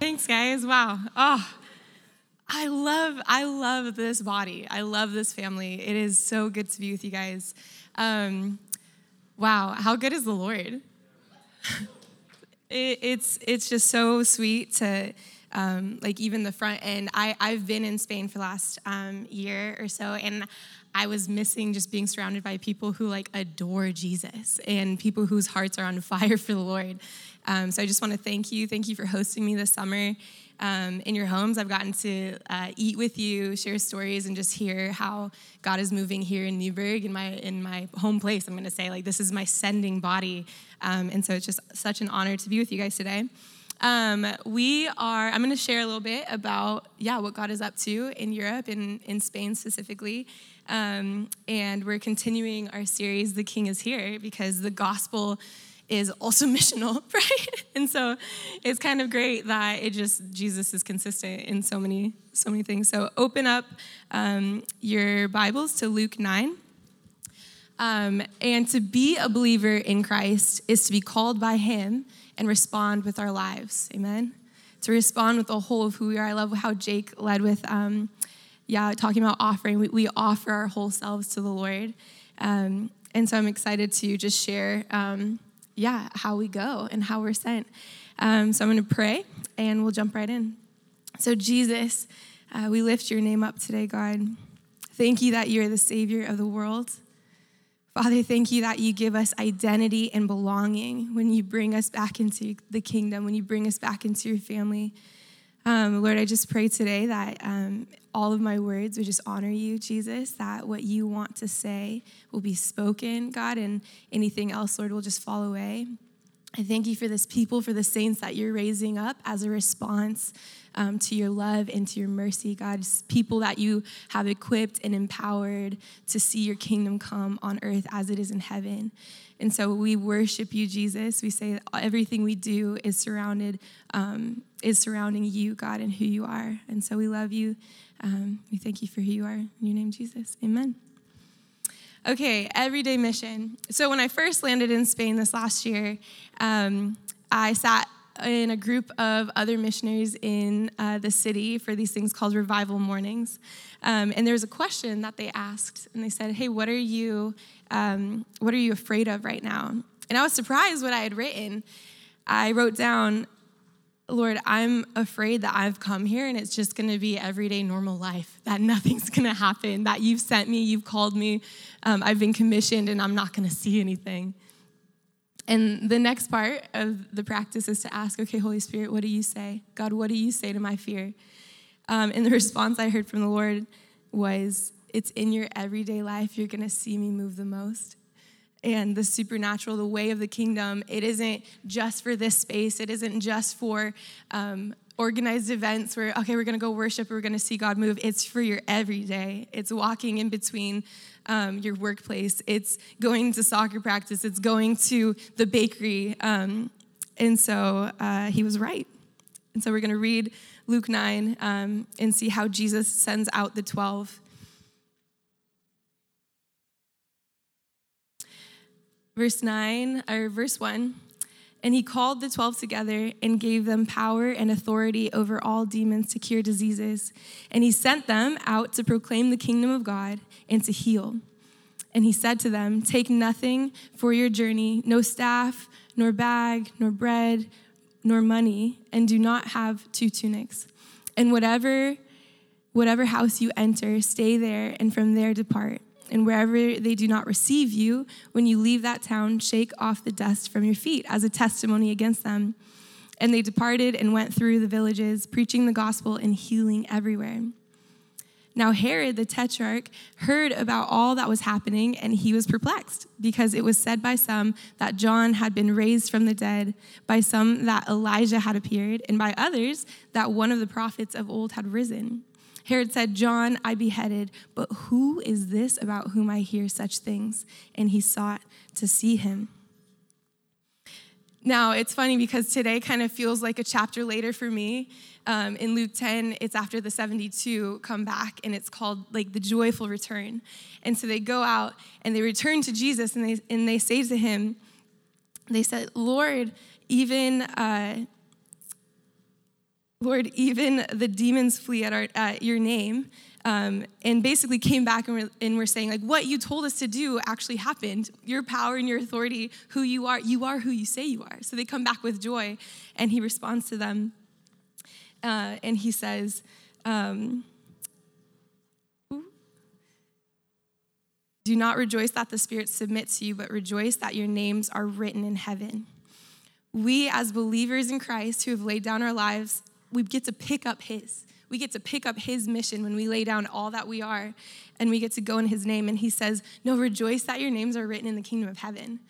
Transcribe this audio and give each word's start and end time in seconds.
Thanks, 0.00 0.26
guys. 0.26 0.64
Wow. 0.64 0.98
Oh, 1.14 1.54
I 2.48 2.68
love, 2.68 3.20
I 3.26 3.44
love 3.44 3.96
this 3.96 4.22
body. 4.22 4.66
I 4.70 4.80
love 4.80 5.12
this 5.12 5.34
family. 5.34 5.74
It 5.74 5.94
is 5.94 6.18
so 6.18 6.48
good 6.48 6.70
to 6.70 6.80
be 6.80 6.90
with 6.90 7.04
you 7.04 7.10
guys. 7.10 7.54
Um, 7.96 8.58
wow, 9.36 9.74
how 9.76 9.96
good 9.96 10.14
is 10.14 10.24
the 10.24 10.32
Lord? 10.32 10.80
it, 12.70 12.98
it's 13.02 13.38
it's 13.46 13.68
just 13.68 13.88
so 13.88 14.22
sweet 14.22 14.72
to 14.76 15.12
um, 15.52 15.98
like 16.00 16.18
even 16.18 16.44
the 16.44 16.52
front 16.52 16.80
end. 16.82 17.10
I 17.12 17.36
I've 17.38 17.66
been 17.66 17.84
in 17.84 17.98
Spain 17.98 18.26
for 18.26 18.38
the 18.38 18.44
last 18.44 18.78
um, 18.86 19.26
year 19.28 19.76
or 19.78 19.86
so, 19.86 20.14
and 20.14 20.46
I 20.94 21.06
was 21.06 21.28
missing 21.28 21.72
just 21.72 21.90
being 21.90 22.06
surrounded 22.06 22.42
by 22.42 22.56
people 22.58 22.92
who 22.92 23.08
like 23.08 23.30
adore 23.34 23.92
Jesus 23.92 24.58
and 24.66 24.98
people 24.98 25.26
whose 25.26 25.46
hearts 25.46 25.78
are 25.78 25.84
on 25.84 26.00
fire 26.00 26.36
for 26.36 26.52
the 26.52 26.60
Lord. 26.60 27.00
Um, 27.46 27.70
so 27.70 27.82
I 27.82 27.86
just 27.86 28.02
want 28.02 28.12
to 28.12 28.18
thank 28.18 28.52
you. 28.52 28.66
Thank 28.66 28.88
you 28.88 28.94
for 28.94 29.06
hosting 29.06 29.44
me 29.44 29.54
this 29.54 29.72
summer 29.72 30.14
um, 30.60 31.00
in 31.06 31.14
your 31.14 31.26
homes. 31.26 31.58
I've 31.58 31.68
gotten 31.68 31.92
to 31.94 32.36
uh, 32.48 32.70
eat 32.76 32.96
with 32.96 33.18
you, 33.18 33.56
share 33.56 33.78
stories, 33.78 34.26
and 34.26 34.36
just 34.36 34.56
hear 34.56 34.92
how 34.92 35.30
God 35.62 35.80
is 35.80 35.90
moving 35.90 36.22
here 36.22 36.44
in 36.44 36.58
Newberg, 36.58 37.04
in 37.04 37.12
my 37.12 37.30
in 37.30 37.62
my 37.62 37.88
home 37.96 38.20
place. 38.20 38.46
I'm 38.46 38.54
going 38.54 38.64
to 38.64 38.70
say 38.70 38.90
like 38.90 39.04
this 39.04 39.20
is 39.20 39.32
my 39.32 39.44
sending 39.44 40.00
body, 40.00 40.46
um, 40.82 41.10
and 41.10 41.24
so 41.24 41.34
it's 41.34 41.46
just 41.46 41.60
such 41.74 42.00
an 42.00 42.08
honor 42.08 42.36
to 42.36 42.48
be 42.48 42.58
with 42.58 42.70
you 42.70 42.78
guys 42.78 42.96
today. 42.96 43.24
Um, 43.80 44.26
we 44.44 44.88
are. 44.88 45.28
I'm 45.30 45.40
going 45.40 45.50
to 45.50 45.56
share 45.56 45.80
a 45.80 45.86
little 45.86 46.00
bit 46.00 46.26
about 46.30 46.86
yeah 46.98 47.18
what 47.18 47.34
God 47.34 47.50
is 47.50 47.62
up 47.62 47.76
to 47.78 48.12
in 48.16 48.32
Europe 48.32 48.68
and 48.68 49.00
in 49.04 49.20
Spain 49.20 49.54
specifically. 49.54 50.26
Um, 50.70 51.28
and 51.48 51.84
we're 51.84 51.98
continuing 51.98 52.68
our 52.68 52.86
series, 52.86 53.34
The 53.34 53.42
King 53.42 53.66
is 53.66 53.80
Here, 53.80 54.20
because 54.20 54.60
the 54.60 54.70
gospel 54.70 55.40
is 55.88 56.10
also 56.20 56.46
missional, 56.46 57.02
right? 57.12 57.64
and 57.74 57.90
so 57.90 58.16
it's 58.62 58.78
kind 58.78 59.00
of 59.00 59.10
great 59.10 59.48
that 59.48 59.82
it 59.82 59.92
just 59.92 60.30
Jesus 60.30 60.72
is 60.72 60.84
consistent 60.84 61.42
in 61.42 61.64
so 61.64 61.80
many 61.80 62.14
so 62.32 62.50
many 62.50 62.62
things. 62.62 62.88
So 62.88 63.10
open 63.16 63.48
up 63.48 63.64
um, 64.12 64.62
your 64.80 65.26
Bibles 65.26 65.74
to 65.76 65.88
Luke 65.88 66.20
nine. 66.20 66.56
Um, 67.80 68.22
and 68.40 68.68
to 68.68 68.80
be 68.80 69.16
a 69.16 69.28
believer 69.28 69.76
in 69.76 70.04
Christ 70.04 70.60
is 70.68 70.84
to 70.84 70.92
be 70.92 71.00
called 71.00 71.40
by 71.40 71.56
Him 71.56 72.04
and 72.38 72.46
respond 72.46 73.04
with 73.04 73.18
our 73.18 73.32
lives. 73.32 73.88
Amen. 73.92 74.34
To 74.82 74.92
respond 74.92 75.38
with 75.38 75.48
the 75.48 75.58
whole 75.58 75.86
of 75.86 75.96
who 75.96 76.08
we 76.08 76.18
are. 76.18 76.26
I 76.26 76.32
love 76.32 76.52
how 76.52 76.74
Jake 76.74 77.20
led 77.20 77.40
with, 77.42 77.68
um, 77.68 78.10
yeah, 78.70 78.92
talking 78.96 79.22
about 79.22 79.36
offering. 79.40 79.80
We, 79.80 79.88
we, 79.88 80.08
offer 80.14 80.52
our 80.52 80.68
whole 80.68 80.90
selves 80.90 81.28
to 81.34 81.40
the 81.40 81.48
Lord. 81.48 81.92
Um, 82.38 82.90
and 83.14 83.28
so 83.28 83.36
I'm 83.36 83.48
excited 83.48 83.90
to 83.94 84.16
just 84.16 84.40
share 84.40 84.84
um, 84.90 85.40
yeah, 85.74 86.08
how 86.14 86.36
we 86.36 86.46
go 86.46 86.88
and 86.90 87.02
how 87.02 87.20
we're 87.20 87.32
sent. 87.32 87.66
Um, 88.20 88.52
so 88.52 88.64
I'm 88.64 88.70
going 88.70 88.84
to 88.84 88.94
pray 88.94 89.24
and 89.58 89.82
we'll 89.82 89.90
jump 89.90 90.14
right 90.14 90.30
in. 90.30 90.56
So, 91.18 91.34
Jesus, 91.34 92.06
uh, 92.54 92.68
we 92.70 92.82
lift 92.82 93.10
your 93.10 93.20
name 93.20 93.42
up 93.42 93.58
today, 93.58 93.88
God. 93.88 94.20
Thank 94.92 95.20
you 95.20 95.32
that 95.32 95.50
you're 95.50 95.68
the 95.68 95.78
Savior 95.78 96.24
of 96.24 96.38
the 96.38 96.46
world. 96.46 96.92
Father, 97.94 98.22
thank 98.22 98.52
you 98.52 98.62
that 98.62 98.78
you 98.78 98.92
give 98.92 99.16
us 99.16 99.34
identity 99.40 100.14
and 100.14 100.28
belonging 100.28 101.12
when 101.14 101.32
you 101.32 101.42
bring 101.42 101.74
us 101.74 101.90
back 101.90 102.20
into 102.20 102.54
the 102.70 102.80
kingdom, 102.80 103.24
when 103.24 103.34
you 103.34 103.42
bring 103.42 103.66
us 103.66 103.78
back 103.78 104.04
into 104.04 104.28
your 104.28 104.38
family. 104.38 104.92
Um, 105.66 106.02
Lord, 106.02 106.16
I 106.16 106.24
just 106.24 106.48
pray 106.48 106.68
today 106.68 107.06
that 107.06 107.38
um, 107.42 107.86
all 108.14 108.32
of 108.32 108.40
my 108.40 108.58
words 108.58 108.96
would 108.96 109.06
just 109.06 109.20
honor 109.26 109.50
you, 109.50 109.78
Jesus, 109.78 110.32
that 110.32 110.66
what 110.66 110.82
you 110.82 111.06
want 111.06 111.36
to 111.36 111.48
say 111.48 112.02
will 112.32 112.40
be 112.40 112.54
spoken, 112.54 113.30
God, 113.30 113.58
and 113.58 113.82
anything 114.10 114.52
else, 114.52 114.78
Lord, 114.78 114.90
will 114.90 115.02
just 115.02 115.22
fall 115.22 115.44
away. 115.44 115.86
I 116.58 116.64
thank 116.64 116.86
you 116.86 116.96
for 116.96 117.06
this 117.06 117.26
people, 117.26 117.62
for 117.62 117.72
the 117.72 117.84
saints 117.84 118.20
that 118.20 118.34
you're 118.34 118.52
raising 118.52 118.98
up 118.98 119.16
as 119.24 119.44
a 119.44 119.50
response 119.50 120.32
um, 120.74 120.98
to 121.00 121.14
your 121.14 121.30
love 121.30 121.70
and 121.72 121.86
to 121.88 122.00
your 122.00 122.08
mercy, 122.08 122.56
God. 122.56 122.84
People 123.08 123.38
that 123.40 123.58
you 123.58 123.84
have 124.08 124.26
equipped 124.26 124.80
and 124.82 124.92
empowered 124.92 125.76
to 126.08 126.18
see 126.18 126.40
your 126.40 126.56
kingdom 126.56 126.98
come 126.98 127.38
on 127.42 127.60
earth 127.62 127.86
as 127.92 128.10
it 128.10 128.18
is 128.18 128.32
in 128.32 128.40
heaven. 128.40 128.90
And 129.40 129.52
so 129.52 129.72
we 129.72 129.96
worship 129.96 130.52
you, 130.52 130.66
Jesus. 130.66 131.22
We 131.22 131.30
say 131.30 131.58
everything 131.72 132.22
we 132.22 132.34
do 132.34 132.78
is 132.84 132.98
surrounded, 132.98 133.58
um, 133.94 134.42
is 134.62 134.78
surrounding 134.78 135.24
you, 135.24 135.54
God, 135.54 135.80
and 135.80 135.92
who 135.92 136.04
you 136.04 136.26
are. 136.26 136.60
And 136.68 136.84
so 136.84 136.96
we 136.98 137.08
love 137.08 137.32
you. 137.32 137.56
Um, 138.02 138.40
we 138.52 138.58
thank 138.58 138.82
you 138.82 138.88
for 138.88 139.00
who 139.00 139.10
you 139.10 139.24
are. 139.24 139.32
In 139.32 139.50
your 139.62 139.74
name, 139.74 139.90
Jesus. 139.90 140.36
Amen. 140.44 140.74
Okay, 142.06 142.48
everyday 142.54 142.96
mission. 142.96 143.56
So 143.70 143.88
when 143.90 144.00
I 144.00 144.08
first 144.08 144.42
landed 144.42 144.70
in 144.70 144.86
Spain 144.86 145.16
this 145.16 145.34
last 145.34 145.66
year, 145.66 145.98
um, 146.38 146.96
I 147.32 147.52
sat 147.54 147.88
in 148.24 148.50
a 148.50 148.56
group 148.56 148.90
of 148.98 149.30
other 149.36 149.58
missionaries 149.58 150.16
in 150.22 150.70
uh, 150.78 150.98
the 150.98 151.10
city 151.10 151.58
for 151.58 151.74
these 151.74 151.90
things 151.92 152.12
called 152.12 152.34
revival 152.34 152.78
mornings. 152.78 153.38
Um, 153.82 154.12
and 154.16 154.26
there 154.26 154.34
was 154.34 154.44
a 154.44 154.48
question 154.48 155.00
that 155.02 155.16
they 155.16 155.30
asked, 155.34 155.88
and 155.94 156.04
they 156.04 156.10
said, 156.10 156.32
"Hey, 156.32 156.48
what 156.48 156.68
are 156.68 156.78
you, 156.78 157.34
um, 157.70 158.24
what 158.40 158.54
are 158.54 158.58
you 158.58 158.72
afraid 158.72 159.08
of 159.08 159.24
right 159.24 159.42
now?" 159.42 159.74
And 160.08 160.18
I 160.18 160.22
was 160.22 160.32
surprised 160.32 160.82
what 160.82 160.92
I 160.92 161.00
had 161.00 161.14
written. 161.14 161.62
I 162.26 162.52
wrote 162.52 162.76
down, 162.76 163.26
"Lord, 164.08 164.38
I'm 164.44 164.84
afraid 164.96 165.42
that 165.42 165.54
I've 165.54 165.80
come 165.80 166.04
here 166.04 166.26
and 166.26 166.36
it's 166.36 166.54
just 166.54 166.76
going 166.76 166.90
to 166.90 166.98
be 166.98 167.18
everyday 167.18 167.62
normal 167.62 167.96
life. 167.96 168.40
That 168.44 168.60
nothing's 168.72 169.08
going 169.08 169.26
to 169.26 169.34
happen. 169.34 169.84
That 169.84 170.00
you've 170.00 170.20
sent 170.20 170.48
me, 170.48 170.62
you've 170.62 170.84
called 170.84 171.16
me, 171.16 171.40
um, 171.84 172.02
I've 172.02 172.18
been 172.18 172.32
commissioned, 172.32 172.88
and 172.88 173.00
I'm 173.00 173.14
not 173.14 173.32
going 173.32 173.48
to 173.48 173.54
see 173.54 173.80
anything." 173.80 174.34
And 175.50 175.90
the 175.90 175.98
next 175.98 176.28
part 176.28 176.62
of 176.74 177.12
the 177.12 177.24
practice 177.24 177.66
is 177.66 177.82
to 177.82 177.92
ask, 177.92 178.20
okay, 178.20 178.38
Holy 178.38 178.60
Spirit, 178.60 178.92
what 178.92 179.02
do 179.02 179.08
you 179.08 179.20
say? 179.20 179.62
God, 179.74 179.92
what 179.92 180.08
do 180.08 180.14
you 180.14 180.30
say 180.30 180.52
to 180.52 180.60
my 180.60 180.76
fear? 180.76 181.12
Um, 181.88 182.12
and 182.14 182.24
the 182.24 182.30
response 182.40 182.78
I 182.78 182.88
heard 182.88 183.08
from 183.08 183.20
the 183.20 183.26
Lord 183.26 183.66
was, 184.12 184.72
it's 184.94 185.10
in 185.10 185.32
your 185.32 185.48
everyday 185.56 186.04
life 186.04 186.38
you're 186.38 186.46
going 186.46 186.62
to 186.62 186.70
see 186.70 186.96
me 186.96 187.10
move 187.10 187.34
the 187.34 187.44
most. 187.44 187.96
And 188.62 188.94
the 188.94 189.02
supernatural, 189.02 189.76
the 189.76 189.86
way 189.86 190.10
of 190.10 190.20
the 190.20 190.28
kingdom, 190.28 190.84
it 190.86 191.02
isn't 191.02 191.42
just 191.66 192.04
for 192.04 192.14
this 192.14 192.38
space. 192.38 192.78
It 192.78 192.88
isn't 192.88 193.20
just 193.20 193.56
for 193.56 193.92
um, 194.30 194.76
organized 194.98 195.50
events 195.50 195.96
where, 195.96 196.12
okay, 196.18 196.36
we're 196.36 196.44
going 196.44 196.58
to 196.58 196.60
go 196.60 196.70
worship, 196.70 197.10
we're 197.10 197.22
going 197.22 197.32
to 197.32 197.40
see 197.40 197.56
God 197.56 197.76
move. 197.76 197.98
It's 198.02 198.24
for 198.24 198.40
your 198.40 198.60
everyday. 198.68 199.48
It's 199.50 199.72
walking 199.72 200.18
in 200.18 200.28
between 200.28 200.84
um, 201.30 201.58
your 201.60 201.74
workplace, 201.76 202.42
it's 202.46 202.76
going 203.00 203.32
to 203.34 203.42
soccer 203.42 203.80
practice, 203.80 204.24
it's 204.24 204.40
going 204.40 204.76
to 204.76 205.14
the 205.36 205.46
bakery. 205.46 206.16
Um, 206.20 206.70
and 207.16 207.38
so 207.38 207.90
uh, 208.00 208.26
he 208.26 208.42
was 208.42 208.58
right. 208.58 208.86
And 209.54 209.62
so 209.62 209.70
we're 209.70 209.80
going 209.80 209.90
to 209.90 209.96
read 209.96 210.32
Luke 210.66 210.88
9 210.88 211.36
um, 211.40 211.86
and 211.98 212.14
see 212.14 212.28
how 212.28 212.48
Jesus 212.48 212.88
sends 212.88 213.28
out 213.32 213.54
the 213.54 213.62
12. 213.62 214.20
Verse 219.16 219.42
9, 219.42 220.04
or 220.08 220.28
verse 220.28 220.58
1 220.58 220.94
and 221.62 221.74
he 221.74 221.82
called 221.82 222.20
the 222.20 222.30
12 222.30 222.58
together 222.58 223.12
and 223.22 223.38
gave 223.38 223.64
them 223.64 223.86
power 223.86 224.30
and 224.30 224.50
authority 224.50 225.12
over 225.12 225.42
all 225.42 225.66
demons 225.66 226.12
to 226.12 226.18
cure 226.18 226.42
diseases. 226.42 227.12
And 227.50 227.62
he 227.62 227.70
sent 227.70 228.06
them 228.06 228.38
out 228.46 228.72
to 228.74 228.84
proclaim 228.84 229.30
the 229.30 229.36
kingdom 229.36 229.70
of 229.70 229.84
God 229.84 230.20
and 230.48 230.64
to 230.64 230.72
heal. 230.72 231.16
And 231.92 232.04
he 232.04 232.12
said 232.12 232.40
to 232.40 232.50
them, 232.50 232.82
Take 232.82 233.10
nothing 233.10 233.72
for 233.94 234.12
your 234.12 234.28
journey, 234.28 234.82
no 234.86 235.02
staff, 235.02 235.68
nor 235.96 236.12
bag, 236.12 236.70
nor 236.78 236.90
bread, 236.90 237.46
nor 238.02 238.22
money, 238.22 238.78
and 238.92 239.06
do 239.06 239.18
not 239.18 239.48
have 239.48 239.90
two 239.92 240.08
tunics. 240.08 240.66
And 241.16 241.32
whatever 241.32 241.96
whatever 242.72 243.04
house 243.04 243.40
you 243.40 243.50
enter, 243.56 244.00
stay 244.00 244.36
there, 244.36 244.76
and 244.78 244.94
from 244.94 245.14
there 245.14 245.34
depart. 245.34 245.80
And 246.10 246.26
wherever 246.26 246.52
they 246.52 246.94
do 246.94 247.06
not 247.06 247.26
receive 247.26 247.72
you, 247.72 248.06
when 248.32 248.46
you 248.46 248.58
leave 248.58 248.82
that 248.82 249.00
town, 249.00 249.38
shake 249.38 249.72
off 249.78 250.04
the 250.04 250.12
dust 250.12 250.50
from 250.50 250.64
your 250.64 250.74
feet 250.74 251.06
as 251.08 251.22
a 251.22 251.30
testimony 251.30 251.90
against 251.90 252.24
them. 252.24 252.56
And 253.18 253.32
they 253.32 253.42
departed 253.42 253.94
and 253.94 254.12
went 254.12 254.34
through 254.34 254.60
the 254.60 254.66
villages, 254.66 255.26
preaching 255.26 255.66
the 255.66 255.72
gospel 255.72 256.16
and 256.16 256.34
healing 256.34 256.86
everywhere. 256.90 257.42
Now, 258.54 258.72
Herod 258.72 259.14
the 259.14 259.24
tetrarch 259.24 259.88
heard 260.16 260.50
about 260.52 260.88
all 260.90 261.14
that 261.14 261.28
was 261.28 261.42
happening, 261.42 261.96
and 261.96 262.12
he 262.12 262.32
was 262.32 262.46
perplexed, 262.46 263.06
because 263.20 263.54
it 263.54 263.62
was 263.62 263.78
said 263.78 264.02
by 264.02 264.16
some 264.16 264.54
that 264.78 264.96
John 264.96 265.34
had 265.34 265.54
been 265.54 265.76
raised 265.76 266.10
from 266.10 266.26
the 266.26 266.34
dead, 266.34 266.74
by 267.06 267.20
some 267.20 267.66
that 267.66 267.88
Elijah 267.88 268.40
had 268.40 268.56
appeared, 268.56 269.02
and 269.08 269.16
by 269.16 269.34
others 269.36 269.86
that 270.12 270.32
one 270.32 270.50
of 270.50 270.58
the 270.58 270.66
prophets 270.66 271.14
of 271.14 271.30
old 271.30 271.52
had 271.52 271.68
risen. 271.68 272.24
Herod 272.64 272.92
said, 272.92 273.14
John 273.14 273.58
I 273.64 273.74
beheaded, 273.74 274.30
but 274.54 274.70
who 274.72 275.20
is 275.20 275.48
this 275.48 275.78
about 275.80 276.10
whom 276.10 276.30
I 276.30 276.40
hear 276.40 276.68
such 276.68 276.98
things? 276.98 277.46
And 277.74 277.90
he 277.90 278.00
sought 278.00 278.42
to 278.76 278.86
see 278.86 279.16
him. 279.16 279.48
Now, 281.42 281.72
it's 281.72 281.94
funny 281.94 282.18
because 282.18 282.52
today 282.52 282.80
kind 282.80 283.00
of 283.00 283.10
feels 283.10 283.42
like 283.42 283.58
a 283.58 283.64
chapter 283.64 284.04
later 284.04 284.32
for 284.32 284.50
me. 284.50 284.90
Um, 285.26 285.56
in 285.56 285.74
Luke 285.74 285.94
10, 285.94 286.36
it's 286.40 286.54
after 286.54 286.82
the 286.82 286.90
72 286.90 287.78
come 287.78 288.04
back, 288.04 288.40
and 288.44 288.54
it's 288.54 288.68
called 288.68 289.04
like 289.14 289.32
the 289.32 289.40
joyful 289.40 289.88
return. 289.88 290.42
And 290.82 290.98
so 290.98 291.06
they 291.06 291.18
go 291.18 291.42
out 291.42 291.72
and 292.02 292.14
they 292.14 292.20
return 292.20 292.60
to 292.62 292.72
Jesus, 292.72 293.16
and 293.16 293.24
they, 293.24 293.40
and 293.48 293.66
they 293.66 293.78
say 293.78 294.02
to 294.02 294.16
him, 294.18 294.56
They 295.48 295.62
said, 295.62 295.90
Lord, 295.94 296.52
even. 296.88 297.42
Uh, 297.42 298.06
Lord, 300.02 300.28
even 300.28 300.86
the 300.92 301.08
demons 301.08 301.58
flee 301.58 301.84
at, 301.84 301.92
our, 301.92 302.08
at 302.14 302.42
your 302.42 302.58
name. 302.58 303.10
Um, 303.42 303.86
and 304.02 304.22
basically 304.22 304.58
came 304.58 304.84
back 304.84 305.08
and 305.08 305.16
were, 305.16 305.30
and 305.40 305.56
were 305.56 305.64
saying, 305.64 305.88
like, 305.88 306.02
what 306.02 306.26
you 306.26 306.38
told 306.38 306.66
us 306.66 306.78
to 306.80 306.86
do 306.86 307.18
actually 307.26 307.56
happened. 307.56 308.10
Your 308.22 308.42
power 308.42 308.76
and 308.76 308.86
your 308.86 308.98
authority, 308.98 309.50
who 309.68 309.80
you 309.80 310.06
are, 310.06 310.20
you 310.20 310.44
are 310.44 310.58
who 310.58 310.70
you 310.70 310.84
say 310.84 311.06
you 311.06 311.22
are. 311.22 311.38
So 311.40 311.56
they 311.56 311.64
come 311.64 311.82
back 311.82 312.02
with 312.02 312.20
joy, 312.20 312.58
and 312.96 313.10
he 313.10 313.18
responds 313.18 313.70
to 313.70 313.78
them. 313.78 314.12
Uh, 315.22 315.56
and 315.62 315.78
he 315.78 315.90
says, 315.90 316.42
um, 316.84 317.44
Do 321.44 321.56
not 321.56 321.78
rejoice 321.78 322.10
that 322.12 322.28
the 322.28 322.38
Spirit 322.38 322.68
submits 322.68 323.18
to 323.18 323.24
you, 323.24 323.34
but 323.34 323.50
rejoice 323.50 323.96
that 323.96 324.14
your 324.14 324.28
names 324.28 324.68
are 324.68 324.86
written 324.86 325.24
in 325.24 325.36
heaven. 325.36 325.86
We, 326.72 327.08
as 327.08 327.32
believers 327.32 327.90
in 327.90 327.98
Christ 327.98 328.44
who 328.44 328.50
have 328.50 328.62
laid 328.62 328.82
down 328.82 329.02
our 329.02 329.12
lives, 329.12 329.62
we 329.92 330.02
get 330.02 330.24
to 330.24 330.32
pick 330.32 330.66
up 330.66 330.82
His 330.82 331.24
we 331.50 331.58
get 331.58 331.72
to 331.72 331.80
pick 331.80 332.06
up 332.06 332.16
his 332.16 332.48
mission 332.48 332.82
when 332.82 332.94
we 332.94 333.08
lay 333.08 333.24
down 333.24 333.46
all 333.46 333.72
that 333.72 333.88
we 333.88 334.00
are 334.00 334.32
and 334.78 334.88
we 334.88 335.00
get 335.00 335.12
to 335.12 335.20
go 335.20 335.38
in 335.38 335.48
his 335.48 335.66
name. 335.66 335.88
And 335.88 335.98
he 335.98 336.08
says, 336.08 336.42
No, 336.64 336.76
rejoice 336.76 337.24
that 337.24 337.40
your 337.40 337.50
names 337.50 337.76
are 337.76 337.86
written 337.86 338.06
in 338.06 338.14
the 338.14 338.22
kingdom 338.22 338.48
of 338.48 338.58
heaven. 338.58 339.00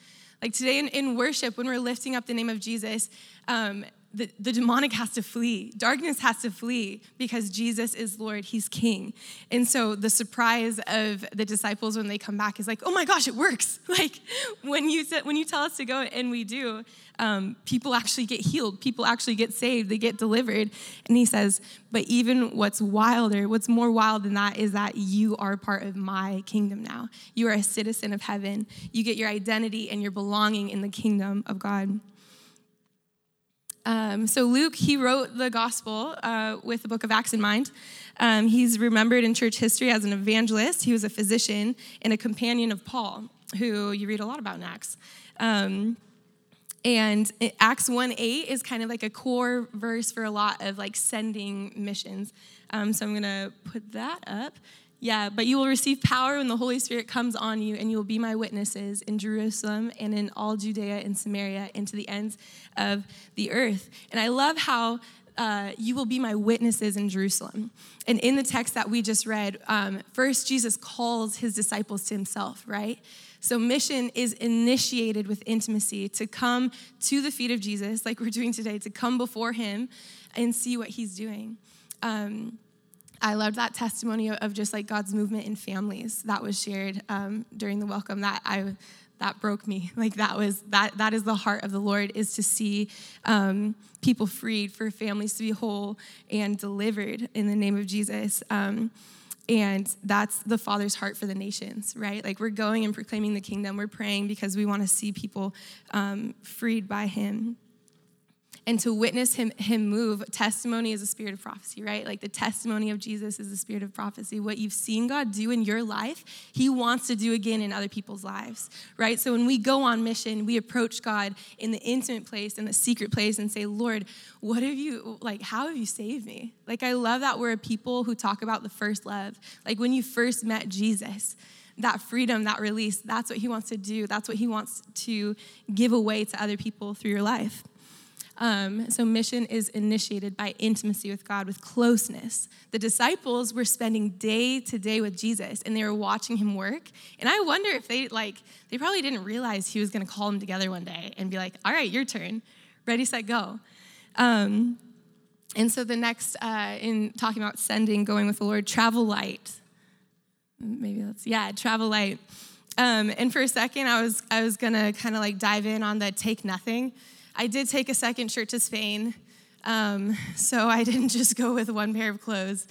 Like 0.43 0.55
today 0.55 0.79
in, 0.79 0.89
in 0.89 1.17
worship, 1.17 1.59
when 1.59 1.67
we're 1.67 1.79
lifting 1.79 2.17
up 2.17 2.25
the 2.25 2.33
name 2.33 2.49
of 2.49 2.59
Jesus, 2.59 3.11
um, 3.47 3.85
the, 4.13 4.29
the 4.41 4.53
demonic 4.53 4.93
has 4.93 5.11
to 5.11 5.23
flee. 5.23 5.73
Darkness 5.77 6.19
has 6.21 6.43
to 6.43 6.51
flee 6.51 7.01
because 7.17 7.49
Jesus 7.49 7.95
is 7.95 8.19
Lord. 8.19 8.45
He's 8.45 8.69
King. 8.69 9.13
And 9.53 9.69
so 9.69 9.95
the 9.95 10.11
surprise 10.11 10.81
of 10.89 11.25
the 11.33 11.45
disciples 11.45 11.97
when 11.97 12.09
they 12.09 12.19
come 12.19 12.37
back 12.37 12.59
is 12.59 12.67
like, 12.67 12.81
oh 12.85 12.91
my 12.91 13.05
gosh, 13.05 13.29
it 13.29 13.35
works. 13.35 13.79
Like 14.01 14.21
when 14.63 14.89
you, 14.89 15.05
when 15.25 15.37
you 15.37 15.45
tell 15.45 15.63
us 15.63 15.77
to 15.79 15.85
go 15.85 16.03
and 16.03 16.31
we 16.31 16.45
do, 16.45 16.85
um, 17.19 17.57
people 17.67 17.93
actually 17.93 18.25
get 18.25 18.41
healed. 18.41 18.81
People 18.81 19.05
actually 19.05 19.35
get 19.35 19.53
saved. 19.53 19.91
They 19.91 19.99
get 19.99 20.17
delivered. 20.17 20.71
And 21.07 21.17
he 21.17 21.25
says, 21.27 21.61
but 21.91 22.03
even 22.05 22.57
what's 22.57 22.81
wilder, 22.81 23.49
what's 23.49 23.69
more 23.69 23.91
wild 23.91 24.23
than 24.23 24.35
that 24.35 24.57
is 24.57 24.73
that 24.73 24.97
you 24.97 25.37
are 25.37 25.57
part 25.57 25.83
of 25.83 25.97
my 25.97 26.43
kingdom 26.47 26.83
now. 26.83 27.09
You 27.35 27.49
are 27.49 27.53
a 27.53 27.63
citizen 27.63 28.13
of 28.13 28.23
heaven. 28.23 28.67
You 28.93 29.03
get 29.03 29.17
your 29.17 29.29
identity 29.29 29.91
and 29.91 30.01
your 30.01 30.13
belonging 30.13 30.71
in 30.71 30.81
the 30.81 30.89
kingdom 30.89 31.43
of 31.47 31.59
God. 31.59 32.01
Um, 33.87 34.27
so 34.27 34.45
Luke, 34.45 34.77
he 34.77 34.97
wrote 34.97 35.37
the 35.37 35.51
gospel 35.51 36.15
uh, 36.23 36.59
with 36.63 36.83
the 36.83 36.89
book 36.89 37.05
of 37.05 37.11
Acts 37.11 37.33
in 37.33 37.41
mind. 37.41 37.71
Um, 38.19 38.47
he's 38.47 38.79
remembered 38.79 39.25
in 39.25 39.35
church 39.35 39.59
history 39.59 39.91
as 39.91 40.05
an 40.05 40.13
evangelist. 40.13 40.85
He 40.85 40.93
was 40.93 41.05
a 41.05 41.09
physician 41.09 41.75
and 42.03 42.13
a 42.13 42.17
companion 42.17 42.73
of 42.73 42.85
Paul, 42.85 43.25
who 43.59 43.93
you 43.93 44.07
read 44.07 44.21
a 44.21 44.27
lot 44.27 44.39
about 44.39 44.57
in 44.57 44.63
Acts. 44.63 44.97
Um, 45.39 45.97
and 46.85 47.31
Acts 47.59 47.89
1 47.89 48.15
8 48.17 48.49
is 48.49 48.63
kind 48.63 48.83
of 48.83 48.89
like 48.89 49.03
a 49.03 49.11
core 49.11 49.69
verse 49.75 50.13
for 50.13 50.25
a 50.25 50.31
lot 50.31 50.63
of 50.63 50.79
like 50.79 50.97
sending 50.97 51.73
missions. 51.77 52.33
Um, 52.71 52.93
so 52.93 53.07
I'm 53.07 53.13
going 53.13 53.23
to 53.23 53.53
put 53.65 53.93
that 53.93 54.21
up. 54.27 54.55
Yeah, 55.03 55.31
but 55.31 55.47
you 55.47 55.57
will 55.57 55.67
receive 55.67 56.03
power 56.03 56.37
when 56.37 56.49
the 56.49 56.59
Holy 56.59 56.79
Spirit 56.79 57.09
comes 57.09 57.35
on 57.35 57.63
you, 57.63 57.75
and 57.75 57.91
you 57.91 57.97
will 57.97 58.05
be 58.05 58.19
my 58.19 58.37
witnesses 58.37 59.01
in 59.03 59.19
Jerusalem 59.19 59.91
and 59.99 60.15
in 60.15 60.31
all 60.37 60.57
Judea 60.57 60.99
and 60.99 61.17
Samaria 61.17 61.71
and 61.75 61.89
to 61.89 61.97
the 61.97 62.07
ends 62.07 62.37
of 62.77 63.05
the 63.35 63.51
earth. 63.51 63.89
And 64.13 64.21
I 64.21 64.29
love 64.29 64.59
how 64.59 65.01
uh, 65.39 65.71
you 65.79 65.95
will 65.95 66.05
be 66.05 66.19
my 66.19 66.35
witnesses 66.35 66.99
in 66.99 67.09
Jerusalem. 67.09 67.71
And 68.07 68.19
in 68.19 68.37
the 68.37 68.43
text 68.43 68.75
that 68.75 68.91
we 68.91 69.01
just 69.01 69.27
read, 69.27 69.59
um, 69.69 70.03
first 70.13 70.47
Jesus 70.47 70.77
calls 70.77 71.37
his 71.37 71.55
disciples 71.55 72.05
to 72.05 72.15
himself, 72.15 72.63
right? 72.67 72.99
So 73.41 73.59
mission 73.59 74.11
is 74.15 74.35
initiated 74.35 75.27
with 75.27 75.43
intimacy 75.47 76.11
to 76.11 76.27
come 76.27 76.73
to 77.03 77.23
the 77.23 77.31
feet 77.31 77.51
of 77.51 77.61
Jesus, 77.61 78.05
like 78.05 78.21
we're 78.21 78.29
doing 78.29 78.53
today, 78.53 78.79
to 78.81 78.91
come 78.91 79.17
before 79.17 79.53
him 79.53 79.89
and 80.37 80.55
see 80.55 80.77
what 80.77 80.89
he's 80.89 81.17
doing. 81.17 81.57
Um, 82.03 82.59
I 83.23 83.35
loved 83.35 83.57
that 83.57 83.75
testimony 83.75 84.31
of 84.31 84.53
just 84.55 84.73
like 84.73 84.87
God's 84.87 85.13
movement 85.13 85.47
in 85.47 85.57
families 85.57 86.23
that 86.23 86.43
was 86.43 86.61
shared 86.61 87.03
um, 87.09 87.45
during 87.57 87.79
the 87.79 87.87
welcome. 87.87 88.21
That 88.21 88.41
I 88.45 88.75
that 89.19 89.41
broke 89.41 89.67
me. 89.67 89.93
Like 89.97 90.15
that 90.15 90.37
was 90.37 90.63
that 90.69 90.97
that 90.97 91.13
is 91.13 91.25
the 91.25 91.35
heart 91.35 91.63
of 91.63 91.73
the 91.73 91.79
Lord 91.79 92.13
is 92.15 92.35
to 92.35 92.43
see 92.43 92.89
um, 93.25 93.75
people 94.01 94.27
freed, 94.27 94.73
for 94.73 94.91
families 94.91 95.35
to 95.35 95.43
be 95.43 95.51
whole 95.51 95.99
and 96.31 96.57
delivered 96.57 97.29
in 97.35 97.47
the 97.47 97.57
name 97.57 97.77
of 97.77 97.87
Jesus. 97.87 98.43
Um, 98.49 98.91
and 99.49 99.95
that's 100.05 100.39
the 100.45 100.57
Father's 100.57 100.95
heart 100.95 101.17
for 101.17 101.27
the 101.27 101.35
nations, 101.35 101.95
right? 101.97 102.25
Like 102.25 102.41
we're 102.41 102.51
going 102.51 102.85
and 102.85 102.95
proclaiming 102.95 103.35
the 103.35 103.41
kingdom. 103.41 103.77
We're 103.77 103.89
praying 103.89 104.29
because 104.29 104.57
we 104.57 104.65
want 104.65 104.83
to 104.83 104.89
see 104.89 105.13
people 105.13 105.55
um, 105.91 106.35
freed 106.43 106.89
by 106.89 107.07
Him 107.07 107.57
and 108.67 108.79
to 108.81 108.93
witness 108.93 109.35
him, 109.35 109.53
him 109.57 109.89
move. 109.89 110.25
Testimony 110.31 110.93
is 110.93 111.03
a 111.03 111.07
spirit 111.07 111.33
of 111.33 111.41
prophecy, 111.41 111.83
right? 111.83 112.07
Like 112.07 112.21
the 112.21 112.29
testimony 112.29 112.91
of 112.91 112.99
Jesus 112.99 113.41
is 113.41 113.51
the 113.51 113.57
spirit 113.57 113.83
of 113.83 113.93
prophecy. 113.93 114.39
What 114.41 114.59
you've 114.59 114.73
seen 114.73 115.07
God 115.07 115.33
do 115.33 115.51
in 115.51 115.63
your 115.63 115.83
life, 115.83 116.25
he 116.53 116.69
wants 116.69 117.07
to 117.09 117.17
do 117.17 117.33
again 117.33 117.63
in 117.63 117.73
other 117.73 117.89
people's 117.89 118.23
lives, 118.23 118.71
right? 118.97 119.19
So 119.19 119.33
when 119.33 119.47
we 119.47 119.59
go 119.59 119.83
on 119.83 120.05
mission, 120.05 120.47
we 120.47 120.57
approach 120.57 121.03
God 121.03 121.35
in 121.59 121.71
the 121.71 121.79
intimate 121.79 122.27
place, 122.27 122.59
in 122.59 122.65
the 122.65 122.73
secret 122.73 123.11
place, 123.13 123.39
and 123.39 123.51
say, 123.51 123.67
Lord, 123.67 124.05
what 124.41 124.63
have 124.63 124.75
you, 124.75 125.19
like, 125.21 125.43
how 125.43 125.67
have 125.67 125.77
you 125.77 125.87
saved 125.87 126.27
me? 126.27 126.55
Like, 126.67 126.83
I 126.83 126.93
love 126.93 127.23
that 127.23 127.39
we're 127.39 127.53
a 127.53 127.57
people 127.57 128.05
who 128.05 128.15
talk 128.15 128.43
about 128.43 128.63
the 128.63 128.69
first 128.69 129.07
love. 129.07 129.39
Like 129.65 129.79
when 129.79 129.93
you 129.93 130.03
first 130.03 130.45
met 130.45 130.69
Jesus, 130.69 131.37
that 131.79 132.01
freedom, 132.01 132.45
that 132.45 132.61
release, 132.61 132.99
that's 132.99 133.31
what 133.31 133.39
he 133.39 133.49
wants 133.49 133.71
to 133.71 133.77
do. 133.77 134.07
That's 134.07 134.29
what 134.29 134.37
he 134.37 134.47
wants 134.47 134.83
to 135.07 135.35
give 135.75 135.93
away 135.93 136.25
to 136.25 136.43
other 136.43 136.57
people 136.57 136.95
through 136.95 137.13
your 137.13 137.23
life. 137.23 137.65
Um, 138.43 138.91
so, 138.91 139.05
mission 139.05 139.45
is 139.45 139.69
initiated 139.69 140.35
by 140.35 140.55
intimacy 140.59 141.11
with 141.11 141.29
God, 141.29 141.47
with 141.47 141.61
closeness. 141.61 142.49
The 142.71 142.79
disciples 142.79 143.53
were 143.53 143.67
spending 143.67 144.11
day 144.11 144.61
to 144.61 144.79
day 144.79 145.03
with 145.03 145.15
Jesus 145.19 145.61
and 145.63 145.77
they 145.77 145.85
were 145.85 145.93
watching 145.93 146.39
him 146.39 146.55
work. 146.55 146.91
And 147.19 147.29
I 147.29 147.39
wonder 147.41 147.69
if 147.69 147.87
they, 147.87 148.09
like, 148.09 148.37
they 148.71 148.79
probably 148.79 149.03
didn't 149.03 149.25
realize 149.25 149.69
he 149.69 149.79
was 149.79 149.91
going 149.91 150.07
to 150.07 150.11
call 150.11 150.31
them 150.31 150.41
together 150.41 150.71
one 150.71 150.85
day 150.85 151.13
and 151.19 151.31
be 151.31 151.37
like, 151.37 151.53
all 151.67 151.73
right, 151.73 151.89
your 151.89 152.07
turn, 152.07 152.41
ready, 152.87 153.05
set, 153.05 153.27
go. 153.27 153.61
Um, 154.17 154.79
and 155.55 155.71
so, 155.71 155.85
the 155.85 155.97
next, 155.97 156.35
uh, 156.41 156.79
in 156.81 157.13
talking 157.13 157.43
about 157.43 157.59
sending, 157.59 158.05
going 158.05 158.27
with 158.27 158.39
the 158.39 158.45
Lord, 158.45 158.67
travel 158.67 159.05
light. 159.05 159.53
Maybe 160.59 161.03
that's, 161.03 161.27
yeah, 161.27 161.53
travel 161.53 161.91
light. 161.91 162.19
Um, 162.79 163.13
and 163.19 163.31
for 163.31 163.43
a 163.43 163.49
second, 163.49 163.87
I 163.87 164.01
was, 164.01 164.23
I 164.31 164.43
was 164.43 164.57
going 164.57 164.73
to 164.73 164.93
kind 164.99 165.15
of 165.15 165.21
like 165.21 165.39
dive 165.39 165.67
in 165.67 165.83
on 165.83 165.99
the 165.99 166.11
take 166.11 166.43
nothing. 166.43 166.93
I 167.41 167.47
did 167.47 167.71
take 167.71 167.89
a 167.89 167.95
second 167.95 168.29
trip 168.29 168.51
to 168.51 168.61
Spain, 168.61 169.15
um, 169.65 170.15
so 170.37 170.69
I 170.79 170.85
didn't 170.85 171.09
just 171.09 171.37
go 171.37 171.55
with 171.55 171.71
one 171.71 171.95
pair 171.95 172.11
of 172.11 172.21
clothes. 172.21 172.67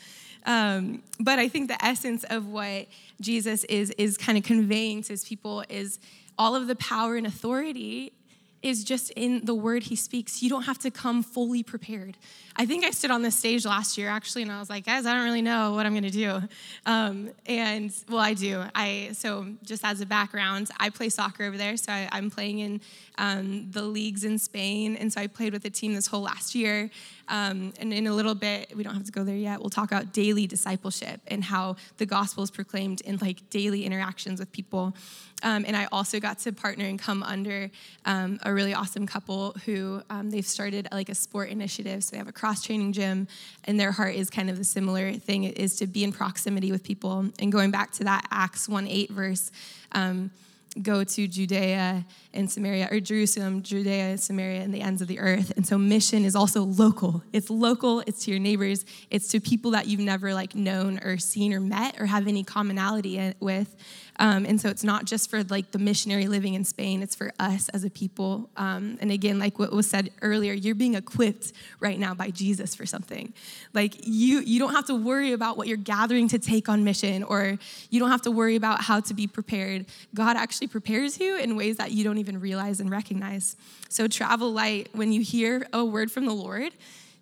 Um, 0.45 1.01
but 1.19 1.39
I 1.39 1.47
think 1.47 1.69
the 1.69 1.83
essence 1.83 2.23
of 2.25 2.45
what 2.45 2.85
Jesus 3.19 3.63
is 3.63 3.89
is 3.97 4.15
kind 4.15 4.37
of 4.37 4.43
conveying 4.43 5.01
to 5.01 5.13
his 5.13 5.25
people 5.25 5.63
is 5.69 5.97
all 6.37 6.55
of 6.55 6.67
the 6.67 6.75
power 6.75 7.15
and 7.15 7.25
authority 7.25 8.13
is 8.61 8.83
just 8.83 9.11
in 9.11 9.45
the 9.45 9.55
word 9.55 9.83
he 9.83 9.95
speaks. 9.95 10.41
You 10.41 10.49
don't 10.49 10.63
have 10.63 10.79
to 10.79 10.91
come 10.91 11.23
fully 11.23 11.63
prepared. 11.63 12.17
I 12.55 12.65
think 12.65 12.83
I 12.83 12.91
stood 12.91 13.11
on 13.11 13.21
this 13.21 13.35
stage 13.35 13.65
last 13.65 13.97
year 13.97 14.09
actually, 14.09 14.41
and 14.41 14.51
I 14.51 14.59
was 14.59 14.69
like, 14.69 14.85
guys, 14.85 15.05
I 15.05 15.13
don't 15.13 15.23
really 15.23 15.41
know 15.41 15.73
what 15.73 15.85
I'm 15.85 15.93
to 16.03 16.09
do. 16.09 16.41
Um, 16.85 17.31
and 17.45 17.93
well, 18.09 18.19
I 18.19 18.33
do. 18.33 18.63
I 18.75 19.11
so 19.13 19.47
just 19.63 19.85
as 19.85 20.01
a 20.01 20.05
background, 20.05 20.69
I 20.79 20.89
play 20.89 21.09
soccer 21.09 21.43
over 21.43 21.57
there, 21.57 21.77
so 21.77 21.91
I, 21.91 22.09
am 22.17 22.29
playing 22.29 22.59
in 22.59 22.81
um, 23.17 23.71
the 23.71 23.81
leagues 23.81 24.23
in 24.23 24.37
Spain, 24.39 24.95
and 24.95 25.11
so 25.11 25.21
I 25.21 25.27
played 25.27 25.53
with 25.53 25.63
the 25.63 25.69
team 25.69 25.93
this 25.93 26.07
whole 26.07 26.21
last 26.21 26.55
year. 26.55 26.89
Um, 27.29 27.73
and 27.79 27.93
in 27.93 28.07
a 28.07 28.13
little 28.13 28.35
bit, 28.35 28.75
we 28.75 28.83
don't 28.83 28.95
have 28.95 29.05
to 29.05 29.11
go 29.11 29.23
there 29.23 29.35
yet. 29.35 29.59
We'll 29.59 29.69
talk 29.69 29.91
about 29.91 30.13
daily 30.13 30.47
discipleship 30.47 31.21
and 31.27 31.43
how 31.43 31.75
the 31.97 32.05
gospel 32.05 32.43
is 32.43 32.51
proclaimed 32.51 33.01
in 33.01 33.17
like 33.17 33.49
daily 33.49 33.85
interactions 33.85 34.39
with 34.39 34.51
people. 34.51 34.95
Um, 35.43 35.63
and 35.65 35.77
I 35.77 35.87
also 35.91 36.19
got 36.19 36.39
to 36.39 36.51
partner 36.51 36.85
and 36.85 36.99
come 36.99 37.23
under 37.23 37.71
um, 38.05 38.39
a 38.43 38.53
really 38.53 38.73
awesome 38.73 39.05
couple 39.07 39.55
who 39.65 40.01
um, 40.09 40.31
they've 40.31 40.45
started 40.45 40.87
like 40.91 41.09
a 41.09 41.15
sport 41.15 41.49
initiative. 41.49 42.03
So 42.03 42.11
they 42.11 42.17
have 42.17 42.27
a 42.27 42.33
cross 42.33 42.63
training 42.63 42.93
gym, 42.93 43.27
and 43.63 43.79
their 43.79 43.91
heart 43.91 44.15
is 44.15 44.29
kind 44.29 44.49
of 44.49 44.57
the 44.57 44.63
similar 44.63 45.13
thing 45.13 45.45
is 45.45 45.77
to 45.77 45.87
be 45.87 46.03
in 46.03 46.11
proximity 46.11 46.71
with 46.71 46.83
people. 46.83 47.25
And 47.39 47.51
going 47.51 47.71
back 47.71 47.91
to 47.93 48.03
that 48.05 48.25
Acts 48.31 48.67
1 48.67 48.87
8 48.87 49.11
verse, 49.11 49.51
um, 49.93 50.31
go 50.81 51.03
to 51.03 51.27
Judea 51.27 52.05
and 52.33 52.49
Samaria, 52.49 52.89
or 52.91 52.99
Jerusalem, 52.99 53.61
Judea, 53.63 54.11
and 54.11 54.19
Samaria, 54.19 54.61
and 54.61 54.73
the 54.73 54.81
ends 54.81 55.01
of 55.01 55.07
the 55.07 55.19
earth. 55.19 55.51
And 55.55 55.65
so 55.65 55.77
mission 55.77 56.25
is 56.25 56.35
also 56.35 56.63
local. 56.63 57.23
It's 57.33 57.49
local, 57.49 58.01
it's 58.05 58.25
to 58.25 58.31
your 58.31 58.39
neighbors, 58.39 58.85
it's 59.09 59.27
to 59.29 59.39
people 59.39 59.71
that 59.71 59.87
you've 59.87 59.99
never 59.99 60.33
like 60.33 60.55
known 60.55 60.99
or 60.99 61.17
seen 61.17 61.53
or 61.53 61.59
met 61.59 61.99
or 61.99 62.05
have 62.05 62.27
any 62.27 62.43
commonality 62.43 63.17
eh, 63.19 63.33
with. 63.39 63.75
Um, 64.19 64.45
and 64.45 64.59
so 64.59 64.67
it's 64.69 64.83
not 64.83 65.05
just 65.05 65.29
for 65.29 65.43
like 65.45 65.71
the 65.71 65.79
missionary 65.79 66.27
living 66.27 66.53
in 66.53 66.65
Spain, 66.65 67.01
it's 67.01 67.15
for 67.15 67.31
us 67.39 67.69
as 67.69 67.85
a 67.85 67.89
people. 67.89 68.49
Um, 68.57 68.97
and 69.01 69.11
again, 69.11 69.39
like 69.39 69.57
what 69.57 69.71
was 69.71 69.89
said 69.89 70.11
earlier, 70.21 70.51
you're 70.51 70.75
being 70.75 70.95
equipped 70.95 71.53
right 71.79 71.97
now 71.97 72.13
by 72.13 72.29
Jesus 72.29 72.75
for 72.75 72.85
something. 72.85 73.33
Like 73.73 73.95
you, 74.05 74.41
you 74.41 74.59
don't 74.59 74.75
have 74.75 74.85
to 74.87 74.95
worry 74.95 75.31
about 75.31 75.57
what 75.57 75.69
you're 75.69 75.77
gathering 75.77 76.27
to 76.29 76.39
take 76.39 76.67
on 76.67 76.83
mission, 76.83 77.23
or 77.23 77.57
you 77.89 77.99
don't 77.99 78.11
have 78.11 78.23
to 78.23 78.31
worry 78.31 78.57
about 78.57 78.81
how 78.81 78.99
to 78.99 79.13
be 79.13 79.25
prepared. 79.25 79.85
God 80.13 80.35
actually 80.35 80.67
prepares 80.67 81.17
you 81.19 81.37
in 81.37 81.55
ways 81.55 81.77
that 81.77 81.91
you 81.91 82.03
don't 82.03 82.17
even 82.17 82.41
realize 82.41 82.81
and 82.81 82.91
recognize. 82.91 83.55
So 83.87 84.07
travel 84.07 84.51
light, 84.51 84.89
when 84.91 85.13
you 85.13 85.21
hear 85.21 85.65
a 85.71 85.85
word 85.85 86.11
from 86.11 86.25
the 86.25 86.33
Lord, 86.33 86.73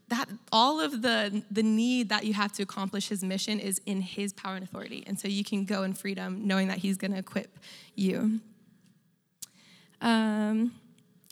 that 0.10 0.30
all 0.52 0.80
of 0.80 1.02
the 1.02 1.44
the 1.52 1.64
need 1.64 2.10
that 2.10 2.26
you 2.26 2.34
have 2.34 2.52
to 2.54 2.64
accomplish 2.64 3.10
his 3.10 3.24
mission 3.24 3.60
is 3.60 3.82
in 3.86 4.02
his 4.02 4.34
power 4.34 4.56
and 4.56 4.64
authority 4.64 5.04
and 5.08 5.20
so 5.20 5.28
you 5.28 5.44
can 5.44 5.66
go 5.66 5.84
in 5.84 5.94
freedom 5.94 6.48
knowing 6.48 6.68
that 6.68 6.78
he's 6.78 6.98
going 6.98 7.12
to 7.12 7.20
equip 7.20 7.60
you 7.96 8.40
um, 10.02 10.72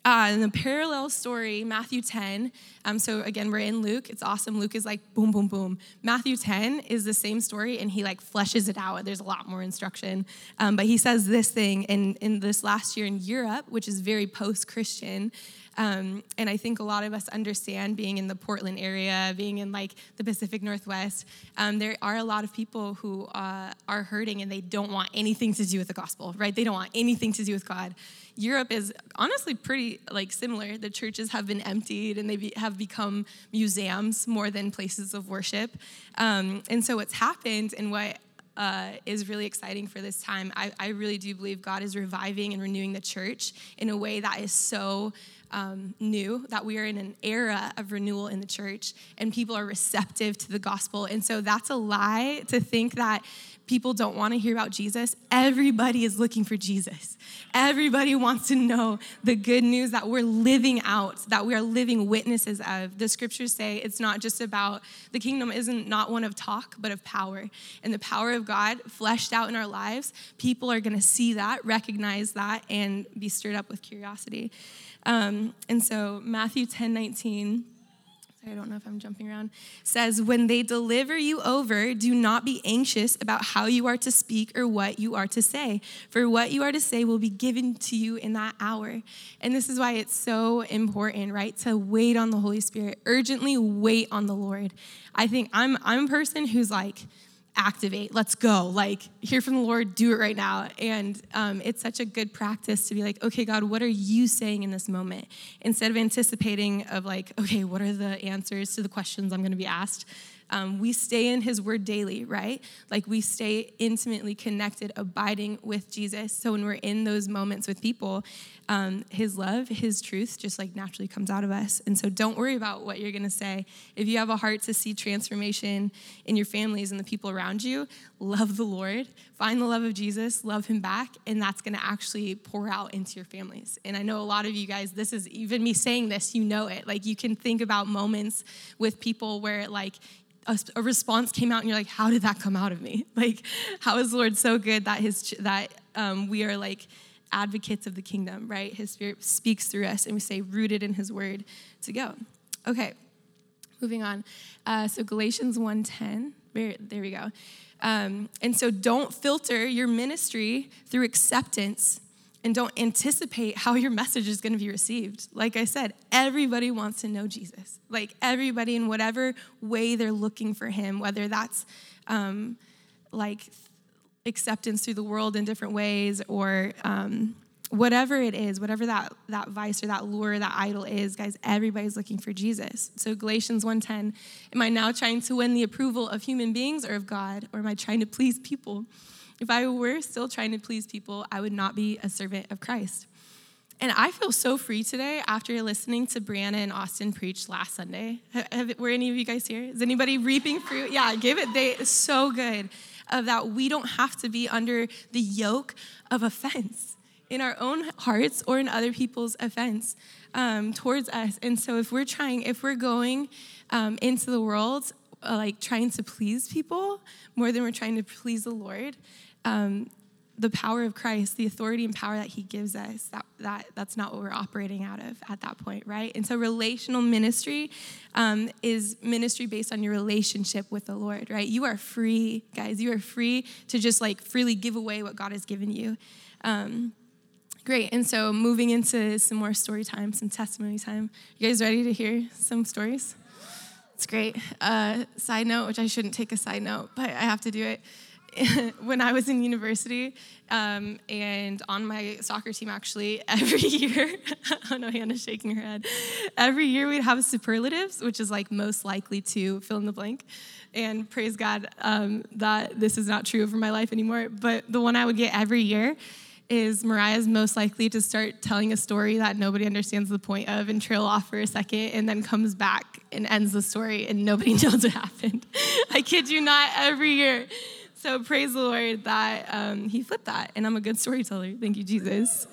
uh, 0.05 0.29
in 0.31 0.39
the 0.39 0.49
parallel 0.49 1.09
story, 1.09 1.63
Matthew 1.63 1.99
10, 1.99 2.51
um, 2.85 2.99
so 2.99 3.21
again, 3.23 3.49
we're 3.49 3.57
in 3.57 3.81
Luke. 3.81 4.11
It's 4.11 4.21
awesome. 4.21 4.59
Luke 4.59 4.75
is 4.75 4.85
like 4.85 4.99
boom, 5.15 5.31
boom, 5.31 5.47
boom. 5.47 5.79
Matthew 6.03 6.37
10 6.37 6.81
is 6.81 7.05
the 7.05 7.13
same 7.13 7.41
story, 7.41 7.79
and 7.79 7.89
he 7.89 8.03
like 8.03 8.21
fleshes 8.21 8.69
it 8.69 8.77
out. 8.77 9.03
There's 9.03 9.19
a 9.19 9.23
lot 9.23 9.49
more 9.49 9.63
instruction. 9.63 10.27
Um, 10.59 10.75
but 10.75 10.85
he 10.85 10.97
says 10.97 11.25
this 11.25 11.49
thing 11.49 11.83
in, 11.83 12.13
in 12.15 12.39
this 12.39 12.63
last 12.63 12.95
year 12.95 13.07
in 13.07 13.17
Europe, 13.17 13.65
which 13.69 13.87
is 13.87 13.99
very 13.99 14.27
post 14.27 14.67
Christian. 14.67 15.31
Um, 15.77 16.23
and 16.37 16.49
I 16.49 16.57
think 16.57 16.79
a 16.79 16.83
lot 16.83 17.03
of 17.03 17.13
us 17.13 17.27
understand 17.29 17.97
being 17.97 18.17
in 18.17 18.27
the 18.27 18.35
Portland 18.35 18.79
area, 18.79 19.33
being 19.35 19.57
in 19.57 19.71
like 19.71 19.91
the 20.17 20.23
Pacific 20.23 20.63
Northwest, 20.63 21.25
um, 21.57 21.79
there 21.79 21.97
are 22.01 22.15
a 22.17 22.23
lot 22.23 22.43
of 22.43 22.53
people 22.53 22.95
who 22.95 23.25
uh, 23.25 23.71
are 23.87 24.03
hurting 24.03 24.41
and 24.41 24.51
they 24.51 24.61
don't 24.61 24.91
want 24.91 25.09
anything 25.13 25.53
to 25.55 25.65
do 25.65 25.77
with 25.77 25.87
the 25.87 25.93
gospel, 25.93 26.33
right? 26.37 26.55
They 26.55 26.63
don't 26.63 26.73
want 26.73 26.91
anything 26.95 27.33
to 27.33 27.43
do 27.43 27.53
with 27.53 27.67
God. 27.67 27.93
Europe 28.37 28.71
is 28.71 28.93
honestly 29.15 29.55
pretty 29.55 29.99
like 30.11 30.31
similar. 30.31 30.77
The 30.77 30.89
churches 30.89 31.31
have 31.31 31.47
been 31.47 31.61
emptied 31.61 32.17
and 32.17 32.29
they 32.29 32.35
be, 32.35 32.53
have 32.57 32.77
become 32.77 33.25
museums 33.51 34.27
more 34.27 34.51
than 34.51 34.71
places 34.71 35.13
of 35.13 35.29
worship. 35.29 35.71
Um, 36.17 36.63
and 36.69 36.83
so 36.83 36.97
what's 36.97 37.13
happened 37.13 37.73
and 37.77 37.91
what 37.91 38.17
uh, 38.57 38.91
is 39.05 39.27
really 39.27 39.45
exciting 39.45 39.87
for 39.87 39.99
this 39.99 40.21
time. 40.21 40.51
I, 40.55 40.71
I, 40.79 40.87
really 40.89 41.17
do 41.17 41.35
believe 41.35 41.61
God 41.61 41.83
is 41.83 41.93
reviving 41.93 42.53
and 42.53 42.61
renewing 42.61 42.93
the 42.93 43.01
church 43.01 43.53
in 43.77 43.89
a 43.89 43.97
way 43.97 44.21
that 44.21 44.39
is 44.39 44.53
so 44.53 45.11
um, 45.51 45.93
new, 45.99 46.45
that 46.49 46.65
we 46.65 46.77
are 46.77 46.85
in 46.85 46.97
an 46.97 47.15
era 47.23 47.73
of 47.77 47.91
renewal 47.91 48.27
in 48.27 48.39
the 48.39 48.45
church 48.45 48.93
and 49.17 49.33
people 49.33 49.55
are 49.55 49.65
receptive 49.65 50.37
to 50.39 50.51
the 50.51 50.59
gospel. 50.59 51.05
And 51.05 51.23
so 51.23 51.41
that's 51.41 51.69
a 51.69 51.75
lie 51.75 52.43
to 52.47 52.59
think 52.59 52.95
that 52.95 53.23
people 53.67 53.93
don't 53.93 54.15
want 54.15 54.33
to 54.33 54.39
hear 54.39 54.53
about 54.53 54.69
Jesus. 54.69 55.15
Everybody 55.31 56.05
is 56.05 56.19
looking 56.19 56.43
for 56.43 56.55
Jesus. 56.55 57.17
Everybody 57.53 58.15
wants 58.15 58.47
to 58.49 58.55
know 58.55 58.99
the 59.23 59.35
good 59.35 59.63
news 59.63 59.91
that 59.91 60.07
we're 60.07 60.23
living 60.23 60.81
out, 60.83 61.17
that 61.29 61.45
we 61.45 61.55
are 61.55 61.61
living 61.61 62.07
witnesses 62.07 62.61
of. 62.67 62.97
The 62.97 63.07
scriptures 63.07 63.53
say 63.53 63.77
it's 63.77 63.99
not 63.99 64.19
just 64.19 64.41
about 64.41 64.81
the 65.11 65.19
kingdom 65.19 65.51
isn't 65.51 65.87
not 65.87 66.11
one 66.11 66.23
of 66.23 66.35
talk, 66.35 66.75
but 66.77 66.91
of 66.91 67.03
power. 67.03 67.49
And 67.83 67.93
the 67.93 67.99
power 67.99 68.33
of 68.33 68.45
God 68.45 68.81
fleshed 68.87 69.33
out 69.33 69.49
in 69.49 69.55
our 69.55 69.67
lives, 69.67 70.13
people 70.37 70.71
are 70.71 70.79
going 70.79 70.95
to 70.95 71.01
see 71.01 71.33
that, 71.33 71.63
recognize 71.65 72.33
that, 72.33 72.63
and 72.69 73.05
be 73.17 73.29
stirred 73.29 73.55
up 73.55 73.69
with 73.69 73.81
curiosity. 73.81 74.51
Um, 75.07 75.34
Um, 75.35 75.53
and 75.67 75.83
so 75.83 76.21
Matthew 76.23 76.65
10 76.65 76.93
19, 76.93 77.65
sorry, 78.41 78.53
I 78.53 78.55
don't 78.55 78.69
know 78.69 78.77
if 78.77 78.87
I'm 78.87 78.99
jumping 78.99 79.29
around, 79.29 79.49
says, 79.83 80.21
When 80.21 80.47
they 80.47 80.63
deliver 80.63 81.17
you 81.17 81.41
over, 81.41 81.93
do 81.93 82.13
not 82.13 82.45
be 82.45 82.61
anxious 82.63 83.17
about 83.19 83.43
how 83.43 83.65
you 83.65 83.87
are 83.87 83.97
to 83.97 84.11
speak 84.11 84.57
or 84.57 84.67
what 84.67 84.99
you 84.99 85.15
are 85.15 85.27
to 85.27 85.41
say, 85.41 85.81
for 86.09 86.29
what 86.29 86.51
you 86.51 86.63
are 86.63 86.71
to 86.71 86.79
say 86.79 87.03
will 87.03 87.19
be 87.19 87.29
given 87.29 87.75
to 87.75 87.97
you 87.97 88.15
in 88.15 88.33
that 88.33 88.55
hour. 88.59 89.01
And 89.41 89.53
this 89.53 89.69
is 89.69 89.77
why 89.77 89.93
it's 89.93 90.15
so 90.15 90.61
important, 90.61 91.33
right? 91.33 91.55
To 91.57 91.77
wait 91.77 92.15
on 92.15 92.29
the 92.29 92.37
Holy 92.37 92.61
Spirit, 92.61 92.99
urgently 93.05 93.57
wait 93.57 94.07
on 94.11 94.27
the 94.27 94.35
Lord. 94.35 94.73
I 95.13 95.27
think 95.27 95.49
I'm, 95.53 95.77
I'm 95.83 96.05
a 96.05 96.07
person 96.07 96.47
who's 96.47 96.71
like, 96.71 96.99
activate, 97.57 98.13
let's 98.13 98.35
go, 98.35 98.67
like 98.67 99.03
hear 99.21 99.41
from 99.41 99.55
the 99.55 99.61
Lord, 99.61 99.95
do 99.95 100.11
it 100.13 100.15
right 100.17 100.35
now. 100.35 100.67
And 100.79 101.21
um, 101.33 101.61
it's 101.63 101.81
such 101.81 101.99
a 101.99 102.05
good 102.05 102.33
practice 102.33 102.87
to 102.89 102.95
be 102.95 103.03
like, 103.03 103.23
okay, 103.23 103.45
God, 103.45 103.63
what 103.63 103.81
are 103.81 103.87
you 103.87 104.27
saying 104.27 104.63
in 104.63 104.71
this 104.71 104.89
moment? 104.89 105.27
Instead 105.61 105.91
of 105.91 105.97
anticipating 105.97 106.83
of 106.87 107.05
like, 107.05 107.31
okay, 107.39 107.63
what 107.63 107.81
are 107.81 107.93
the 107.93 108.23
answers 108.23 108.75
to 108.75 108.81
the 108.81 108.89
questions 108.89 109.31
I'm 109.31 109.41
going 109.41 109.51
to 109.51 109.57
be 109.57 109.65
asked? 109.65 110.05
Um, 110.49 110.79
we 110.79 110.93
stay 110.93 111.27
in 111.27 111.41
his 111.41 111.61
word 111.61 111.85
daily, 111.85 112.23
right? 112.25 112.61
Like 112.91 113.07
we 113.07 113.21
stay 113.21 113.73
intimately 113.79 114.35
connected, 114.35 114.91
abiding 114.95 115.59
with 115.63 115.91
Jesus. 115.91 116.31
So 116.33 116.51
when 116.51 116.63
we're 116.63 116.73
in 116.73 117.03
those 117.03 117.27
moments 117.27 117.67
with 117.67 117.81
people, 117.81 118.23
um, 118.67 119.05
his 119.09 119.37
love, 119.37 119.67
his 119.67 120.01
truth 120.01 120.37
just 120.39 120.57
like 120.57 120.75
naturally 120.75 121.07
comes 121.07 121.29
out 121.29 121.43
of 121.43 121.51
us. 121.51 121.81
And 121.85 121.97
so 121.97 122.09
don't 122.09 122.37
worry 122.37 122.55
about 122.55 122.83
what 122.83 122.99
you're 122.99 123.11
going 123.11 123.23
to 123.23 123.29
say. 123.29 123.65
If 123.95 124.07
you 124.07 124.17
have 124.17 124.29
a 124.29 124.37
heart 124.37 124.61
to 124.63 124.73
see 124.73 124.93
transformation 124.93 125.91
in 126.25 126.35
your 126.35 126.45
families 126.45 126.91
and 126.91 126.99
the 126.99 127.03
people 127.03 127.29
around 127.29 127.63
you, 127.63 127.87
love 128.19 128.57
the 128.57 128.63
Lord, 128.63 129.07
find 129.35 129.61
the 129.61 129.65
love 129.65 129.83
of 129.83 129.93
Jesus, 129.93 130.43
love 130.43 130.65
him 130.65 130.79
back, 130.79 131.15
and 131.27 131.41
that's 131.41 131.61
going 131.61 131.75
to 131.75 131.83
actually 131.83 132.35
pour 132.35 132.67
out 132.67 132.93
into 132.93 133.15
your 133.15 133.25
families. 133.25 133.77
And 133.85 133.95
I 133.95 134.01
know 134.01 134.19
a 134.19 134.23
lot 134.23 134.45
of 134.45 134.51
you 134.51 134.65
guys, 134.65 134.91
this 134.91 135.13
is 135.13 135.27
even 135.29 135.63
me 135.63 135.73
saying 135.73 136.09
this, 136.09 136.33
you 136.33 136.43
know 136.43 136.67
it. 136.67 136.87
Like 136.87 137.05
you 137.05 137.15
can 137.15 137.35
think 137.35 137.61
about 137.61 137.87
moments 137.87 138.43
with 138.79 138.99
people 138.99 139.41
where 139.41 139.67
like 139.67 139.95
a, 140.47 140.59
a, 140.75 140.81
response 140.81 141.31
came 141.31 141.51
out 141.51 141.61
and 141.61 141.69
you're 141.69 141.77
like 141.77 141.87
how 141.87 142.09
did 142.09 142.21
that 142.21 142.39
come 142.39 142.55
out 142.55 142.71
of 142.71 142.81
me? 142.81 143.05
Like 143.15 143.41
how 143.79 143.97
is 143.97 144.11
the 144.11 144.17
lord 144.17 144.37
so 144.37 144.57
good 144.57 144.85
that 144.85 144.99
his 144.99 145.35
that 145.39 145.69
um, 145.95 146.27
we 146.27 146.43
are 146.43 146.57
like 146.57 146.87
advocates 147.31 147.87
of 147.87 147.95
the 147.95 148.01
kingdom 148.01 148.47
right? 148.47 148.73
His 148.73 148.91
spirit 148.91 149.23
speaks 149.23 149.67
through 149.67 149.85
us 149.85 150.05
and 150.05 150.13
we 150.13 150.19
say 150.19 150.41
rooted 150.41 150.83
in 150.83 150.93
his 150.93 151.11
word 151.11 151.43
to 151.81 151.93
go. 151.93 152.13
Okay 152.67 152.93
moving 153.81 154.03
on. 154.03 154.23
Uh, 154.65 154.87
so 154.87 155.03
galatians 155.03 155.57
1.10 155.57 156.31
there, 156.55 156.75
there 156.79 157.01
we 157.01 157.11
go. 157.11 157.31
Um, 157.81 158.29
and 158.41 158.57
so 158.57 158.71
don't 158.71 159.13
filter 159.13 159.67
your 159.67 159.87
ministry 159.87 160.69
through 160.87 161.03
acceptance 161.03 161.99
and 162.45 162.53
don't 162.53 162.71
anticipate 162.77 163.57
how 163.57 163.73
your 163.73 163.89
message 163.89 164.27
is 164.27 164.39
going 164.39 164.53
to 164.53 164.59
be 164.59 164.69
received. 164.69 165.27
Like 165.33 165.57
I 165.57 165.65
said, 165.65 165.95
everybody 166.11 166.69
wants 166.69 167.01
to 167.01 167.07
know 167.07 167.25
Jesus. 167.25 167.79
Like 167.89 168.13
everybody, 168.21 168.75
in 168.75 168.87
whatever 168.87 169.33
way 169.63 169.95
they're 169.95 170.11
looking 170.11 170.53
for 170.53 170.69
him, 170.69 170.99
whether 170.99 171.27
that's 171.27 171.65
um, 172.05 172.57
like 173.11 173.49
acceptance 174.27 174.85
through 174.85 174.93
the 174.93 175.03
world 175.03 175.35
in 175.35 175.43
different 175.43 175.73
ways 175.73 176.21
or 176.27 176.73
um, 176.83 177.35
whatever 177.71 178.21
it 178.21 178.35
is, 178.35 178.59
whatever 178.59 178.85
that, 178.85 179.11
that 179.29 179.49
vice 179.49 179.83
or 179.83 179.87
that 179.87 180.05
lure, 180.05 180.37
that 180.37 180.53
idol 180.55 180.83
is, 180.83 181.15
guys, 181.15 181.39
everybody's 181.43 181.97
looking 181.97 182.19
for 182.19 182.31
Jesus. 182.31 182.91
So 182.95 183.15
Galatians 183.15 183.65
1.10, 183.65 184.13
am 184.53 184.61
I 184.61 184.69
now 184.69 184.91
trying 184.91 185.21
to 185.21 185.37
win 185.37 185.55
the 185.55 185.63
approval 185.63 186.07
of 186.07 186.21
human 186.21 186.53
beings 186.53 186.85
or 186.85 186.93
of 186.93 187.07
God? 187.07 187.49
Or 187.53 187.59
am 187.59 187.65
I 187.65 187.73
trying 187.73 188.01
to 188.01 188.05
please 188.05 188.37
people? 188.37 188.85
If 189.39 189.49
I 189.49 189.67
were 189.67 190.01
still 190.01 190.29
trying 190.29 190.51
to 190.51 190.59
please 190.59 190.87
people, 190.87 191.25
I 191.31 191.41
would 191.41 191.53
not 191.53 191.75
be 191.75 191.99
a 192.01 192.09
servant 192.09 192.47
of 192.51 192.59
Christ. 192.59 193.07
And 193.81 193.91
I 193.91 194.11
feel 194.11 194.31
so 194.31 194.57
free 194.57 194.83
today 194.83 195.21
after 195.27 195.61
listening 195.61 196.07
to 196.07 196.21
Brianna 196.21 196.55
and 196.55 196.71
Austin 196.71 197.11
preach 197.11 197.49
last 197.49 197.75
Sunday. 197.75 198.21
Have, 198.51 198.79
were 198.79 198.89
any 198.89 199.09
of 199.09 199.17
you 199.17 199.25
guys 199.25 199.45
here? 199.45 199.63
Is 199.63 199.81
anybody 199.81 200.17
reaping 200.17 200.61
fruit? 200.61 200.91
Yeah, 200.91 201.13
give 201.15 201.37
it. 201.37 201.53
They 201.53 201.75
so 201.83 202.31
good 202.31 202.69
of 203.11 203.25
that 203.25 203.49
we 203.49 203.67
don't 203.67 203.87
have 203.87 204.15
to 204.21 204.29
be 204.29 204.47
under 204.47 204.87
the 205.11 205.19
yoke 205.19 205.75
of 206.09 206.23
offense 206.23 206.95
in 207.29 207.41
our 207.41 207.57
own 207.59 207.89
hearts 207.97 208.43
or 208.47 208.59
in 208.59 208.69
other 208.69 208.93
people's 208.93 209.35
offense 209.39 209.95
um, 210.33 210.73
towards 210.73 211.09
us. 211.09 211.37
And 211.41 211.59
so 211.59 211.77
if 211.77 211.91
we're 211.91 212.05
trying, 212.05 212.43
if 212.43 212.63
we're 212.63 212.75
going 212.75 213.27
um, 213.71 213.97
into 214.01 214.31
the 214.31 214.39
world 214.39 214.93
uh, 215.23 215.35
like 215.35 215.59
trying 215.59 215.89
to 215.89 216.03
please 216.03 216.47
people 216.47 217.01
more 217.35 217.51
than 217.51 217.63
we're 217.63 217.71
trying 217.71 217.95
to 217.95 218.03
please 218.03 218.43
the 218.43 218.51
Lord, 218.51 218.95
um, 219.45 219.89
the 220.37 220.49
power 220.49 220.83
of 220.83 220.93
Christ, 220.93 221.37
the 221.37 221.45
authority 221.45 221.85
and 221.85 221.95
power 221.95 222.17
that 222.17 222.27
He 222.27 222.41
gives 222.41 222.75
us, 222.75 223.03
that, 223.13 223.25
that 223.39 223.65
that's 223.73 223.95
not 223.95 224.13
what 224.13 224.21
we're 224.21 224.33
operating 224.33 224.83
out 224.83 224.99
of 224.99 225.17
at 225.29 225.41
that 225.41 225.57
point, 225.57 225.83
right? 225.85 226.11
And 226.13 226.27
so, 226.27 226.35
relational 226.35 227.01
ministry 227.01 227.71
um, 228.15 228.49
is 228.61 228.97
ministry 229.01 229.45
based 229.45 229.71
on 229.71 229.81
your 229.81 229.93
relationship 229.93 230.65
with 230.69 230.85
the 230.85 230.95
Lord, 230.95 231.29
right? 231.29 231.47
You 231.47 231.63
are 231.63 231.77
free, 231.77 232.43
guys. 232.55 232.81
You 232.81 232.91
are 232.91 232.99
free 232.99 233.45
to 233.69 233.79
just 233.79 234.01
like 234.01 234.21
freely 234.21 234.55
give 234.55 234.75
away 234.75 235.03
what 235.03 235.15
God 235.15 235.31
has 235.31 235.45
given 235.45 235.71
you. 235.71 235.95
Um, 236.43 236.93
great. 237.63 237.93
And 237.93 238.05
so 238.05 238.33
moving 238.33 238.69
into 238.69 239.17
some 239.19 239.37
more 239.37 239.53
story 239.53 239.83
time, 239.83 240.11
some 240.11 240.29
testimony 240.29 240.79
time. 240.79 241.09
You 241.37 241.47
guys 241.47 241.61
ready 241.61 241.83
to 241.83 241.93
hear 241.93 242.27
some 242.33 242.65
stories? 242.65 243.15
It's 243.93 244.05
great. 244.05 244.35
Uh, 244.59 245.05
side 245.15 245.47
note, 245.47 245.67
which 245.67 245.79
I 245.79 245.87
shouldn't 245.87 246.13
take 246.13 246.33
a 246.33 246.37
side 246.37 246.61
note, 246.61 246.89
but 246.97 247.09
I 247.09 247.13
have 247.21 247.39
to 247.41 247.51
do 247.51 247.63
it. 247.63 247.79
when 248.83 249.01
I 249.01 249.13
was 249.13 249.29
in 249.29 249.43
university 249.43 250.15
um, 250.49 250.99
and 251.09 251.61
on 251.69 251.85
my 251.85 252.17
soccer 252.21 252.51
team, 252.51 252.69
actually, 252.69 253.21
every 253.27 253.59
year, 253.59 254.15
oh 254.71 254.77
no, 254.77 254.91
Hannah's 254.91 255.23
shaking 255.23 255.55
her 255.55 255.61
head. 255.61 255.85
Every 256.37 256.65
year 256.65 256.87
we'd 256.87 257.03
have 257.03 257.23
superlatives, 257.23 258.01
which 258.01 258.19
is 258.19 258.29
like 258.29 258.51
most 258.51 258.85
likely 258.85 259.21
to 259.21 259.61
fill 259.61 259.77
in 259.77 259.85
the 259.85 259.93
blank. 259.93 260.25
And 260.73 261.09
praise 261.09 261.37
God 261.37 261.67
um, 261.79 262.23
that 262.33 262.79
this 262.79 262.97
is 262.97 263.07
not 263.07 263.25
true 263.25 263.47
for 263.47 263.57
my 263.57 263.71
life 263.71 263.93
anymore. 263.93 264.27
But 264.29 264.65
the 264.67 264.81
one 264.81 264.95
I 264.95 265.05
would 265.05 265.17
get 265.17 265.33
every 265.33 265.61
year 265.61 265.95
is 266.49 266.83
Mariah's 266.83 267.27
most 267.27 267.55
likely 267.55 267.89
to 267.89 268.01
start 268.01 268.41
telling 268.41 268.71
a 268.71 268.77
story 268.77 269.17
that 269.17 269.35
nobody 269.37 269.65
understands 269.65 270.09
the 270.09 270.19
point 270.19 270.47
of 270.47 270.69
and 270.69 270.81
trail 270.81 271.03
off 271.03 271.29
for 271.29 271.39
a 271.39 271.47
second 271.47 271.89
and 271.89 272.07
then 272.07 272.21
comes 272.21 272.53
back 272.53 272.99
and 273.11 273.25
ends 273.25 273.51
the 273.51 273.61
story 273.61 274.07
and 274.07 274.23
nobody 274.23 274.53
knows 274.53 274.83
what 274.83 274.91
happened. 274.91 275.45
I 275.91 276.01
kid 276.01 276.29
you 276.29 276.41
not, 276.41 276.69
every 276.77 277.11
year. 277.13 277.47
So 278.05 278.19
praise 278.19 278.53
the 278.53 278.61
Lord 278.61 279.05
that 279.05 279.47
um, 279.49 279.89
he 279.89 280.03
flipped 280.03 280.25
that, 280.25 280.51
and 280.55 280.67
I'm 280.67 280.75
a 280.75 280.79
good 280.79 280.99
storyteller. 280.99 281.53
Thank 281.59 281.75
you, 281.75 281.83
Jesus. 281.83 282.45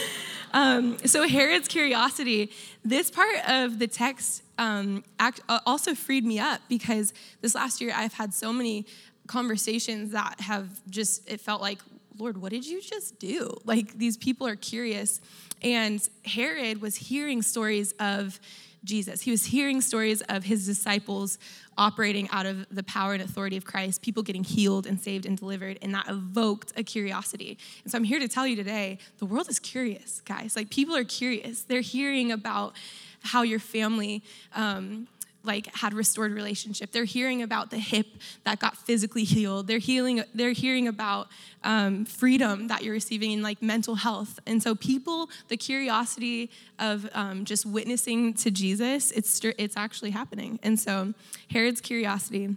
um, 0.54 0.96
so 1.04 1.28
Herod's 1.28 1.68
curiosity, 1.68 2.50
this 2.82 3.10
part 3.10 3.46
of 3.46 3.78
the 3.78 3.88
text 3.88 4.42
um, 4.56 5.04
act, 5.20 5.42
uh, 5.50 5.60
also 5.66 5.94
freed 5.94 6.24
me 6.24 6.38
up 6.38 6.62
because 6.70 7.12
this 7.42 7.54
last 7.54 7.82
year 7.82 7.92
I've 7.94 8.14
had 8.14 8.32
so 8.32 8.54
many 8.54 8.86
conversations 9.26 10.12
that 10.12 10.40
have 10.40 10.80
just 10.88 11.30
it 11.30 11.42
felt 11.42 11.60
like 11.60 11.80
Lord, 12.16 12.40
what 12.40 12.50
did 12.50 12.66
you 12.66 12.80
just 12.80 13.18
do? 13.18 13.54
Like 13.66 13.98
these 13.98 14.16
people 14.16 14.46
are 14.46 14.56
curious. 14.56 15.20
And 15.60 16.00
Herod 16.24 16.80
was 16.80 16.96
hearing 16.96 17.42
stories 17.42 17.92
of 18.00 18.40
Jesus. 18.82 19.20
He 19.20 19.30
was 19.30 19.44
hearing 19.44 19.82
stories 19.82 20.22
of 20.22 20.44
his 20.44 20.64
disciples 20.64 21.38
operating 21.78 22.28
out 22.30 22.46
of 22.46 22.66
the 22.70 22.82
power 22.82 23.12
and 23.12 23.22
authority 23.22 23.56
of 23.56 23.64
Christ, 23.64 24.02
people 24.02 24.22
getting 24.22 24.44
healed 24.44 24.86
and 24.86 25.00
saved 25.00 25.26
and 25.26 25.36
delivered, 25.36 25.78
and 25.82 25.94
that 25.94 26.08
evoked 26.08 26.72
a 26.76 26.82
curiosity. 26.82 27.58
And 27.82 27.92
so 27.92 27.98
I'm 27.98 28.04
here 28.04 28.18
to 28.18 28.28
tell 28.28 28.46
you 28.46 28.56
today 28.56 28.98
the 29.18 29.26
world 29.26 29.48
is 29.48 29.58
curious, 29.58 30.20
guys. 30.24 30.56
Like 30.56 30.70
people 30.70 30.96
are 30.96 31.04
curious. 31.04 31.62
They're 31.62 31.80
hearing 31.80 32.32
about 32.32 32.74
how 33.22 33.42
your 33.42 33.58
family 33.58 34.22
um, 34.54 35.08
like 35.46 35.74
had 35.76 35.94
restored 35.94 36.32
relationship. 36.32 36.92
They're 36.92 37.04
hearing 37.04 37.42
about 37.42 37.70
the 37.70 37.78
hip 37.78 38.06
that 38.44 38.58
got 38.58 38.76
physically 38.76 39.24
healed. 39.24 39.66
They're 39.66 39.78
healing. 39.78 40.22
They're 40.34 40.52
hearing 40.52 40.88
about 40.88 41.28
um, 41.64 42.04
freedom 42.04 42.68
that 42.68 42.82
you're 42.82 42.94
receiving 42.94 43.32
in 43.32 43.42
like 43.42 43.62
mental 43.62 43.94
health. 43.94 44.38
And 44.46 44.62
so 44.62 44.74
people, 44.74 45.30
the 45.48 45.56
curiosity 45.56 46.50
of 46.78 47.08
um, 47.14 47.44
just 47.44 47.66
witnessing 47.66 48.34
to 48.34 48.50
Jesus, 48.50 49.10
it's 49.12 49.40
it's 49.58 49.76
actually 49.76 50.10
happening. 50.10 50.58
And 50.62 50.78
so 50.78 51.14
Herod's 51.50 51.80
curiosity. 51.80 52.56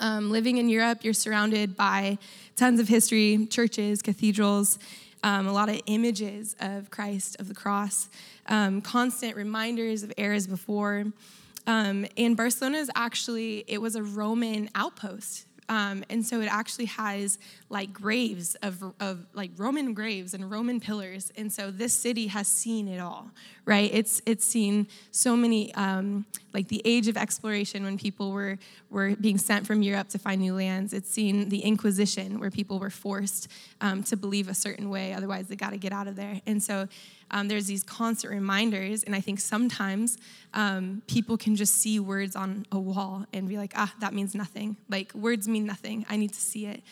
Um, 0.00 0.30
living 0.30 0.58
in 0.58 0.68
Europe, 0.68 0.98
you're 1.02 1.12
surrounded 1.12 1.76
by 1.76 2.18
tons 2.54 2.78
of 2.78 2.88
history, 2.88 3.46
churches, 3.50 4.00
cathedrals. 4.00 4.78
Um, 5.24 5.48
a 5.48 5.52
lot 5.52 5.68
of 5.68 5.80
images 5.86 6.54
of 6.60 6.90
Christ, 6.90 7.36
of 7.40 7.48
the 7.48 7.54
cross, 7.54 8.08
um, 8.46 8.80
constant 8.80 9.34
reminders 9.34 10.04
of 10.04 10.12
eras 10.16 10.46
before. 10.46 11.06
Um, 11.68 12.06
and 12.16 12.34
Barcelona 12.36 12.78
is 12.78 12.90
actually, 12.96 13.62
it 13.68 13.80
was 13.80 13.94
a 13.94 14.02
Roman 14.02 14.70
outpost. 14.74 15.44
Um, 15.68 16.02
and 16.08 16.24
so 16.24 16.40
it 16.40 16.48
actually 16.50 16.86
has 16.86 17.38
like 17.68 17.92
graves 17.92 18.54
of, 18.62 18.82
of 19.00 19.26
like 19.34 19.50
Roman 19.58 19.92
graves 19.92 20.32
and 20.32 20.50
Roman 20.50 20.80
pillars. 20.80 21.30
And 21.36 21.52
so 21.52 21.70
this 21.70 21.92
city 21.92 22.28
has 22.28 22.48
seen 22.48 22.88
it 22.88 23.00
all, 23.00 23.30
right? 23.66 23.90
It's 23.92 24.22
it's 24.24 24.46
seen 24.46 24.86
so 25.10 25.36
many 25.36 25.74
um, 25.74 26.24
like 26.54 26.68
the 26.68 26.80
age 26.86 27.06
of 27.06 27.18
exploration 27.18 27.84
when 27.84 27.98
people 27.98 28.32
were 28.32 28.56
were 28.88 29.14
being 29.16 29.36
sent 29.36 29.66
from 29.66 29.82
Europe 29.82 30.08
to 30.08 30.18
find 30.18 30.40
new 30.40 30.54
lands. 30.54 30.94
It's 30.94 31.10
seen 31.10 31.50
the 31.50 31.58
Inquisition 31.58 32.40
where 32.40 32.50
people 32.50 32.78
were 32.78 32.88
forced 32.88 33.48
um, 33.82 34.02
to 34.04 34.16
believe 34.16 34.48
a 34.48 34.54
certain 34.54 34.88
way, 34.88 35.12
otherwise 35.12 35.48
they 35.48 35.56
got 35.56 35.70
to 35.72 35.78
get 35.78 35.92
out 35.92 36.08
of 36.08 36.16
there. 36.16 36.40
And 36.46 36.62
so 36.62 36.88
um, 37.30 37.48
there's 37.48 37.66
these 37.66 37.82
constant 37.82 38.32
reminders, 38.32 39.02
and 39.02 39.14
I 39.14 39.20
think 39.20 39.40
sometimes 39.40 40.18
um, 40.54 41.02
people 41.06 41.36
can 41.36 41.56
just 41.56 41.74
see 41.74 42.00
words 42.00 42.34
on 42.34 42.66
a 42.72 42.78
wall 42.78 43.26
and 43.32 43.48
be 43.48 43.56
like, 43.56 43.72
ah, 43.76 43.92
that 44.00 44.14
means 44.14 44.34
nothing. 44.34 44.76
Like, 44.88 45.14
words 45.14 45.46
mean 45.46 45.66
nothing. 45.66 46.06
I 46.08 46.16
need 46.16 46.32
to 46.32 46.40
see 46.40 46.66
it. 46.66 46.82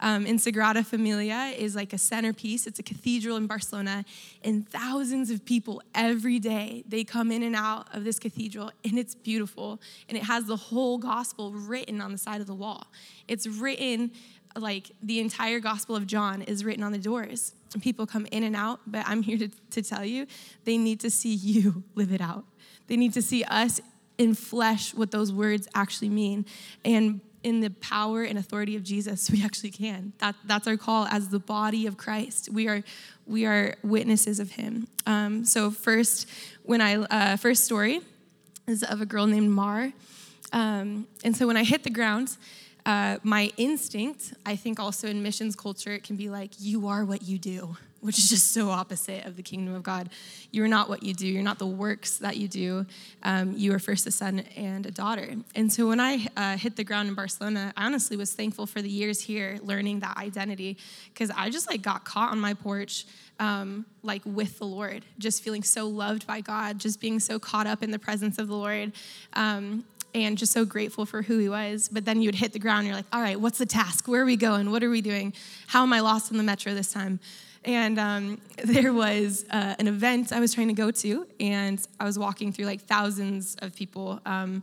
Um, 0.00 0.26
and 0.26 0.38
Sagrada 0.38 0.84
Familia 0.84 1.54
is 1.56 1.74
like 1.74 1.92
a 1.94 1.98
centerpiece. 1.98 2.66
It's 2.66 2.78
a 2.78 2.82
cathedral 2.82 3.36
in 3.36 3.46
Barcelona, 3.46 4.04
and 4.44 4.68
thousands 4.68 5.30
of 5.30 5.44
people 5.44 5.82
every 5.94 6.38
day 6.38 6.84
they 6.86 7.02
come 7.02 7.32
in 7.32 7.42
and 7.42 7.56
out 7.56 7.94
of 7.94 8.04
this 8.04 8.18
cathedral, 8.18 8.70
and 8.84 8.98
it's 8.98 9.14
beautiful. 9.14 9.80
And 10.08 10.18
it 10.18 10.24
has 10.24 10.44
the 10.44 10.56
whole 10.56 10.98
gospel 10.98 11.52
written 11.52 12.00
on 12.02 12.12
the 12.12 12.18
side 12.18 12.42
of 12.42 12.46
the 12.46 12.54
wall. 12.54 12.88
It's 13.26 13.46
written 13.46 14.10
like 14.56 14.90
the 15.02 15.20
entire 15.20 15.60
Gospel 15.60 15.96
of 15.96 16.06
John 16.06 16.42
is 16.42 16.64
written 16.64 16.82
on 16.82 16.92
the 16.92 16.98
doors. 16.98 17.52
People 17.80 18.06
come 18.06 18.26
in 18.32 18.42
and 18.42 18.56
out, 18.56 18.80
but 18.86 19.06
I'm 19.06 19.22
here 19.22 19.38
to, 19.38 19.48
to 19.70 19.82
tell 19.82 20.04
you 20.04 20.26
they 20.64 20.78
need 20.78 21.00
to 21.00 21.10
see 21.10 21.34
you 21.34 21.84
live 21.94 22.12
it 22.12 22.20
out. 22.20 22.44
They 22.86 22.96
need 22.96 23.12
to 23.14 23.22
see 23.22 23.44
us 23.44 23.80
in 24.18 24.34
flesh 24.34 24.94
what 24.94 25.10
those 25.10 25.32
words 25.32 25.68
actually 25.74 26.08
mean. 26.08 26.46
And 26.84 27.20
in 27.42 27.60
the 27.60 27.70
power 27.70 28.24
and 28.24 28.38
authority 28.38 28.76
of 28.76 28.82
Jesus, 28.82 29.30
we 29.30 29.44
actually 29.44 29.70
can. 29.70 30.12
That, 30.18 30.34
that's 30.44 30.66
our 30.66 30.76
call 30.76 31.06
as 31.06 31.28
the 31.28 31.38
body 31.38 31.86
of 31.86 31.96
Christ. 31.96 32.48
We 32.52 32.66
are, 32.68 32.82
we 33.26 33.46
are 33.46 33.74
witnesses 33.82 34.40
of 34.40 34.52
Him. 34.52 34.88
Um, 35.06 35.44
so 35.44 35.70
first, 35.70 36.28
when 36.64 36.80
I 36.80 36.96
uh, 36.96 37.36
first 37.36 37.64
story 37.64 38.00
is 38.66 38.82
of 38.82 39.00
a 39.00 39.06
girl 39.06 39.26
named 39.26 39.50
Mar, 39.50 39.92
um, 40.52 41.06
and 41.22 41.36
so 41.36 41.46
when 41.46 41.56
I 41.56 41.64
hit 41.64 41.84
the 41.84 41.90
ground, 41.90 42.36
uh, 42.86 43.18
my 43.24 43.52
instinct, 43.56 44.32
I 44.46 44.54
think 44.54 44.78
also 44.78 45.08
in 45.08 45.20
missions 45.20 45.56
culture, 45.56 45.92
it 45.92 46.04
can 46.04 46.14
be 46.14 46.30
like, 46.30 46.52
you 46.60 46.86
are 46.86 47.04
what 47.04 47.22
you 47.22 47.36
do, 47.36 47.76
which 48.00 48.16
is 48.16 48.28
just 48.30 48.52
so 48.52 48.70
opposite 48.70 49.26
of 49.26 49.34
the 49.34 49.42
kingdom 49.42 49.74
of 49.74 49.82
God. 49.82 50.08
You're 50.52 50.68
not 50.68 50.88
what 50.88 51.02
you 51.02 51.12
do, 51.12 51.26
you're 51.26 51.42
not 51.42 51.58
the 51.58 51.66
works 51.66 52.18
that 52.18 52.36
you 52.36 52.46
do. 52.46 52.86
Um, 53.24 53.54
you 53.56 53.74
are 53.74 53.80
first 53.80 54.06
a 54.06 54.12
son 54.12 54.44
and 54.54 54.86
a 54.86 54.92
daughter. 54.92 55.34
And 55.56 55.72
so 55.72 55.88
when 55.88 55.98
I 55.98 56.28
uh, 56.36 56.56
hit 56.56 56.76
the 56.76 56.84
ground 56.84 57.08
in 57.08 57.16
Barcelona, 57.16 57.72
I 57.76 57.86
honestly 57.86 58.16
was 58.16 58.32
thankful 58.32 58.66
for 58.66 58.80
the 58.80 58.88
years 58.88 59.20
here 59.20 59.58
learning 59.64 59.98
that 60.00 60.16
identity 60.16 60.76
because 61.12 61.32
I 61.36 61.50
just 61.50 61.68
like 61.68 61.82
got 61.82 62.04
caught 62.04 62.30
on 62.30 62.38
my 62.38 62.54
porch. 62.54 63.04
Um, 63.38 63.84
like 64.02 64.22
with 64.24 64.58
the 64.58 64.64
Lord, 64.64 65.04
just 65.18 65.42
feeling 65.42 65.62
so 65.62 65.86
loved 65.86 66.26
by 66.26 66.40
God, 66.40 66.78
just 66.78 67.02
being 67.02 67.20
so 67.20 67.38
caught 67.38 67.66
up 67.66 67.82
in 67.82 67.90
the 67.90 67.98
presence 67.98 68.38
of 68.38 68.48
the 68.48 68.56
Lord. 68.56 68.92
Um, 69.34 69.84
and 70.24 70.38
just 70.38 70.52
so 70.52 70.64
grateful 70.64 71.06
for 71.06 71.22
who 71.22 71.38
he 71.38 71.48
was. 71.48 71.88
But 71.88 72.04
then 72.04 72.20
you 72.20 72.28
would 72.28 72.34
hit 72.34 72.52
the 72.52 72.58
ground, 72.58 72.86
you're 72.86 72.96
like, 72.96 73.06
all 73.12 73.20
right, 73.20 73.38
what's 73.38 73.58
the 73.58 73.66
task? 73.66 74.08
Where 74.08 74.22
are 74.22 74.24
we 74.24 74.36
going? 74.36 74.70
What 74.70 74.82
are 74.82 74.90
we 74.90 75.00
doing? 75.00 75.32
How 75.66 75.82
am 75.82 75.92
I 75.92 76.00
lost 76.00 76.30
in 76.30 76.36
the 76.36 76.42
metro 76.42 76.74
this 76.74 76.92
time? 76.92 77.20
And 77.64 77.98
um, 77.98 78.40
there 78.64 78.92
was 78.92 79.44
uh, 79.50 79.74
an 79.78 79.88
event 79.88 80.32
I 80.32 80.40
was 80.40 80.54
trying 80.54 80.68
to 80.68 80.74
go 80.74 80.90
to, 80.90 81.26
and 81.40 81.84
I 82.00 82.04
was 82.04 82.18
walking 82.18 82.52
through 82.52 82.66
like 82.66 82.82
thousands 82.82 83.56
of 83.60 83.74
people. 83.74 84.20
Um, 84.24 84.62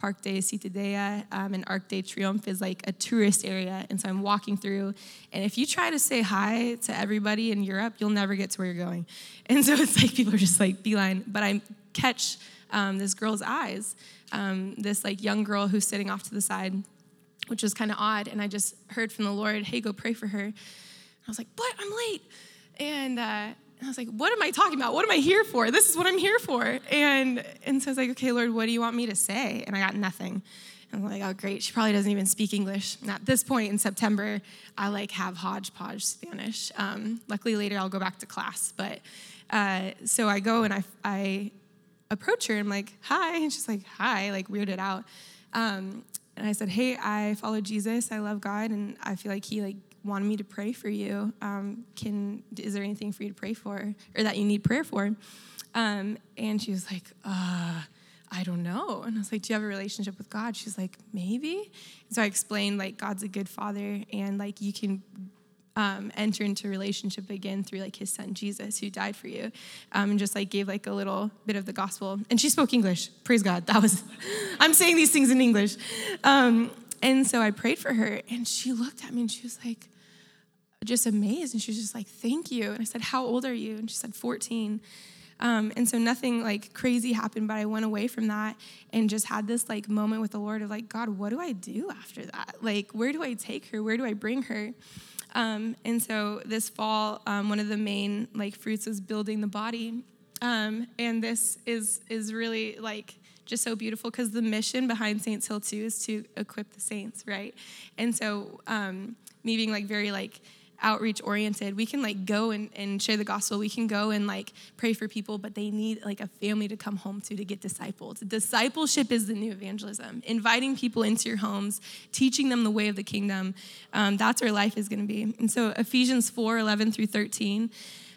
Parc 0.00 0.22
de 0.22 0.38
Ciutadella 0.38 1.24
um, 1.30 1.52
and 1.52 1.62
Arc 1.66 1.88
de 1.88 2.00
Triomphe 2.00 2.48
is 2.48 2.60
like 2.60 2.82
a 2.88 2.92
tourist 2.92 3.44
area. 3.44 3.84
And 3.90 4.00
so 4.00 4.08
I'm 4.08 4.22
walking 4.22 4.56
through. 4.56 4.94
And 5.30 5.44
if 5.44 5.58
you 5.58 5.66
try 5.66 5.90
to 5.90 5.98
say 5.98 6.22
hi 6.22 6.78
to 6.86 6.96
everybody 6.96 7.52
in 7.52 7.62
Europe, 7.62 7.94
you'll 7.98 8.08
never 8.08 8.34
get 8.34 8.48
to 8.52 8.58
where 8.58 8.72
you're 8.72 8.82
going. 8.82 9.04
And 9.44 9.62
so 9.62 9.74
it's 9.74 10.00
like 10.02 10.14
people 10.14 10.34
are 10.34 10.38
just 10.38 10.58
like 10.58 10.82
beeline. 10.82 11.22
But 11.26 11.42
I 11.42 11.60
catch 11.92 12.38
um, 12.72 12.98
this 12.98 13.14
girl's 13.14 13.42
eyes 13.42 13.96
um, 14.32 14.74
this 14.76 15.04
like 15.04 15.22
young 15.22 15.44
girl 15.44 15.68
who's 15.68 15.86
sitting 15.86 16.10
off 16.10 16.22
to 16.24 16.34
the 16.34 16.40
side, 16.40 16.74
which 17.48 17.62
was 17.62 17.74
kind 17.74 17.90
of 17.90 17.96
odd. 17.98 18.28
And 18.28 18.40
I 18.40 18.46
just 18.46 18.74
heard 18.88 19.12
from 19.12 19.24
the 19.24 19.32
Lord, 19.32 19.64
"Hey, 19.64 19.80
go 19.80 19.92
pray 19.92 20.12
for 20.12 20.26
her." 20.26 20.52
I 20.52 21.28
was 21.28 21.38
like, 21.38 21.48
"What? 21.56 21.74
I'm 21.78 21.90
late." 22.08 22.22
And 22.78 23.18
uh, 23.18 23.22
I 23.82 23.86
was 23.86 23.98
like, 23.98 24.08
"What 24.08 24.32
am 24.32 24.42
I 24.42 24.50
talking 24.50 24.78
about? 24.78 24.94
What 24.94 25.04
am 25.04 25.10
I 25.10 25.16
here 25.16 25.44
for? 25.44 25.70
This 25.70 25.90
is 25.90 25.96
what 25.96 26.06
I'm 26.06 26.18
here 26.18 26.38
for." 26.38 26.78
And 26.90 27.44
and 27.64 27.82
so 27.82 27.88
I 27.88 27.92
was 27.92 27.98
like, 27.98 28.10
"Okay, 28.10 28.32
Lord, 28.32 28.52
what 28.52 28.66
do 28.66 28.72
you 28.72 28.80
want 28.80 28.96
me 28.96 29.06
to 29.06 29.16
say?" 29.16 29.64
And 29.66 29.76
I 29.76 29.80
got 29.80 29.94
nothing. 29.94 30.42
I'm 30.92 31.04
like, 31.04 31.22
"Oh, 31.22 31.32
great. 31.32 31.62
She 31.62 31.72
probably 31.72 31.92
doesn't 31.92 32.10
even 32.10 32.26
speak 32.26 32.52
English." 32.52 32.98
And 33.00 33.10
at 33.10 33.24
this 33.24 33.44
point 33.44 33.70
in 33.70 33.78
September, 33.78 34.40
I 34.78 34.88
like 34.88 35.10
have 35.12 35.36
hodgepodge 35.36 36.04
Spanish. 36.04 36.72
Um, 36.76 37.20
luckily, 37.28 37.56
later 37.56 37.78
I'll 37.78 37.88
go 37.88 37.98
back 37.98 38.18
to 38.20 38.26
class, 38.26 38.72
but. 38.76 39.00
Uh, 39.52 39.90
so 40.04 40.28
I 40.28 40.38
go 40.38 40.62
and 40.62 40.72
I, 40.72 40.84
I 41.04 41.50
approach 42.10 42.46
her. 42.48 42.56
I'm 42.56 42.68
like, 42.68 42.92
hi. 43.02 43.36
And 43.36 43.52
she's 43.52 43.68
like, 43.68 43.84
hi, 43.86 44.30
like 44.30 44.48
weirded 44.48 44.78
out. 44.78 45.04
Um, 45.52 46.04
and 46.36 46.46
I 46.46 46.52
said, 46.52 46.68
hey, 46.68 46.96
I 46.96 47.34
follow 47.34 47.60
Jesus. 47.60 48.10
I 48.10 48.18
love 48.18 48.40
God. 48.40 48.70
And 48.70 48.96
I 49.02 49.16
feel 49.16 49.32
like 49.32 49.44
he 49.44 49.62
like 49.62 49.76
wanted 50.04 50.26
me 50.26 50.36
to 50.36 50.44
pray 50.44 50.72
for 50.72 50.88
you. 50.88 51.32
Um, 51.42 51.84
can, 51.96 52.42
is 52.58 52.74
there 52.74 52.82
anything 52.82 53.12
for 53.12 53.22
you 53.22 53.28
to 53.30 53.34
pray 53.34 53.54
for 53.54 53.94
or 54.16 54.22
that 54.22 54.36
you 54.36 54.44
need 54.44 54.64
prayer 54.64 54.84
for? 54.84 55.14
Um, 55.74 56.18
and 56.36 56.60
she 56.60 56.70
was 56.72 56.90
like, 56.90 57.04
uh, 57.24 57.82
I 58.32 58.42
don't 58.44 58.62
know. 58.62 59.02
And 59.02 59.16
I 59.16 59.18
was 59.18 59.32
like, 59.32 59.42
Do 59.42 59.52
you 59.52 59.54
have 59.54 59.62
a 59.62 59.66
relationship 59.66 60.16
with 60.16 60.30
God? 60.30 60.56
She's 60.56 60.78
like, 60.78 60.98
Maybe. 61.12 61.70
And 62.06 62.14
so 62.14 62.22
I 62.22 62.26
explained, 62.26 62.78
like, 62.78 62.96
God's 62.96 63.22
a 63.22 63.28
good 63.28 63.48
father 63.48 64.02
and, 64.12 64.38
like, 64.38 64.60
you 64.60 64.72
can 64.72 65.02
um, 65.76 66.12
enter 66.16 66.44
into 66.44 66.68
relationship 66.68 67.30
again 67.30 67.62
through 67.62 67.80
like 67.80 67.96
his 67.96 68.10
son 68.10 68.34
jesus 68.34 68.78
who 68.78 68.90
died 68.90 69.14
for 69.14 69.28
you 69.28 69.52
um, 69.92 70.10
and 70.10 70.18
just 70.18 70.34
like 70.34 70.50
gave 70.50 70.68
like 70.68 70.86
a 70.86 70.92
little 70.92 71.30
bit 71.46 71.56
of 71.56 71.64
the 71.64 71.72
gospel. 71.72 72.18
And 72.28 72.40
she 72.40 72.50
spoke 72.50 72.72
english. 72.72 73.08
Praise 73.24 73.42
god. 73.42 73.66
That 73.66 73.80
was 73.82 74.02
i'm 74.60 74.74
saying 74.74 74.96
these 74.96 75.10
things 75.10 75.30
in 75.30 75.40
english. 75.40 75.76
Um, 76.24 76.70
and 77.02 77.26
so 77.26 77.40
i 77.40 77.50
prayed 77.50 77.78
for 77.78 77.94
her 77.94 78.20
and 78.30 78.46
she 78.46 78.72
looked 78.72 79.04
at 79.04 79.12
me 79.12 79.22
and 79.22 79.30
she 79.30 79.42
was 79.42 79.58
like 79.64 79.88
just 80.84 81.06
amazed. 81.06 81.54
And 81.54 81.62
she 81.62 81.70
was 81.70 81.78
just 81.78 81.94
like 81.94 82.06
thank 82.06 82.50
you. 82.50 82.72
And 82.72 82.80
i 82.80 82.84
said 82.84 83.02
how 83.02 83.24
old 83.24 83.44
are 83.44 83.54
you? 83.54 83.76
And 83.76 83.90
she 83.90 83.96
said 83.96 84.14
14 84.14 84.80
um, 85.40 85.72
and 85.74 85.88
so 85.88 85.98
nothing 85.98 86.44
like 86.44 86.74
crazy 86.74 87.12
happened, 87.12 87.48
but 87.48 87.56
I 87.56 87.64
went 87.64 87.86
away 87.86 88.06
from 88.08 88.28
that 88.28 88.56
and 88.92 89.08
just 89.08 89.26
had 89.26 89.46
this 89.46 89.68
like 89.68 89.88
moment 89.88 90.20
with 90.20 90.32
the 90.32 90.38
Lord 90.38 90.60
of 90.60 90.68
like, 90.68 90.88
God, 90.88 91.08
what 91.08 91.30
do 91.30 91.40
I 91.40 91.52
do 91.52 91.90
after 91.90 92.24
that? 92.26 92.56
Like, 92.60 92.90
where 92.92 93.10
do 93.10 93.22
I 93.22 93.32
take 93.32 93.66
her? 93.70 93.82
Where 93.82 93.96
do 93.96 94.04
I 94.04 94.12
bring 94.12 94.42
her? 94.42 94.72
Um, 95.34 95.76
and 95.84 96.02
so 96.02 96.42
this 96.44 96.68
fall, 96.68 97.22
um, 97.26 97.48
one 97.48 97.60
of 97.60 97.68
the 97.68 97.76
main 97.76 98.28
like 98.34 98.56
fruits 98.56 98.86
was 98.86 99.00
building 99.00 99.40
the 99.40 99.46
body. 99.46 100.02
Um, 100.42 100.86
and 100.98 101.22
this 101.22 101.58
is 101.66 102.00
is 102.08 102.32
really 102.32 102.76
like 102.80 103.14
just 103.44 103.62
so 103.62 103.74
beautiful 103.74 104.10
because 104.10 104.30
the 104.30 104.42
mission 104.42 104.86
behind 104.86 105.20
Saints 105.22 105.46
Hill 105.46 105.60
too 105.60 105.84
is 105.84 106.04
to 106.06 106.24
equip 106.36 106.72
the 106.72 106.80
saints, 106.80 107.24
right? 107.26 107.54
And 107.98 108.14
so 108.14 108.60
um, 108.66 109.16
me 109.44 109.56
being 109.56 109.70
like 109.70 109.86
very 109.86 110.12
like 110.12 110.40
outreach 110.82 111.20
oriented 111.22 111.76
we 111.76 111.86
can 111.86 112.02
like 112.02 112.24
go 112.24 112.50
and, 112.50 112.70
and 112.74 113.02
share 113.02 113.16
the 113.16 113.24
gospel. 113.24 113.58
We 113.58 113.68
can 113.68 113.86
go 113.86 114.10
and 114.10 114.26
like 114.26 114.52
pray 114.76 114.92
for 114.92 115.08
people 115.08 115.38
but 115.38 115.54
they 115.54 115.70
need 115.70 116.04
like 116.04 116.20
a 116.20 116.26
family 116.26 116.68
to 116.68 116.76
come 116.76 116.96
home 116.96 117.20
to 117.22 117.36
to 117.36 117.44
get 117.44 117.60
discipled. 117.60 118.26
Discipleship 118.28 119.12
is 119.12 119.26
the 119.26 119.34
new 119.34 119.52
evangelism. 119.52 120.22
Inviting 120.26 120.76
people 120.76 121.02
into 121.02 121.28
your 121.28 121.38
homes 121.38 121.80
teaching 122.12 122.48
them 122.48 122.64
the 122.64 122.70
way 122.70 122.88
of 122.88 122.96
the 122.96 123.02
kingdom 123.02 123.54
um, 123.92 124.16
that's 124.16 124.40
where 124.42 124.52
life 124.52 124.76
is 124.76 124.88
going 124.88 125.00
to 125.00 125.06
be. 125.06 125.34
And 125.38 125.50
so 125.50 125.70
ephesians 125.76 126.30
4 126.30 126.58
11 126.58 126.92
through 126.92 127.06
13 127.06 127.70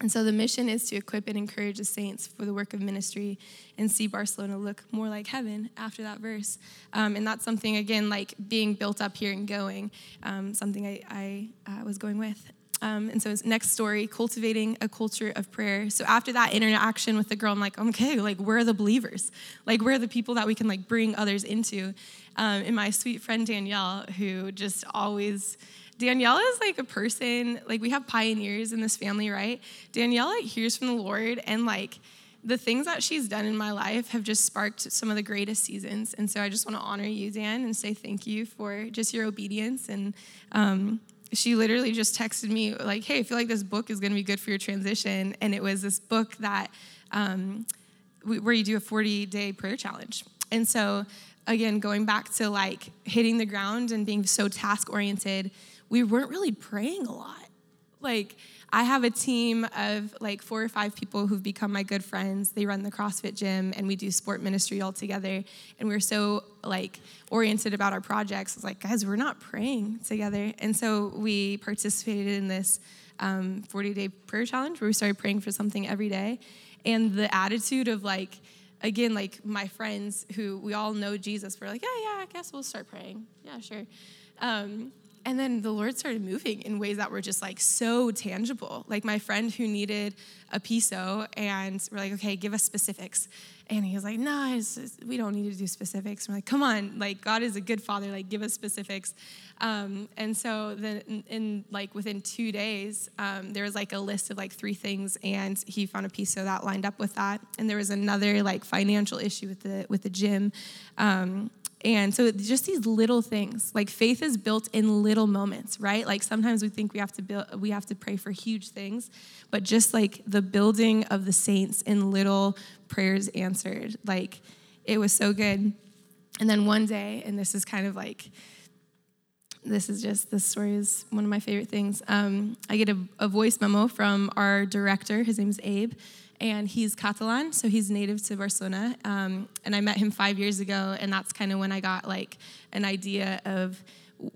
And 0.00 0.10
so 0.10 0.24
the 0.24 0.32
mission 0.32 0.68
is 0.68 0.88
to 0.90 0.96
equip 0.96 1.28
and 1.28 1.36
encourage 1.36 1.78
the 1.78 1.84
saints 1.84 2.26
for 2.26 2.44
the 2.44 2.52
work 2.52 2.74
of 2.74 2.80
ministry 2.80 3.38
and 3.78 3.90
see 3.90 4.08
Barcelona 4.08 4.58
look 4.58 4.82
more 4.90 5.08
like 5.08 5.28
heaven 5.28 5.70
after 5.76 6.02
that 6.02 6.18
verse. 6.18 6.58
Um, 6.92 7.14
and 7.14 7.26
that's 7.26 7.44
something, 7.44 7.76
again, 7.76 8.08
like 8.08 8.34
being 8.48 8.74
built 8.74 9.00
up 9.00 9.16
here 9.16 9.32
and 9.32 9.46
going, 9.46 9.92
um, 10.24 10.52
something 10.52 10.84
I, 10.84 11.00
I 11.08 11.48
uh, 11.66 11.84
was 11.84 11.96
going 11.96 12.18
with. 12.18 12.50
Um, 12.82 13.08
and 13.08 13.22
so 13.22 13.30
his 13.30 13.46
next 13.46 13.70
story, 13.70 14.06
cultivating 14.06 14.76
a 14.80 14.88
culture 14.88 15.32
of 15.36 15.50
prayer. 15.50 15.88
So 15.88 16.04
after 16.04 16.32
that 16.34 16.52
interaction 16.52 17.16
with 17.16 17.28
the 17.28 17.36
girl, 17.36 17.52
I'm 17.52 17.60
like, 17.60 17.78
okay, 17.78 18.16
like 18.16 18.38
where 18.38 18.58
are 18.58 18.64
the 18.64 18.74
believers? 18.74 19.30
Like 19.64 19.80
where 19.80 19.94
are 19.94 19.98
the 19.98 20.08
people 20.08 20.34
that 20.34 20.46
we 20.46 20.54
can 20.54 20.68
like 20.68 20.86
bring 20.86 21.16
others 21.16 21.44
into? 21.44 21.94
Um, 22.36 22.62
and 22.66 22.76
my 22.76 22.90
sweet 22.90 23.22
friend 23.22 23.46
Danielle, 23.46 24.04
who 24.18 24.52
just 24.52 24.84
always, 24.92 25.56
Danielle 25.98 26.38
is 26.38 26.60
like 26.60 26.78
a 26.78 26.84
person, 26.84 27.60
like 27.68 27.80
we 27.80 27.90
have 27.90 28.06
pioneers 28.06 28.72
in 28.72 28.80
this 28.80 28.96
family, 28.96 29.30
right? 29.30 29.60
Danielle 29.92 30.34
hears 30.42 30.76
from 30.76 30.88
the 30.88 30.94
Lord 30.94 31.40
and 31.46 31.66
like 31.66 31.98
the 32.42 32.58
things 32.58 32.84
that 32.86 33.02
she's 33.02 33.28
done 33.28 33.46
in 33.46 33.56
my 33.56 33.70
life 33.70 34.10
have 34.10 34.22
just 34.22 34.44
sparked 34.44 34.92
some 34.92 35.08
of 35.08 35.16
the 35.16 35.22
greatest 35.22 35.64
seasons. 35.64 36.12
And 36.14 36.30
so 36.30 36.42
I 36.42 36.48
just 36.48 36.66
want 36.66 36.78
to 36.78 36.84
honor 36.84 37.04
you, 37.04 37.30
Dan, 37.30 37.64
and 37.64 37.74
say 37.74 37.94
thank 37.94 38.26
you 38.26 38.44
for 38.44 38.84
just 38.90 39.14
your 39.14 39.24
obedience 39.24 39.88
and 39.88 40.14
um, 40.52 41.00
she 41.34 41.54
literally 41.54 41.92
just 41.92 42.16
texted 42.16 42.48
me 42.48 42.74
like, 42.74 43.04
"Hey, 43.04 43.18
I 43.18 43.22
feel 43.22 43.36
like 43.36 43.48
this 43.48 43.62
book 43.62 43.90
is 43.90 44.00
going 44.00 44.12
to 44.12 44.16
be 44.16 44.22
good 44.22 44.40
for 44.40 44.50
your 44.50 44.58
transition," 44.58 45.34
and 45.40 45.54
it 45.54 45.62
was 45.62 45.82
this 45.82 45.98
book 45.98 46.36
that 46.36 46.70
um, 47.12 47.66
where 48.22 48.54
you 48.54 48.64
do 48.64 48.76
a 48.76 48.80
40 48.80 49.26
day 49.26 49.52
prayer 49.52 49.76
challenge. 49.76 50.24
And 50.50 50.66
so, 50.66 51.04
again, 51.46 51.80
going 51.80 52.04
back 52.04 52.32
to 52.34 52.48
like 52.48 52.90
hitting 53.04 53.38
the 53.38 53.46
ground 53.46 53.90
and 53.90 54.06
being 54.06 54.24
so 54.24 54.48
task 54.48 54.90
oriented, 54.90 55.50
we 55.88 56.02
weren't 56.02 56.30
really 56.30 56.52
praying 56.52 57.06
a 57.06 57.12
lot. 57.12 57.48
Like 58.00 58.36
I 58.70 58.82
have 58.82 59.04
a 59.04 59.10
team 59.10 59.66
of 59.76 60.14
like 60.20 60.42
four 60.42 60.62
or 60.62 60.68
five 60.68 60.94
people 60.94 61.26
who've 61.26 61.42
become 61.42 61.72
my 61.72 61.82
good 61.82 62.04
friends. 62.04 62.50
They 62.50 62.66
run 62.66 62.82
the 62.82 62.90
CrossFit 62.90 63.34
gym 63.34 63.72
and 63.76 63.86
we 63.86 63.96
do 63.96 64.10
sport 64.10 64.42
ministry 64.42 64.80
all 64.80 64.92
together. 64.92 65.42
And 65.78 65.88
we're 65.88 66.00
so 66.00 66.44
like 66.62 67.00
oriented 67.30 67.72
about 67.72 67.92
our 67.92 68.00
projects. 68.00 68.56
It's 68.56 68.64
like, 68.64 68.80
guys, 68.80 69.06
we're 69.06 69.16
not 69.16 69.40
praying 69.40 70.00
together. 70.06 70.52
And 70.58 70.76
so 70.76 71.12
we 71.14 71.56
participated 71.58 72.34
in 72.34 72.48
this 72.48 72.80
40 73.18 73.20
um, 73.20 73.94
day 73.94 74.08
prayer 74.08 74.44
challenge 74.44 74.80
where 74.80 74.88
we 74.88 74.92
started 74.92 75.18
praying 75.18 75.40
for 75.40 75.52
something 75.52 75.88
every 75.88 76.08
day. 76.08 76.40
And 76.84 77.14
the 77.14 77.32
attitude 77.34 77.88
of 77.88 78.04
like, 78.04 78.38
again, 78.82 79.14
like 79.14 79.44
my 79.44 79.68
friends 79.68 80.26
who 80.34 80.58
we 80.58 80.74
all 80.74 80.92
know 80.92 81.16
Jesus, 81.16 81.60
we're 81.60 81.68
like, 81.68 81.82
yeah, 81.82 81.88
yeah, 82.02 82.22
I 82.22 82.26
guess 82.30 82.52
we'll 82.52 82.62
start 82.62 82.88
praying. 82.88 83.26
Yeah, 83.44 83.60
sure. 83.60 83.84
Um, 84.40 84.92
and 85.24 85.38
then 85.38 85.62
the 85.62 85.70
Lord 85.70 85.98
started 85.98 86.22
moving 86.22 86.62
in 86.62 86.78
ways 86.78 86.98
that 86.98 87.10
were 87.10 87.20
just 87.20 87.40
like 87.40 87.60
so 87.60 88.10
tangible. 88.10 88.84
Like 88.88 89.04
my 89.04 89.18
friend 89.18 89.52
who 89.52 89.66
needed 89.66 90.14
a 90.52 90.60
piso, 90.60 91.26
and 91.36 91.86
we're 91.90 91.98
like, 91.98 92.12
okay, 92.14 92.36
give 92.36 92.54
us 92.54 92.62
specifics. 92.62 93.28
And 93.70 93.84
he 93.84 93.94
was 93.94 94.04
like, 94.04 94.18
no, 94.18 94.30
nah, 94.30 94.62
we 95.06 95.16
don't 95.16 95.34
need 95.34 95.50
to 95.50 95.58
do 95.58 95.66
specifics. 95.66 96.28
we're 96.28 96.34
like, 96.34 96.44
come 96.44 96.62
on, 96.62 96.98
like 96.98 97.22
God 97.22 97.42
is 97.42 97.56
a 97.56 97.60
good 97.60 97.82
father, 97.82 98.08
like 98.08 98.28
give 98.28 98.42
us 98.42 98.52
specifics. 98.52 99.14
Um, 99.60 100.08
and 100.18 100.36
so 100.36 100.74
then, 100.74 101.02
in, 101.08 101.24
in, 101.28 101.64
like 101.70 101.94
within 101.94 102.20
two 102.20 102.52
days, 102.52 103.08
um, 103.18 103.52
there 103.52 103.64
was 103.64 103.74
like 103.74 103.92
a 103.92 103.98
list 103.98 104.30
of 104.30 104.36
like 104.36 104.52
three 104.52 104.74
things, 104.74 105.16
and 105.22 105.62
he 105.66 105.86
found 105.86 106.04
a 106.04 106.10
piso 106.10 106.44
that 106.44 106.64
lined 106.64 106.84
up 106.84 106.98
with 106.98 107.14
that. 107.14 107.40
And 107.58 107.70
there 107.70 107.78
was 107.78 107.90
another 107.90 108.42
like 108.42 108.64
financial 108.64 109.18
issue 109.18 109.48
with 109.48 109.60
the 109.60 109.86
with 109.88 110.02
the 110.02 110.10
gym. 110.10 110.52
Um, 110.98 111.50
and 111.84 112.14
so 112.14 112.30
just 112.30 112.64
these 112.64 112.86
little 112.86 113.20
things, 113.20 113.70
like 113.74 113.90
faith 113.90 114.22
is 114.22 114.38
built 114.38 114.68
in 114.72 115.02
little 115.02 115.26
moments, 115.26 115.78
right? 115.78 116.06
Like 116.06 116.22
sometimes 116.22 116.62
we 116.62 116.70
think 116.70 116.94
we 116.94 117.00
have 117.00 117.12
to 117.12 117.22
build 117.22 117.60
we 117.60 117.70
have 117.70 117.84
to 117.86 117.94
pray 117.94 118.16
for 118.16 118.30
huge 118.30 118.70
things, 118.70 119.10
but 119.50 119.62
just 119.62 119.92
like 119.92 120.22
the 120.26 120.40
building 120.40 121.04
of 121.04 121.26
the 121.26 121.32
saints 121.32 121.82
in 121.82 122.10
little 122.10 122.56
prayers 122.88 123.28
answered. 123.28 123.96
Like 124.06 124.40
it 124.84 124.98
was 124.98 125.12
so 125.12 125.32
good. 125.32 125.72
And 126.40 126.50
then 126.50 126.66
one 126.66 126.86
day, 126.86 127.22
and 127.24 127.38
this 127.38 127.54
is 127.54 127.64
kind 127.64 127.86
of 127.86 127.94
like 127.94 128.30
this 129.62 129.88
is 129.88 130.02
just 130.02 130.30
this 130.30 130.44
story 130.44 130.74
is 130.74 131.04
one 131.10 131.24
of 131.24 131.30
my 131.30 131.40
favorite 131.40 131.68
things. 131.68 132.02
Um, 132.08 132.56
I 132.70 132.78
get 132.78 132.88
a, 132.88 132.98
a 133.18 133.28
voice 133.28 133.60
memo 133.60 133.88
from 133.88 134.30
our 134.36 134.64
director. 134.64 135.22
His 135.22 135.38
name 135.38 135.50
is 135.50 135.60
Abe 135.62 135.92
and 136.44 136.68
he's 136.68 136.94
Catalan, 136.94 137.54
so 137.54 137.68
he's 137.68 137.90
native 137.90 138.22
to 138.24 138.36
Barcelona. 138.36 138.94
Um, 139.02 139.48
and 139.64 139.74
I 139.74 139.80
met 139.80 139.96
him 139.96 140.10
five 140.10 140.38
years 140.38 140.60
ago, 140.60 140.94
and 141.00 141.10
that's 141.10 141.32
kind 141.32 141.50
of 141.54 141.58
when 141.58 141.72
I 141.72 141.80
got 141.80 142.06
like 142.06 142.36
an 142.70 142.84
idea 142.84 143.40
of 143.46 143.82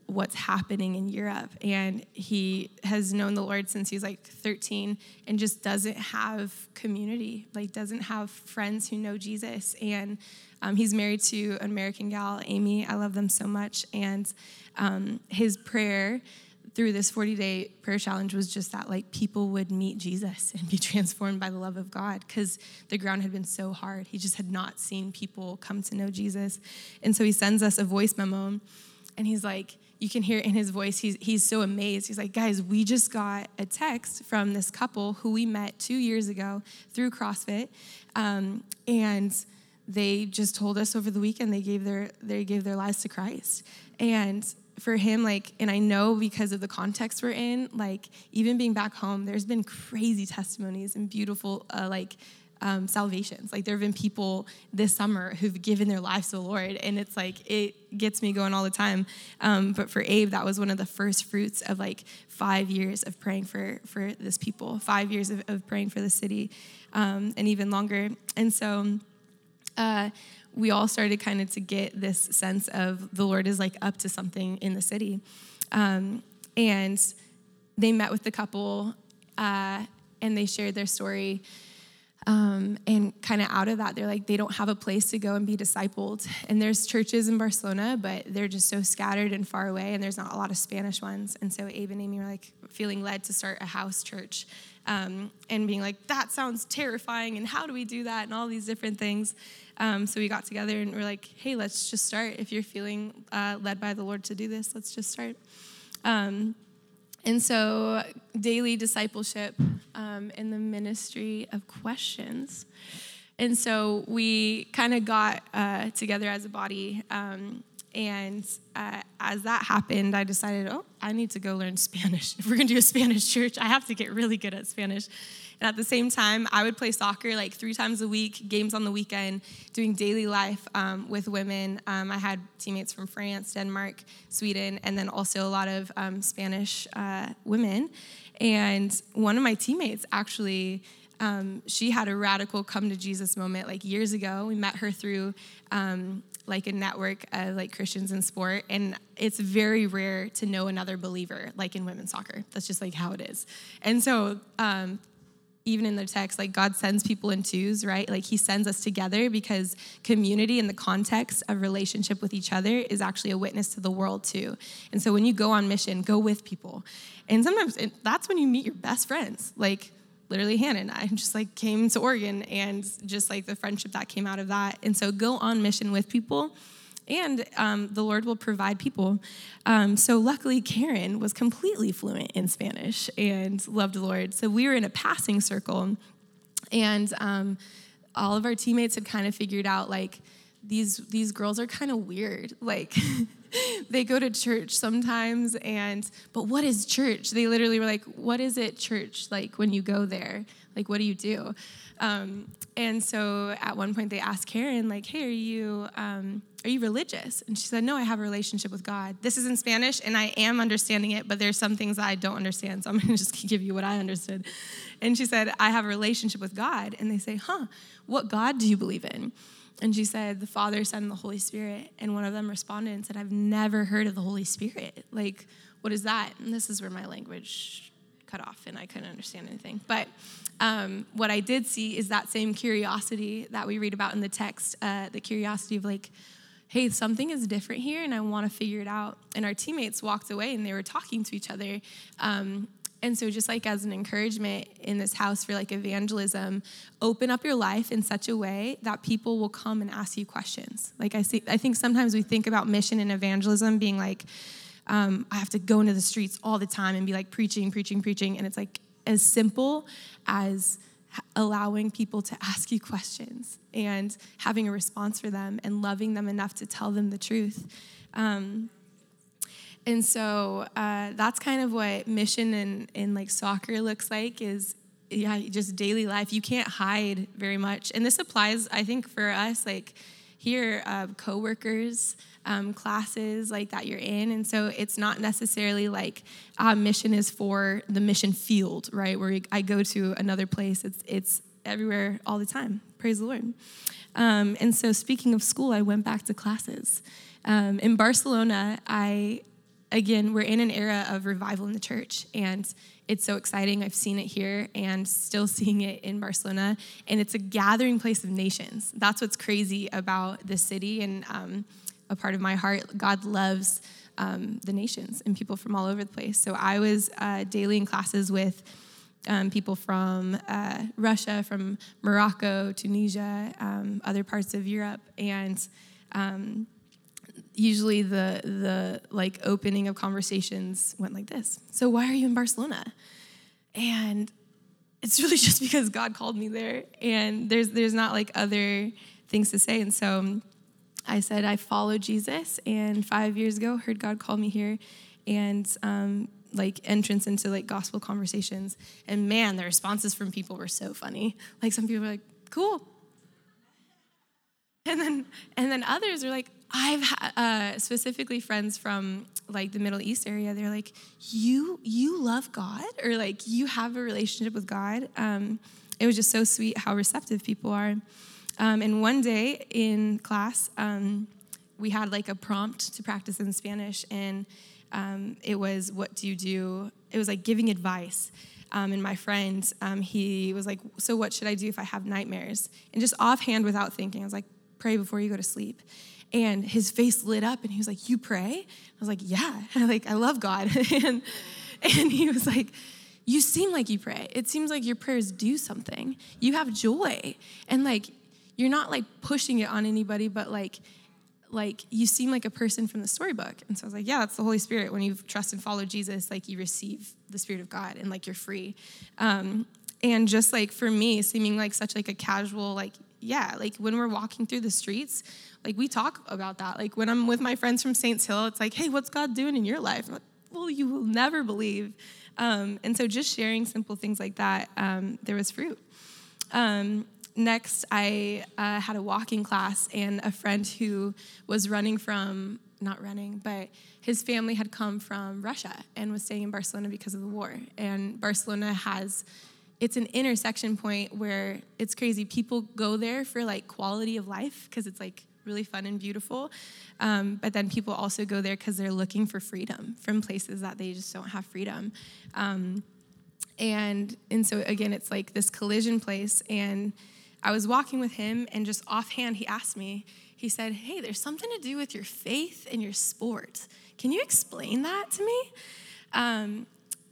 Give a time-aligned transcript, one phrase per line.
[0.07, 1.51] what's happening in Europe.
[1.61, 7.47] And he has known the Lord since he's like 13 and just doesn't have community,
[7.55, 9.77] like doesn't have friends who know Jesus.
[9.83, 10.17] And
[10.63, 12.87] um, he's married to an American gal, Amy.
[12.87, 13.85] I love them so much.
[13.93, 14.33] And
[14.79, 16.23] um, his prayer
[16.79, 20.69] through this 40 day prayer challenge was just that like people would meet Jesus and
[20.69, 22.57] be transformed by the love of God because
[22.89, 24.07] the ground had been so hard.
[24.07, 26.61] He just had not seen people come to know Jesus.
[27.03, 28.61] And so he sends us a voice memo
[29.17, 32.07] and he's like, you can hear in his voice, he's, he's so amazed.
[32.07, 35.97] He's like, guys, we just got a text from this couple who we met two
[35.97, 36.63] years ago
[36.93, 37.71] through CrossFit.
[38.15, 39.35] Um, and
[39.89, 43.09] they just told us over the weekend they gave their they gave their lives to
[43.09, 43.67] Christ.
[43.99, 44.47] And
[44.81, 48.75] for him, like, and I know because of the context we're in, like, even being
[48.75, 52.17] back home, there's been crazy testimonies and beautiful, uh, like,
[52.61, 53.53] um, salvations.
[53.53, 56.99] Like, there have been people this summer who've given their lives to the Lord, and
[56.99, 59.07] it's like, it gets me going all the time.
[59.41, 63.03] Um, but for Abe, that was one of the first fruits of like five years
[63.03, 66.51] of praying for, for this people, five years of, of praying for the city,
[66.93, 68.11] um, and even longer.
[68.37, 68.99] And so,
[69.77, 70.11] uh,
[70.59, 73.97] we all started kind of to get this sense of the Lord is like up
[73.99, 75.21] to something in the city.
[75.71, 76.25] Um,
[76.57, 77.01] and
[77.79, 78.95] they met with the couple
[79.39, 79.85] uh,
[80.21, 81.43] and they shared their story.
[82.27, 85.19] Um, and kind of out of that, they're like, they don't have a place to
[85.19, 86.29] go and be discipled.
[86.49, 90.19] And there's churches in Barcelona, but they're just so scattered and far away, and there's
[90.19, 91.37] not a lot of Spanish ones.
[91.41, 94.47] And so Abe and Amy were like feeling led to start a house church
[94.87, 98.49] um, and being like, that sounds terrifying, and how do we do that, and all
[98.49, 99.35] these different things.
[99.79, 102.35] Um, so we got together and we're like, hey, let's just start.
[102.39, 105.37] If you're feeling uh, led by the Lord to do this, let's just start.
[106.05, 106.55] Um,
[107.25, 108.03] and so,
[108.39, 109.55] daily discipleship
[109.95, 112.65] um, in the ministry of questions.
[113.39, 117.03] And so, we kind of got uh, together as a body.
[117.11, 117.65] Um,
[117.99, 122.37] and uh, as that happened, I decided, oh, I need to go learn Spanish.
[122.39, 124.69] If we're going to do a Spanish church, I have to get really good at
[124.69, 125.09] Spanish.
[125.61, 128.73] And at the same time, I would play soccer like three times a week, games
[128.73, 129.41] on the weekend,
[129.73, 131.81] doing daily life um, with women.
[131.89, 133.97] Um, I had teammates from France, Denmark,
[134.29, 137.91] Sweden, and then also a lot of um, Spanish uh, women.
[138.41, 140.85] And one of my teammates actually.
[141.21, 144.47] Um, she had a radical come to Jesus moment like years ago.
[144.47, 145.35] We met her through
[145.73, 150.67] um, like a network of like Christians in sport, and it's very rare to know
[150.69, 152.45] another believer like in women's soccer.
[152.53, 153.47] That's just like how it is.
[153.83, 154.99] And so um,
[155.69, 158.09] even in the text, like God sends people in twos, right?
[158.09, 162.79] Like He sends us together because community in the context of relationship with each other
[162.91, 164.57] is actually a witness to the world too.
[164.93, 166.85] And so when you go on mission, go with people.
[167.29, 169.53] And sometimes it, that's when you meet your best friends.
[169.57, 169.93] Like
[170.29, 174.09] literally, Hannah and I just like came to Oregon and just like the friendship that
[174.09, 174.79] came out of that.
[174.83, 176.53] And so go on mission with people
[177.09, 179.19] and um, the Lord will provide people.
[179.67, 184.35] Um, so luckily, Karen was completely fluent in Spanish and loved the Lord.
[184.35, 185.97] So we were in a passing circle,
[186.71, 187.59] and um,
[188.15, 190.21] all of our teammates had kind of figured out like
[190.63, 192.55] these these girls are kind of weird.
[192.61, 192.95] Like
[193.91, 197.31] they go to church sometimes, and but what is church?
[197.31, 199.29] They literally were like, "What is it, church?
[199.31, 200.45] Like when you go there,
[200.77, 201.55] like what do you do?"
[202.01, 206.71] Um, and so at one point they asked Karen, like, "Hey, are you?" Um, are
[206.71, 207.43] you religious?
[207.47, 209.17] And she said, No, I have a relationship with God.
[209.23, 212.17] This is in Spanish, and I am understanding it, but there's some things that I
[212.17, 214.45] don't understand, so I'm gonna just give you what I understood.
[215.01, 216.97] And she said, I have a relationship with God.
[216.99, 217.67] And they say, Huh,
[218.07, 219.33] what God do you believe in?
[219.81, 221.91] And she said, The Father, Son, and the Holy Spirit.
[221.99, 225.05] And one of them responded and said, I've never heard of the Holy Spirit.
[225.13, 225.47] Like,
[225.81, 226.33] what is that?
[226.39, 227.93] And this is where my language
[228.27, 229.81] cut off and I couldn't understand anything.
[229.87, 230.09] But
[230.61, 234.29] um, what I did see is that same curiosity that we read about in the
[234.29, 236.11] text, uh, the curiosity of like,
[236.69, 239.17] hey, something is different here and I want to figure it out.
[239.35, 241.81] And our teammates walked away and they were talking to each other.
[242.19, 242.69] Um,
[243.01, 246.63] and so, just like as an encouragement in this house for like evangelism,
[247.01, 250.27] open up your life in such a way that people will come and ask you
[250.27, 250.93] questions.
[250.99, 254.25] Like I see, I think sometimes we think about mission and evangelism being like,
[254.89, 257.71] um, I have to go into the streets all the time and be like preaching,
[257.71, 259.87] preaching, preaching, and it's like as simple
[260.27, 260.79] as
[261.37, 266.29] allowing people to ask you questions and having a response for them and loving them
[266.29, 267.67] enough to tell them the truth.
[268.15, 268.71] Um,
[269.89, 274.75] and so uh, that's kind of what mission in, in like soccer looks like is
[275.11, 279.31] yeah just daily life you can't hide very much and this applies i think for
[279.31, 279.95] us like
[280.37, 282.15] here uh, coworkers
[282.49, 284.33] um, classes like that you're in.
[284.33, 286.23] And so it's not necessarily like
[286.57, 289.19] uh, mission is for the mission field, right?
[289.21, 290.85] Where I go to another place.
[290.85, 292.81] It's, it's everywhere all the time.
[292.97, 293.53] Praise the Lord.
[294.15, 297.03] Um, and so speaking of school, I went back to classes.
[297.45, 299.43] Um, in Barcelona, I,
[299.91, 302.27] again, we're in an era of revival in the church.
[302.35, 302.73] And
[303.07, 303.83] it's so exciting.
[303.83, 306.77] I've seen it here and still seeing it in Barcelona.
[307.07, 308.93] And it's a gathering place of nations.
[308.97, 311.03] That's what's crazy about this city.
[311.03, 311.65] And um,
[312.11, 312.97] a part of my heart.
[312.97, 313.81] God loves
[314.17, 316.41] um, the nations and people from all over the place.
[316.41, 318.63] So I was uh, daily in classes with
[319.29, 325.67] um, people from uh, Russia, from Morocco, Tunisia, um, other parts of Europe, and
[326.13, 326.67] um,
[327.59, 331.61] usually the the like opening of conversations went like this.
[331.71, 332.93] So why are you in Barcelona?
[333.75, 334.31] And
[335.03, 338.91] it's really just because God called me there, and there's there's not like other
[339.29, 340.41] things to say, and so
[341.07, 344.79] I said I followed Jesus, and five years ago heard God call me here,
[345.27, 348.77] and um, like entrance into like gospel conversations.
[349.07, 351.37] And man, the responses from people were so funny.
[351.63, 352.83] Like some people were like, "Cool,"
[354.87, 357.05] and then and then others are like, I've
[357.37, 360.53] uh, specifically friends from like the Middle East area.
[360.55, 365.61] They're like, "You you love God, or like you have a relationship with God." Um,
[365.99, 367.97] it was just so sweet how receptive people are.
[368.59, 371.29] Um, and one day in class, um,
[371.79, 374.47] we had like a prompt to practice in Spanish, and
[374.93, 376.91] um, it was, What do you do?
[377.11, 378.31] It was like giving advice.
[378.71, 381.85] Um, and my friend, um, he was like, So, what should I do if I
[381.85, 382.69] have nightmares?
[382.93, 384.45] And just offhand, without thinking, I was like,
[384.79, 385.83] Pray before you go to sleep.
[386.33, 388.67] And his face lit up, and he was like, You pray?
[388.67, 389.63] I was like, Yeah.
[389.77, 390.71] like, I love God.
[390.93, 391.23] and,
[391.83, 392.69] and he was like,
[393.25, 394.29] You seem like you pray.
[394.31, 396.17] It seems like your prayers do something.
[396.41, 397.37] You have joy.
[397.69, 398.11] And like,
[398.57, 400.81] you're not like pushing it on anybody, but like,
[401.51, 403.55] like you seem like a person from the storybook.
[403.69, 404.93] And so I was like, yeah, that's the Holy Spirit.
[404.93, 408.27] When you trust and follow Jesus, like you receive the Spirit of God and like
[408.27, 408.75] you're free.
[409.17, 409.67] Um,
[410.03, 413.97] and just like for me, seeming like such like a casual, like, yeah, like when
[413.97, 415.25] we're walking through the streets,
[415.65, 416.79] like we talk about that.
[416.79, 419.57] Like when I'm with my friends from Saints Hill, it's like, hey, what's God doing
[419.57, 420.09] in your life?
[420.09, 421.93] Like, well, you will never believe.
[422.39, 425.79] Um, and so just sharing simple things like that, um, there was fruit.
[426.53, 431.15] Um, next, I uh, had a walking class, and a friend who
[431.47, 433.69] was running from, not running, but
[434.01, 437.55] his family had come from Russia and was staying in Barcelona because of the war.
[437.77, 439.25] And Barcelona has,
[439.81, 442.25] it's an intersection point where it's crazy.
[442.25, 446.51] People go there for like quality of life because it's like really fun and beautiful.
[447.01, 450.79] Um, but then people also go there because they're looking for freedom from places that
[450.79, 451.93] they just don't have freedom.
[452.35, 452.83] Um,
[453.59, 456.43] and and so again, it's like this collision place.
[456.49, 456.93] And
[457.43, 460.05] I was walking with him, and just offhand, he asked me,
[460.37, 463.67] he said, Hey, there's something to do with your faith and your sport.
[463.97, 465.53] Can you explain that to me?
[466.13, 466.67] Um,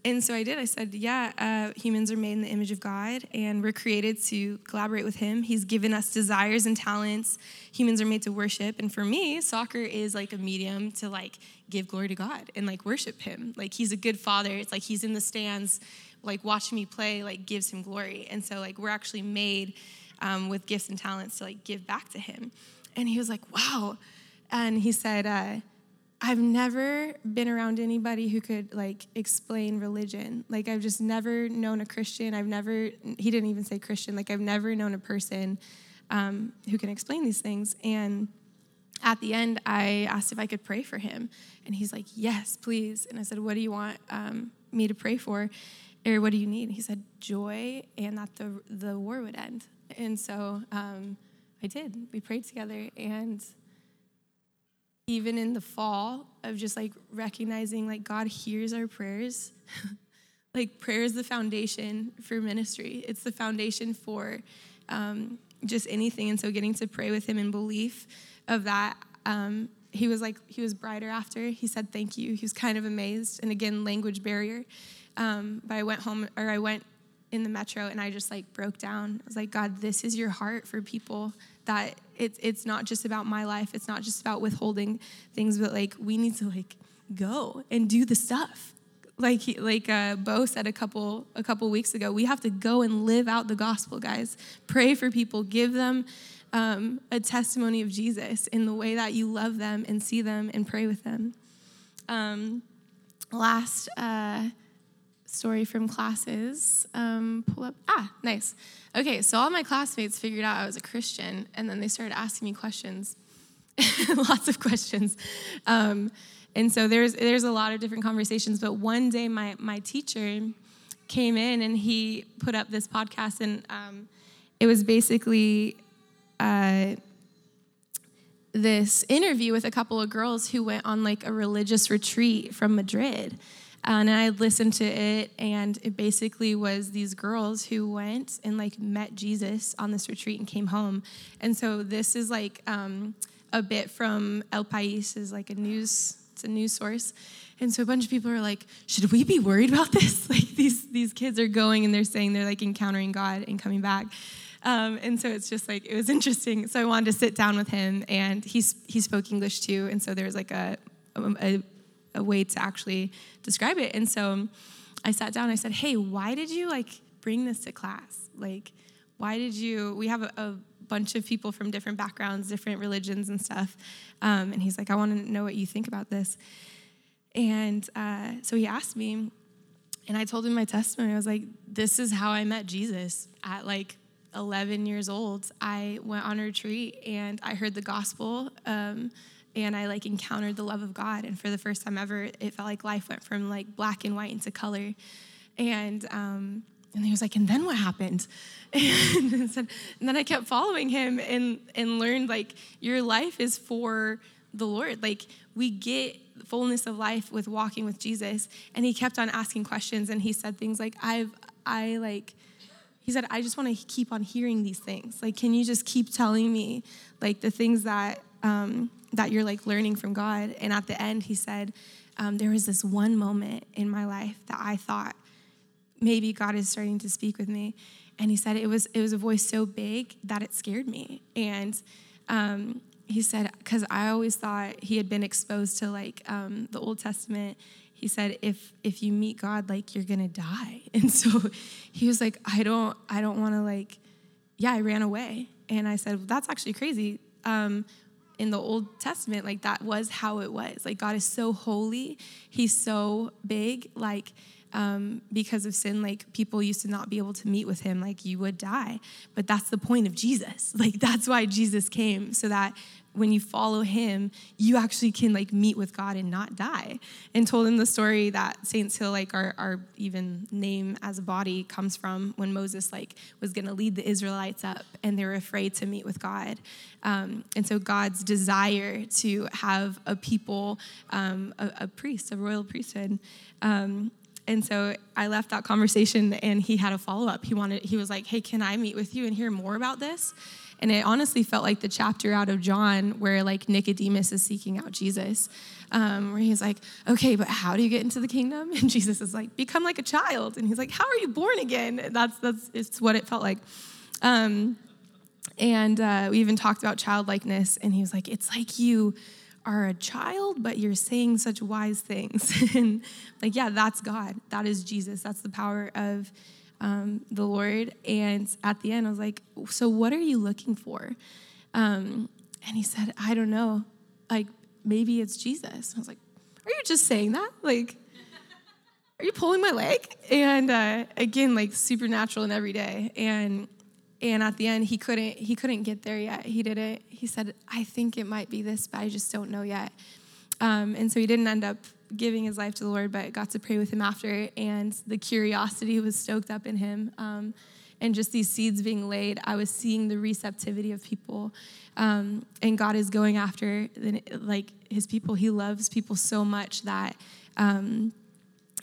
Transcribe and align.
and 0.07 0.23
so 0.23 0.35
I 0.35 0.43
did. 0.43 0.59
I 0.59 0.65
said, 0.65 0.95
Yeah, 0.95 1.33
uh, 1.39 1.79
humans 1.79 2.13
are 2.13 2.17
made 2.17 2.33
in 2.33 2.43
the 2.43 2.49
image 2.49 2.71
of 2.71 2.81
God, 2.81 3.25
and 3.35 3.63
we're 3.63 3.73
created 3.73 4.23
to 4.25 4.59
collaborate 4.59 5.05
with 5.05 5.17
Him. 5.17 5.43
He's 5.43 5.65
given 5.65 5.93
us 5.93 6.13
desires 6.13 6.67
and 6.67 6.77
talents. 6.77 7.39
Humans 7.73 8.01
are 8.01 8.07
made 8.07 8.23
to 8.23 8.33
worship. 8.33 8.77
And 8.79 8.93
for 8.93 9.05
me, 9.05 9.41
soccer 9.41 9.79
is 9.79 10.15
like 10.15 10.33
a 10.33 10.39
medium 10.39 10.93
to 10.93 11.09
like 11.09 11.39
give 11.69 11.89
glory 11.89 12.09
to 12.09 12.15
God 12.15 12.51
and 12.55 12.67
like 12.67 12.85
worship 12.85 13.21
Him. 13.21 13.53
Like 13.57 13.75
He's 13.75 13.93
a 13.93 13.97
good 13.97 14.19
father. 14.19 14.51
It's 14.51 14.73
like 14.73 14.83
He's 14.83 15.03
in 15.03 15.13
the 15.13 15.21
stands, 15.21 15.81
like 16.23 16.45
watching 16.45 16.77
me 16.77 16.87
play, 16.87 17.25
like 17.25 17.45
gives 17.45 17.71
Him 17.71 17.83
glory. 17.83 18.29
And 18.31 18.45
so, 18.45 18.61
like, 18.61 18.79
we're 18.79 18.91
actually 18.91 19.23
made 19.23 19.75
um, 20.23 20.49
with 20.49 20.67
gifts 20.67 20.89
and 20.89 20.99
talents 20.99 21.39
to 21.39 21.45
like 21.45 21.65
give 21.65 21.87
back 21.87 22.09
to 22.11 22.19
him. 22.19 22.51
And 22.95 23.09
he 23.09 23.19
was 23.19 23.29
like, 23.29 23.43
wow. 23.55 23.99
And 24.51 24.81
he 24.81 24.93
said, 24.93 25.27
uh, 25.27 25.57
I've 26.21 26.39
never 26.39 27.15
been 27.35 27.49
around 27.49 27.79
anybody 27.79 28.29
who 28.29 28.41
could 28.41 28.73
like 28.75 29.07
explain 29.15 29.81
religion. 29.81 30.45
Like 30.49 30.67
I've 30.69 30.81
just 30.81 31.01
never 31.01 31.49
known 31.49 31.81
a 31.81 31.87
Christian. 31.87 32.33
I've 32.33 32.47
never, 32.47 32.91
he 33.19 33.31
didn't 33.31 33.47
even 33.51 33.65
say 33.65 33.79
Christian. 33.79 34.17
Like 34.17 34.31
I've 34.31 34.41
never 34.41 34.75
known 34.75 34.95
a 34.95 34.99
person 34.99 35.59
um, 36.11 36.53
who 36.71 36.79
can 36.79 36.89
explain 36.89 37.25
these 37.25 37.41
things. 37.41 37.77
And 37.85 38.29
at 39.03 39.21
the 39.21 39.35
end, 39.35 39.61
I 39.67 40.09
asked 40.11 40.33
if 40.33 40.39
I 40.39 40.47
could 40.47 40.65
pray 40.65 40.83
for 40.83 40.97
him. 40.97 41.29
And 41.67 41.75
he's 41.75 41.93
like, 41.93 42.07
yes, 42.15 42.57
please. 42.57 43.07
And 43.07 43.19
I 43.19 43.23
said, 43.23 43.39
what 43.39 43.55
do 43.55 43.61
you 43.61 43.71
want 43.71 43.99
um, 44.09 44.53
me 44.73 44.89
to 44.89 44.95
pray 44.95 45.19
for? 45.19 45.51
Or 46.07 46.21
what 46.21 46.33
do 46.33 46.39
you 46.39 46.47
need? 46.47 46.71
He 46.71 46.81
said, 46.81 47.03
joy 47.21 47.83
and 47.99 48.17
that 48.17 48.37
the, 48.37 48.63
the 48.71 48.99
war 48.99 49.21
would 49.21 49.37
end. 49.37 49.67
And 49.99 50.19
so 50.19 50.63
um, 50.73 51.19
I 51.63 51.67
did. 51.67 52.07
We 52.13 52.21
prayed 52.21 52.45
together. 52.45 52.89
And 52.97 53.45
even 55.07 55.39
in 55.39 55.53
the 55.53 55.61
fall 55.61 56.27
of 56.43 56.57
just 56.57 56.77
like 56.77 56.93
recognizing 57.13 57.87
like 57.87 58.03
God 58.03 58.27
hears 58.27 58.73
our 58.73 58.89
prayers, 58.89 59.53
like 60.55 60.81
prayer 60.81 61.03
is 61.03 61.15
the 61.15 61.23
foundation 61.23 62.13
for 62.23 62.41
ministry, 62.41 63.05
it's 63.07 63.23
the 63.23 63.33
foundation 63.33 63.95
for 63.95 64.41
um, 64.89 65.39
just 65.65 65.87
anything. 65.89 66.31
And 66.31 66.41
so 66.41 66.51
getting 66.51 66.75
to 66.75 66.87
pray 66.87 67.11
with 67.11 67.29
Him 67.29 67.39
in 67.39 67.51
belief 67.51 68.07
of 68.49 68.65
that. 68.65 68.97
Um, 69.25 69.69
he 69.93 70.09
was 70.09 70.21
like, 70.21 70.37
he 70.47 70.61
was 70.61 70.75
brighter 70.75 71.09
after. 71.09 71.49
He 71.49 71.67
said, 71.67 71.93
Thank 71.93 72.19
you. 72.19 72.35
He 72.35 72.45
was 72.45 72.53
kind 72.53 72.77
of 72.77 72.85
amazed. 72.85 73.41
And 73.43 73.51
again, 73.51 73.85
language 73.85 74.23
barrier. 74.23 74.65
Um, 75.17 75.63
but 75.65 75.77
I 75.77 75.83
went 75.85 76.03
home, 76.03 76.29
or 76.37 76.51
I 76.51 76.59
went 76.59 76.85
in 77.33 77.43
the 77.43 77.49
metro 77.49 77.87
and 77.87 78.01
I 78.01 78.11
just 78.11 78.31
like 78.31 78.53
broke 78.53 78.79
down. 78.79 79.21
I 79.23 79.27
was 79.27 79.37
like, 79.37 79.51
God, 79.51 79.81
this 79.81 80.05
is 80.05 80.17
your 80.17 80.29
heart 80.29 80.67
for 80.67 80.83
people 80.83 81.33
that 81.65 81.95
it's 82.19 82.39
it's 82.43 82.67
not 82.67 82.85
just 82.85 83.05
about 83.05 83.27
my 83.27 83.45
life. 83.45 83.71
It's 83.75 83.89
not 83.89 84.03
just 84.03 84.21
about 84.21 84.41
withholding 84.41 85.01
things, 85.35 85.59
but 85.59 85.73
like 85.73 85.95
we 85.99 86.17
need 86.17 86.37
to 86.37 86.49
like 86.49 86.77
go 87.15 87.63
and 87.71 87.89
do 87.89 88.05
the 88.05 88.15
stuff. 88.15 88.73
Like 89.19 89.41
he, 89.41 89.59
like 89.59 89.89
uh, 89.89 90.17
Bo 90.17 90.45
said 90.47 90.67
a 90.67 90.73
couple 90.73 91.27
a 91.35 91.43
couple 91.43 91.71
weeks 91.71 91.95
ago, 91.95 92.13
we 92.13 92.25
have 92.25 92.41
to 92.41 92.51
go 92.51 92.83
and 92.83 93.07
live 93.07 93.29
out 93.29 93.49
the 93.49 93.57
gospel, 93.57 93.99
guys. 93.99 94.37
Pray 94.67 94.95
for 94.95 95.11
people, 95.11 95.43
give 95.43 95.73
them 95.73 96.05
um, 96.53 97.01
a 97.11 97.21
testimony 97.21 97.83
of 97.83 97.89
Jesus 97.89 98.47
in 98.49 98.67
the 98.67 98.75
way 98.75 98.95
that 98.95 99.15
you 99.15 99.31
love 99.31 99.59
them 99.59 99.85
and 99.89 100.03
see 100.03 100.23
them 100.23 100.51
and 100.53 100.67
pray 100.67 100.87
with 100.87 101.03
them. 101.05 101.35
Um, 102.09 102.63
last. 103.33 103.89
Uh, 103.97 104.51
story 105.27 105.65
from 105.65 105.89
classes. 105.89 106.87
Um, 106.95 107.45
pull 107.55 107.65
up. 107.65 107.75
Ah, 107.89 108.13
nice. 108.23 108.55
Okay, 108.95 109.23
so 109.23 109.39
all 109.39 109.51
my 109.51 109.63
classmates 109.63 110.19
figured 110.19 110.45
out 110.45 110.57
I 110.57 110.67
was 110.67 110.77
a 110.77 110.81
Christian, 110.81 111.47
and 111.55 111.69
then 111.69 111.81
they 111.81 111.89
started 111.89 112.17
asking 112.17 112.47
me 112.47 112.55
questions, 112.55 113.17
lots 114.17 114.49
of 114.49 114.59
questions. 114.59 115.17
Um, 115.67 116.11
and 116.55 116.73
so 116.73 116.89
there's 116.89 117.15
there's 117.15 117.45
a 117.45 117.53
lot 117.53 117.73
of 117.73 117.81
different 117.81 118.03
conversations. 118.03 118.61
But 118.61 118.75
one 118.75 119.11
day, 119.11 119.29
my 119.29 119.57
my 119.59 119.81
teacher 119.81 120.41
came 121.09 121.37
in 121.37 121.63
and 121.63 121.77
he 121.77 122.25
put 122.39 122.55
up 122.55 122.69
this 122.71 122.89
podcast, 122.89 123.41
and 123.41 123.65
um, 123.71 124.09
it 124.61 124.67
was 124.67 124.83
basically. 124.83 125.77
Uh, 126.39 126.97
this 128.53 129.05
interview 129.11 129.53
with 129.53 129.67
a 129.67 129.71
couple 129.71 130.01
of 130.01 130.09
girls 130.09 130.51
who 130.51 130.65
went 130.65 130.85
on 130.87 131.05
like 131.05 131.27
a 131.27 131.33
religious 131.33 131.91
retreat 131.91 132.55
from 132.55 132.75
Madrid 132.75 133.39
and 133.87 134.11
I 134.11 134.31
listened 134.31 134.73
to 134.75 134.85
it, 134.85 135.31
and 135.39 135.79
it 135.83 135.97
basically 135.97 136.55
was 136.55 136.91
these 136.91 137.15
girls 137.15 137.67
who 137.67 137.91
went 137.91 138.41
and 138.43 138.59
like 138.59 138.79
met 138.79 139.15
Jesus 139.15 139.75
on 139.79 139.93
this 139.93 140.09
retreat 140.09 140.39
and 140.39 140.49
came 140.49 140.69
home. 140.69 141.03
And 141.41 141.57
so 141.57 141.83
this 141.83 142.17
is 142.17 142.31
like 142.31 142.63
um, 142.67 143.15
a 143.53 143.63
bit 143.63 143.91
from 143.91 144.43
El 144.53 144.65
País, 144.65 145.17
is 145.17 145.33
like 145.33 145.51
a 145.51 145.55
news, 145.55 146.17
it's 146.33 146.45
a 146.45 146.49
news 146.49 146.73
source. 146.73 147.13
And 147.61 147.73
so 147.73 147.83
a 147.83 147.87
bunch 147.87 148.05
of 148.05 148.11
people 148.11 148.31
are 148.31 148.41
like, 148.41 148.67
should 148.87 149.11
we 149.13 149.25
be 149.25 149.39
worried 149.39 149.73
about 149.73 149.93
this? 149.93 150.29
Like 150.37 150.49
these 150.57 150.91
these 150.91 151.13
kids 151.13 151.39
are 151.39 151.47
going 151.47 151.85
and 151.85 151.95
they're 151.95 152.05
saying 152.05 152.33
they're 152.33 152.45
like 152.45 152.63
encountering 152.63 153.13
God 153.13 153.45
and 153.47 153.59
coming 153.59 153.81
back. 153.81 154.07
Um, 154.65 154.99
and 155.01 155.21
so 155.21 155.29
it's 155.29 155.49
just 155.49 155.69
like 155.69 155.87
it 155.87 155.95
was 155.95 156.11
interesting. 156.17 156.67
So 156.67 156.81
I 156.81 156.85
wanted 156.85 157.07
to 157.07 157.13
sit 157.13 157.37
down 157.37 157.57
with 157.57 157.69
him, 157.69 158.05
and 158.09 158.45
he 158.45 158.63
he 158.87 159.01
spoke 159.01 159.31
English 159.31 159.61
too. 159.61 159.89
And 159.91 160.03
so 160.03 160.13
there 160.13 160.25
was 160.25 160.35
like 160.35 160.51
a, 160.51 160.77
a, 161.15 161.63
a 162.17 162.23
way 162.23 162.45
to 162.45 162.63
actually 162.63 163.13
describe 163.43 163.79
it. 163.79 163.95
And 163.95 164.09
so 164.09 164.49
I 165.05 165.13
sat 165.13 165.33
down. 165.33 165.51
I 165.51 165.55
said, 165.55 165.73
"Hey, 165.73 165.97
why 165.97 166.35
did 166.35 166.51
you 166.51 166.69
like 166.69 166.89
bring 167.21 167.45
this 167.45 167.61
to 167.65 167.73
class? 167.73 168.29
Like, 168.37 168.73
why 169.19 169.39
did 169.39 169.55
you? 169.55 169.95
We 169.95 170.09
have 170.09 170.23
a, 170.23 170.33
a 170.37 170.55
bunch 170.89 171.15
of 171.15 171.27
people 171.27 171.53
from 171.53 171.71
different 171.71 171.99
backgrounds, 171.99 172.49
different 172.49 172.81
religions, 172.81 173.29
and 173.29 173.41
stuff." 173.41 173.77
Um, 174.23 174.53
and 174.53 174.63
he's 174.63 174.79
like, 174.79 174.91
"I 174.91 174.97
want 174.97 175.27
to 175.27 175.31
know 175.31 175.45
what 175.45 175.55
you 175.55 175.67
think 175.67 175.87
about 175.87 176.11
this." 176.11 176.37
And 177.35 177.89
uh, 177.95 178.33
so 178.43 178.57
he 178.57 178.67
asked 178.67 178.97
me, 178.97 179.31
and 180.09 180.17
I 180.17 180.25
told 180.25 180.47
him 180.47 180.55
my 180.55 180.65
testimony. 180.65 181.13
I 181.13 181.17
was 181.17 181.27
like, 181.27 181.43
"This 181.69 181.99
is 181.99 182.13
how 182.13 182.31
I 182.31 182.45
met 182.45 182.67
Jesus 182.67 183.29
at 183.45 183.67
like 183.67 183.97
11 184.35 184.87
years 184.87 185.09
old. 185.09 185.51
I 185.61 186.01
went 186.03 186.25
on 186.25 186.41
a 186.41 186.43
retreat 186.43 186.99
and 187.07 187.41
I 187.43 187.55
heard 187.55 187.75
the 187.75 187.83
gospel." 187.83 188.51
Um, 188.65 189.11
and 189.57 189.75
I 189.75 189.87
like 189.87 190.07
encountered 190.07 190.55
the 190.55 190.63
love 190.63 190.83
of 190.83 190.95
God. 190.95 191.25
And 191.25 191.41
for 191.41 191.49
the 191.51 191.59
first 191.59 191.83
time 191.83 191.97
ever, 191.97 192.25
it 192.25 192.55
felt 192.55 192.69
like 192.69 192.85
life 192.85 193.09
went 193.09 193.25
from 193.25 193.49
like 193.49 193.75
black 193.75 194.05
and 194.05 194.15
white 194.15 194.31
into 194.31 194.51
color. 194.51 194.95
And 195.59 196.07
um, 196.13 196.63
and 196.95 197.05
he 197.05 197.11
was 197.11 197.21
like, 197.21 197.37
and 197.37 197.47
then 197.47 197.65
what 197.65 197.77
happened? 197.77 198.27
And, 198.73 199.51
said, 199.51 199.69
and 200.01 200.09
then 200.09 200.17
I 200.17 200.23
kept 200.23 200.47
following 200.47 200.89
him 200.89 201.19
and, 201.19 201.61
and 201.75 201.99
learned 201.99 202.29
like 202.29 202.55
your 202.81 203.01
life 203.01 203.41
is 203.41 203.57
for 203.57 204.19
the 204.53 204.67
Lord. 204.67 205.03
Like 205.03 205.27
we 205.55 205.71
get 205.71 206.17
fullness 206.45 206.87
of 206.87 206.99
life 206.99 207.33
with 207.33 207.49
walking 207.49 207.85
with 207.85 207.99
Jesus. 207.99 208.49
And 208.75 208.85
he 208.85 208.93
kept 208.93 209.19
on 209.19 209.31
asking 209.31 209.65
questions 209.65 210.11
and 210.11 210.21
he 210.21 210.33
said 210.33 210.59
things 210.59 210.79
like, 210.79 210.95
I've, 211.03 211.31
I 211.65 211.97
like, 211.99 212.35
he 213.01 213.13
said, 213.13 213.25
I 213.31 213.41
just 213.41 213.57
want 213.57 213.77
to 213.77 213.87
keep 213.87 214.13
on 214.13 214.23
hearing 214.23 214.63
these 214.63 214.79
things. 214.79 215.23
Like, 215.23 215.37
can 215.37 215.55
you 215.55 215.65
just 215.65 215.87
keep 215.87 216.13
telling 216.13 216.53
me 216.53 216.83
like 217.21 217.41
the 217.41 217.51
things 217.51 217.85
that, 217.85 218.21
um, 218.43 218.91
that 219.13 219.31
you're 219.31 219.45
like 219.45 219.67
learning 219.67 219.97
from 219.97 220.13
God? 220.13 220.55
And 220.61 220.73
at 220.73 220.87
the 220.87 221.01
end, 221.01 221.25
he 221.25 221.35
said, 221.35 221.73
um, 222.19 222.39
there 222.39 222.51
was 222.51 222.67
this 222.67 222.83
one 222.83 223.17
moment 223.17 223.65
in 223.75 223.91
my 223.91 224.07
life 224.07 224.37
that 224.47 224.59
I 224.61 224.77
thought 224.77 225.15
maybe 226.01 226.33
God 226.33 226.55
is 226.55 226.69
starting 226.69 226.99
to 227.01 227.11
speak 227.11 227.39
with 227.39 227.49
me. 227.49 227.75
And 228.19 228.31
he 228.31 228.37
said 228.37 228.57
it 228.57 228.67
was 228.67 228.87
it 228.87 229.01
was 229.01 229.13
a 229.13 229.19
voice 229.19 229.47
so 229.47 229.67
big 229.67 230.15
that 230.25 230.43
it 230.43 230.55
scared 230.55 230.89
me. 230.89 231.23
And 231.35 231.81
um, 232.29 232.81
he 233.07 233.23
said 233.23 233.51
because 233.59 233.85
I 233.91 234.09
always 234.09 234.37
thought 234.37 234.83
he 234.83 234.97
had 234.97 235.09
been 235.09 235.23
exposed 235.23 235.79
to 235.79 235.91
like 235.91 236.23
um, 236.29 236.69
the 236.73 236.81
Old 236.81 236.99
Testament. 236.99 237.59
He 237.93 238.09
said 238.09 238.39
if 238.41 238.73
if 238.83 239.03
you 239.03 239.13
meet 239.13 239.41
God, 239.41 239.69
like 239.69 239.95
you're 239.95 240.05
gonna 240.05 240.29
die. 240.29 240.83
And 240.95 241.13
so 241.13 241.51
he 241.93 242.07
was 242.07 242.21
like, 242.21 242.39
I 242.45 242.63
don't 242.63 242.97
I 243.11 243.21
don't 243.21 243.41
want 243.41 243.55
to 243.55 243.61
like, 243.61 243.99
yeah, 244.57 244.73
I 244.73 244.81
ran 244.81 245.03
away. 245.03 245.49
And 245.69 245.87
I 245.87 245.97
said 245.97 246.17
well, 246.17 246.27
that's 246.27 246.49
actually 246.49 246.73
crazy. 246.73 247.21
Um, 247.45 247.85
in 248.39 248.51
the 248.51 248.59
Old 248.59 249.01
Testament, 249.01 249.45
like 249.45 249.63
that 249.63 249.83
was 249.83 250.11
how 250.11 250.41
it 250.41 250.53
was. 250.53 250.85
Like 250.85 250.99
God 250.99 251.17
is 251.17 251.25
so 251.25 251.53
holy, 251.53 252.19
He's 252.49 252.79
so 252.79 253.33
big, 253.47 253.91
like 253.95 254.33
um, 254.73 255.23
because 255.33 255.65
of 255.65 255.75
sin, 255.75 256.03
like 256.03 256.31
people 256.33 256.63
used 256.63 256.83
to 256.83 256.89
not 256.89 257.09
be 257.09 257.19
able 257.19 257.33
to 257.33 257.49
meet 257.49 257.67
with 257.67 257.81
him, 257.81 258.01
like 258.01 258.25
you 258.25 258.39
would 258.39 258.59
die. 258.59 259.01
But 259.35 259.47
that's 259.47 259.71
the 259.71 259.79
point 259.79 260.07
of 260.07 260.15
Jesus. 260.15 260.75
Like 260.87 261.01
that's 261.01 261.27
why 261.27 261.47
Jesus 261.47 261.89
came, 261.89 262.35
so 262.35 262.49
that 262.49 262.77
when 263.17 263.33
you 263.33 263.41
follow 263.41 263.83
him, 263.83 264.31
you 264.57 264.77
actually 264.77 265.13
can 265.13 265.33
like 265.33 265.53
meet 265.53 265.77
with 265.77 265.97
God 265.97 266.17
and 266.17 266.31
not 266.31 266.57
die. 266.57 266.99
And 267.35 267.47
told 267.47 267.67
him 267.67 267.77
the 267.77 267.87
story 267.87 268.31
that 268.31 268.67
Saints 268.67 268.97
Hill, 268.97 269.11
like 269.11 269.35
our, 269.35 269.55
our 269.59 269.81
even 269.97 270.47
name 270.51 270.97
as 271.03 271.19
a 271.19 271.23
body, 271.23 271.65
comes 271.65 271.97
from 271.97 272.35
when 272.37 272.53
Moses 272.53 272.93
like 272.93 273.15
was 273.41 273.53
gonna 273.53 273.75
lead 273.75 273.97
the 273.97 274.09
Israelites 274.09 274.65
up 274.65 274.85
and 275.03 275.19
they 275.19 275.25
were 275.25 275.35
afraid 275.35 275.75
to 275.75 275.87
meet 275.87 276.05
with 276.05 276.21
God. 276.21 276.59
Um, 277.03 277.45
and 277.55 277.67
so 277.67 277.79
God's 277.79 278.23
desire 278.23 279.05
to 279.05 279.49
have 279.53 279.99
a 280.07 280.17
people, 280.17 280.79
um, 281.11 281.55
a, 281.59 281.71
a, 281.81 281.89
priest, 281.89 282.33
a 282.33 282.37
royal 282.37 282.65
priesthood, 282.65 283.19
um, 283.63 284.11
and 284.49 284.65
so 284.65 284.95
I 285.17 285.27
left 285.27 285.51
that 285.51 285.65
conversation 285.65 286.35
and 286.35 286.63
he 286.63 286.77
had 286.77 286.93
a 286.93 286.99
follow 286.99 287.27
up. 287.27 287.45
He 287.45 287.55
wanted 287.55 287.83
he 287.83 287.97
was 287.97 288.09
like, 288.09 288.27
"Hey, 288.27 288.41
can 288.41 288.63
I 288.63 288.77
meet 288.77 288.95
with 288.95 289.15
you 289.15 289.27
and 289.27 289.35
hear 289.35 289.51
more 289.51 289.75
about 289.75 289.99
this?" 289.99 290.35
And 290.81 290.93
it 290.93 291.07
honestly 291.07 291.43
felt 291.43 291.63
like 291.63 291.81
the 291.81 291.89
chapter 291.89 292.33
out 292.33 292.49
of 292.49 292.61
John 292.61 293.13
where 293.19 293.43
like 293.43 293.69
Nicodemus 293.69 294.33
is 294.33 294.43
seeking 294.43 294.79
out 294.79 294.93
Jesus, 294.93 295.49
um, 295.91 296.33
where 296.33 296.41
he's 296.41 296.61
like, 296.61 296.79
"Okay, 297.09 297.37
but 297.37 297.49
how 297.49 297.77
do 297.77 297.83
you 297.83 297.89
get 297.89 298.03
into 298.03 298.21
the 298.21 298.29
kingdom?" 298.29 298.71
And 298.77 298.91
Jesus 298.91 299.21
is 299.21 299.33
like, 299.33 299.57
"Become 299.57 299.85
like 299.85 299.99
a 299.99 300.03
child." 300.03 300.57
And 300.59 300.69
he's 300.69 300.79
like, 300.79 300.91
"How 300.91 301.05
are 301.05 301.17
you 301.17 301.29
born 301.29 301.59
again?" 301.59 302.09
That's 302.11 302.39
that's 302.39 302.71
it's 302.75 303.01
what 303.01 303.17
it 303.17 303.27
felt 303.27 303.43
like. 303.43 303.59
Um, 304.23 304.77
and 305.59 305.99
uh, 306.01 306.29
we 306.31 306.39
even 306.41 306.57
talked 306.57 306.83
about 306.83 306.99
childlikeness, 306.99 307.79
and 307.79 307.95
he 307.95 308.01
was 308.01 308.13
like, 308.13 308.29
"It's 308.29 308.51
like 308.51 308.79
you." 308.79 309.15
are 309.67 309.87
a 309.87 309.95
child, 309.95 310.63
but 310.63 310.79
you're 310.79 310.95
saying 310.95 311.39
such 311.39 311.61
wise 311.61 312.01
things. 312.01 312.55
and 312.77 313.03
like, 313.43 313.57
yeah, 313.57 313.69
that's 313.69 314.01
God. 314.01 314.37
That 314.51 314.65
is 314.65 314.85
Jesus. 314.85 315.23
That's 315.23 315.41
the 315.41 315.49
power 315.49 315.91
of 315.95 316.31
um, 316.81 317.25
the 317.31 317.45
Lord. 317.45 317.95
And 318.07 318.49
at 318.63 318.81
the 318.81 318.93
end, 318.93 319.07
I 319.07 319.11
was 319.11 319.19
like, 319.19 319.43
so 319.69 319.89
what 319.89 320.13
are 320.13 320.21
you 320.21 320.39
looking 320.39 320.75
for? 320.75 321.13
Um, 321.75 322.29
and 322.67 322.77
he 322.77 322.83
said, 322.83 323.15
I 323.19 323.35
don't 323.35 323.51
know. 323.51 323.85
Like, 324.31 324.49
maybe 324.85 325.21
it's 325.21 325.37
Jesus. 325.37 325.95
I 325.95 325.99
was 325.99 326.09
like, 326.09 326.19
are 326.65 326.71
you 326.71 326.83
just 326.85 327.07
saying 327.07 327.33
that? 327.33 327.51
Like, 327.63 327.97
are 329.19 329.25
you 329.25 329.33
pulling 329.33 329.61
my 329.61 329.71
leg? 329.71 330.17
And 330.31 330.71
uh, 330.71 331.05
again, 331.17 331.55
like 331.55 331.73
supernatural 331.73 332.45
and 332.45 332.53
every 332.53 332.73
day. 332.73 333.13
And 333.17 333.69
and 334.23 334.43
at 334.43 334.57
the 334.57 334.67
end 334.67 334.85
he 334.85 334.97
couldn't 334.97 335.37
he 335.37 335.55
couldn't 335.55 335.83
get 335.83 336.03
there 336.03 336.19
yet 336.19 336.45
he 336.45 336.63
did 336.63 336.79
it 336.79 337.03
he 337.09 337.27
said 337.27 337.55
i 337.69 337.85
think 337.85 338.17
it 338.17 338.27
might 338.27 338.49
be 338.49 338.63
this 338.63 338.87
but 338.87 338.99
i 339.01 339.09
just 339.09 339.31
don't 339.33 339.51
know 339.51 339.63
yet 339.63 339.93
um, 340.61 340.95
and 340.95 341.11
so 341.11 341.21
he 341.21 341.27
didn't 341.27 341.47
end 341.47 341.65
up 341.65 341.77
giving 342.17 342.45
his 342.45 342.57
life 342.57 342.75
to 342.75 342.85
the 342.85 342.91
lord 342.91 343.11
but 343.11 343.33
got 343.33 343.51
to 343.51 343.59
pray 343.59 343.79
with 343.79 343.93
him 343.93 344.01
after 344.01 344.49
and 344.57 344.97
the 345.07 345.19
curiosity 345.19 345.99
was 346.01 346.17
stoked 346.17 346.51
up 346.51 346.67
in 346.67 346.77
him 346.77 347.11
um, 347.19 347.53
and 348.01 348.15
just 348.15 348.31
these 348.31 348.49
seeds 348.49 348.81
being 348.83 349.09
laid 349.09 349.41
i 349.45 349.57
was 349.57 349.71
seeing 349.71 350.09
the 350.09 350.17
receptivity 350.17 350.93
of 350.93 351.03
people 351.03 351.53
um, 351.97 352.47
and 352.63 352.79
god 352.79 352.95
is 352.95 353.11
going 353.11 353.37
after 353.37 353.89
like 354.41 354.73
his 354.89 355.07
people 355.07 355.35
he 355.35 355.51
loves 355.51 355.89
people 355.89 356.15
so 356.15 356.45
much 356.45 356.83
that 356.83 357.17
um, 357.57 358.13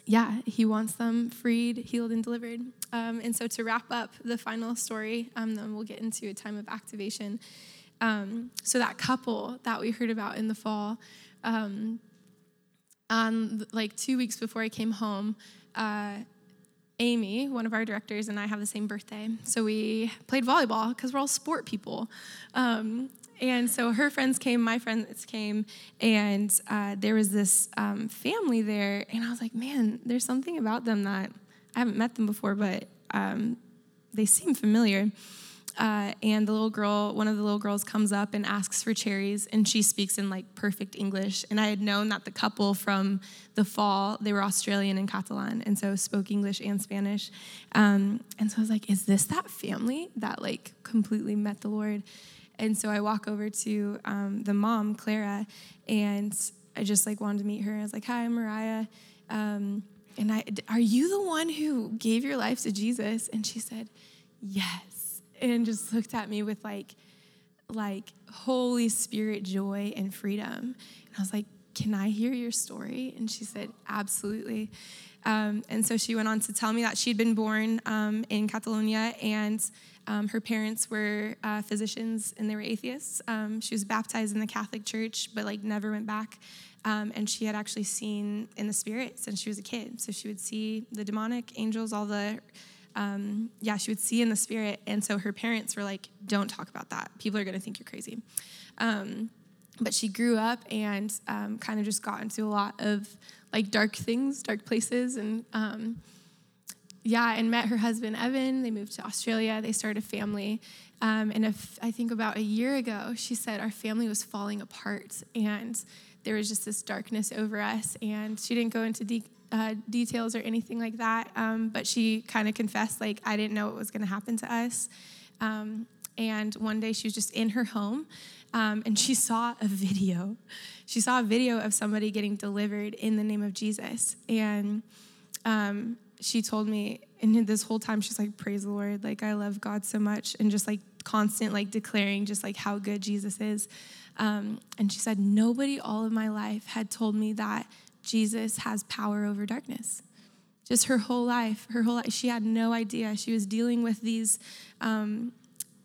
yeah, 0.06 0.42
he 0.46 0.66
wants 0.66 0.94
them 0.96 1.30
freed, 1.30 1.78
healed, 1.78 2.12
and 2.12 2.24
delivered. 2.24 2.60
Um, 2.92 3.22
and 3.24 3.36
so 3.36 3.48
to 3.48 3.64
wrap 3.64 3.86
up 3.90 4.12
the 4.24 4.38
final 4.38 4.76
story, 4.76 5.30
um, 5.36 5.56
then 5.56 5.74
we'll 5.74 5.86
get 5.86 6.00
into 6.00 6.30
a 6.30 6.34
time 6.34 6.58
of 6.58 6.68
activation. 6.68 7.40
Um, 8.02 8.52
so 8.64 8.80
that 8.80 8.98
couple 8.98 9.60
that 9.64 9.80
we 9.80 9.92
heard 9.92 10.10
about 10.10 10.38
in 10.38 10.50
the 10.50 10.56
fall, 10.56 10.98
um, 11.44 12.00
on 13.10 13.66
like 13.72 13.96
two 13.96 14.18
weeks 14.18 14.40
before 14.40 14.62
I 14.62 14.70
came 14.70 14.92
home, 14.92 15.36
uh, 15.76 16.18
Amy, 17.00 17.50
one 17.50 17.66
of 17.66 17.74
our 17.74 17.86
directors, 17.86 18.28
and 18.28 18.40
I 18.40 18.46
have 18.46 18.60
the 18.60 18.66
same 18.66 18.88
birthday. 18.88 19.30
So 19.44 19.64
we 19.64 20.12
played 20.28 20.46
volleyball 20.46 20.90
because 20.90 21.14
we're 21.14 21.20
all 21.20 21.28
sport 21.28 21.66
people. 21.66 22.10
Um, 22.54 23.10
and 23.42 23.70
so 23.70 23.92
her 23.92 24.10
friends 24.10 24.40
came, 24.40 24.62
my 24.62 24.80
friends 24.80 25.26
came, 25.26 25.66
and 26.00 26.54
uh, 26.70 26.96
there 26.98 27.16
was 27.16 27.32
this 27.32 27.68
um, 27.78 28.08
family 28.08 28.62
there. 28.62 29.06
And 29.12 29.24
I 29.24 29.30
was 29.30 29.42
like, 29.42 29.56
man, 29.56 30.00
there's 30.06 30.24
something 30.24 30.58
about 30.58 30.86
them 30.86 31.04
that 31.04 31.32
I 31.76 31.80
haven't 31.80 31.98
met 31.98 32.16
them 32.16 32.26
before, 32.26 32.56
but 32.56 32.88
um, 33.12 33.58
they 34.14 34.26
seem 34.26 34.54
familiar. 34.54 35.12
Uh, 35.78 36.14
and 36.22 36.48
the 36.48 36.52
little 36.52 36.70
girl, 36.70 37.16
one 37.16 37.28
of 37.28 37.36
the 37.36 37.44
little 37.44 37.60
girls 37.60 37.84
comes 37.84 38.12
up 38.12 38.34
and 38.34 38.46
asks 38.46 38.84
for 38.84 38.94
cherries, 38.94 39.48
and 39.48 39.68
she 39.68 39.82
speaks 39.82 40.18
in 40.18 40.30
like 40.30 40.54
perfect 40.56 40.96
English. 40.96 41.46
And 41.50 41.60
I 41.60 41.68
had 41.68 41.82
known 41.82 42.10
that 42.10 42.26
the 42.26 42.32
couple 42.32 42.74
from 42.74 43.22
the 43.56 43.66
fall, 43.66 44.18
they 44.22 44.34
were 44.34 44.44
Australian 44.44 44.98
and 44.98 45.10
Catalan, 45.10 45.64
and 45.64 45.78
so 45.78 45.96
spoke 45.96 46.30
English 46.30 46.60
and 46.60 46.82
Spanish. 46.82 47.32
Um, 47.74 48.24
and 48.38 48.52
so 48.52 48.58
I 48.60 48.62
was 48.62 48.70
like, 48.70 48.90
is 48.90 49.06
this 49.06 49.26
that 49.26 49.50
family 49.50 50.10
that 50.16 50.42
like 50.42 50.74
completely 50.84 51.36
met 51.36 51.62
the 51.62 51.70
Lord? 51.70 52.04
And 52.60 52.78
so 52.78 52.90
I 52.90 53.00
walk 53.00 53.28
over 53.28 53.50
to 53.50 54.00
um, 54.06 54.44
the 54.44 54.54
mom, 54.54 54.94
Clara, 54.94 55.48
and 55.88 56.40
I 56.78 56.84
just 56.84 57.08
like 57.08 57.20
wanted 57.20 57.40
to 57.40 57.46
meet 57.46 57.62
her. 57.62 57.76
I 57.76 57.82
was 57.82 57.94
like, 57.94 58.06
"Hi, 58.06 58.26
I'm 58.26 58.34
Mariah." 58.34 58.86
Um, 59.30 59.84
and 60.18 60.32
I, 60.32 60.44
are 60.70 60.80
you 60.80 61.10
the 61.10 61.28
one 61.28 61.50
who 61.50 61.90
gave 61.98 62.24
your 62.24 62.38
life 62.38 62.62
to 62.64 62.72
Jesus? 62.72 63.28
And 63.30 63.46
she 63.46 63.60
said, 63.60 63.90
yes. 64.42 64.93
And 65.44 65.66
just 65.66 65.94
looked 65.94 66.14
at 66.14 66.30
me 66.30 66.42
with 66.42 66.64
like, 66.64 66.96
like 67.70 68.14
Holy 68.32 68.90
Spirit 68.90 69.44
joy 69.44 69.94
and 69.96 70.14
freedom. 70.14 70.48
And 70.48 71.16
I 71.18 71.22
was 71.22 71.34
like, 71.34 71.46
can 71.76 71.94
I 71.94 72.10
hear 72.10 72.32
your 72.32 72.52
story? 72.52 73.14
And 73.18 73.30
she 73.30 73.44
said, 73.44 73.70
absolutely. 73.90 74.72
Um, 75.26 75.64
and 75.70 75.86
so 75.86 75.98
she 75.98 76.16
went 76.16 76.28
on 76.28 76.40
to 76.42 76.54
tell 76.54 76.74
me 76.74 76.82
that 76.84 76.98
she'd 76.98 77.18
been 77.18 77.36
born 77.36 77.82
um, 77.86 78.26
in 78.30 78.48
Catalonia 78.48 79.14
and 79.22 79.64
um, 80.08 80.28
her 80.30 80.42
parents 80.42 80.90
were 80.90 81.36
uh, 81.44 81.62
physicians 81.62 82.34
and 82.38 82.50
they 82.50 82.56
were 82.56 82.62
atheists. 82.62 83.22
Um, 83.28 83.62
she 83.62 83.74
was 83.74 83.86
baptized 83.86 84.34
in 84.34 84.42
the 84.42 84.48
Catholic 84.48 84.86
Church, 84.86 85.30
but 85.34 85.46
like 85.46 85.64
never 85.64 85.92
went 85.92 86.06
back. 86.06 86.40
Um, 86.86 87.14
and 87.16 87.30
she 87.30 87.46
had 87.46 87.56
actually 87.56 87.84
seen 87.84 88.50
in 88.58 88.68
the 88.68 88.74
spirit 88.74 89.18
since 89.18 89.40
she 89.40 89.50
was 89.50 89.58
a 89.58 89.62
kid. 89.62 90.02
So 90.02 90.12
she 90.12 90.28
would 90.28 90.40
see 90.40 90.86
the 90.92 91.06
demonic 91.06 91.58
angels, 91.58 91.94
all 91.94 92.06
the 92.06 92.40
um, 92.96 93.50
yeah, 93.60 93.78
she 93.78 93.92
would 93.92 94.00
see 94.00 94.22
in 94.22 94.30
the 94.30 94.36
spirit. 94.36 94.82
And 94.88 95.04
so 95.04 95.18
her 95.18 95.34
parents 95.34 95.76
were 95.76 95.84
like, 95.84 96.10
"Don't 96.26 96.50
talk 96.50 96.70
about 96.70 96.90
that. 96.90 97.12
People 97.20 97.40
are 97.40 97.44
going 97.44 97.56
to 97.56 97.60
think 97.60 97.80
you're 97.80 97.88
crazy." 97.90 98.22
Um, 98.78 99.30
but 99.82 99.94
she 99.94 100.08
grew 100.08 100.38
up 100.38 100.60
and 100.72 101.14
um, 101.28 101.58
kind 101.58 101.80
of 101.80 101.86
just 101.86 102.04
got 102.04 102.22
into 102.22 102.44
a 102.44 102.50
lot 102.50 102.76
of 102.80 103.08
like 103.52 103.72
dark 103.72 103.96
things, 103.96 104.44
dark 104.44 104.66
places, 104.66 105.18
and 105.18 105.46
yeah, 107.04 107.36
and 107.36 107.52
met 107.52 107.66
her 107.66 107.78
husband 107.78 108.16
Evan. 108.16 108.64
They 108.64 108.72
moved 108.72 108.94
to 108.94 109.06
Australia. 109.06 109.62
They 109.62 109.72
started 109.72 110.04
a 110.04 110.06
family. 110.06 110.62
Um, 111.02 111.32
and 111.32 111.46
if, 111.46 111.78
I 111.82 111.92
think 111.92 112.12
about 112.12 112.38
a 112.38 112.42
year 112.42 112.76
ago, 112.76 113.14
she 113.16 113.36
said 113.36 113.60
our 113.60 113.72
family 113.72 114.08
was 114.08 114.24
falling 114.24 114.62
apart, 114.62 115.22
and 115.36 115.80
there 116.24 116.36
was 116.36 116.48
just 116.48 116.64
this 116.64 116.82
darkness 116.82 117.34
over 117.36 117.60
us. 117.60 117.98
And 118.02 118.40
she 118.40 118.56
didn't 118.56 118.74
go 118.74 118.84
into 118.84 119.04
de- 119.04 119.24
uh, 119.54 119.76
details 119.90 120.36
or 120.36 120.40
anything 120.40 120.80
like 120.80 120.98
that, 120.98 121.30
um, 121.36 121.70
but 121.70 121.88
she 121.88 122.24
kind 122.24 122.50
of 122.50 122.56
confessed 122.56 123.00
like 123.00 123.22
I 123.24 123.38
didn't 123.38 123.54
know 123.54 123.68
what 123.68 123.76
was 123.76 123.92
going 123.92 124.02
to 124.02 124.08
happen 124.08 124.36
to 124.38 124.54
us. 124.54 124.90
Um, 125.40 125.86
and 126.18 126.54
one 126.56 126.80
day 126.80 126.92
she 126.92 127.08
was 127.08 127.14
just 127.14 127.32
in 127.32 127.50
her 127.50 127.64
home, 127.64 128.08
um, 128.54 128.84
and 128.86 129.00
she 129.00 129.14
saw 129.14 129.56
a 129.62 129.68
video. 129.68 130.36
She 130.86 131.00
saw 131.00 131.20
a 131.20 131.24
video 131.24 131.60
of 131.60 131.74
somebody 131.74 132.12
getting 132.12 132.36
delivered 132.36 132.96
in 132.96 133.16
the 133.16 133.24
name 133.24 133.42
of 133.44 133.54
Jesus, 133.54 134.16
and 134.28 134.84
um, 135.46 135.98
she 136.20 136.42
told 136.42 136.68
me 136.68 137.02
and 137.24 137.48
this 137.48 137.64
whole 137.64 137.80
time 137.80 138.02
she's 138.02 138.20
like, 138.20 138.36
praise 138.36 138.64
the 138.64 138.70
Lord. 138.70 139.02
Like, 139.04 139.24
I 139.24 139.34
love 139.34 139.62
God 139.62 139.86
so 139.86 139.98
much. 139.98 140.36
And 140.40 140.52
just 140.52 140.68
like 140.68 140.82
constant, 141.06 141.54
like 141.54 141.72
declaring 141.72 142.26
just 142.26 142.44
like 142.44 142.58
how 142.58 142.78
good 142.80 143.02
Jesus 143.02 143.40
is. 143.40 143.70
Um, 144.18 144.60
and 144.78 144.92
she 144.92 145.00
said, 145.00 145.18
nobody 145.18 145.80
all 145.80 146.06
of 146.06 146.12
my 146.12 146.28
life 146.28 146.66
had 146.68 146.92
told 146.92 147.16
me 147.16 147.32
that 147.34 147.66
Jesus 148.04 148.58
has 148.58 148.84
power 148.84 149.26
over 149.26 149.46
darkness. 149.46 150.04
Just 150.66 150.86
her 150.86 150.98
whole 150.98 151.26
life, 151.26 151.68
her 151.72 151.84
whole 151.84 151.96
life, 151.96 152.14
she 152.14 152.30
had 152.30 152.44
no 152.44 152.72
idea. 152.72 153.18
She 153.18 153.34
was 153.34 153.46
dealing 153.46 153.84
with 153.84 154.02
these, 154.02 154.40
um, 154.80 155.34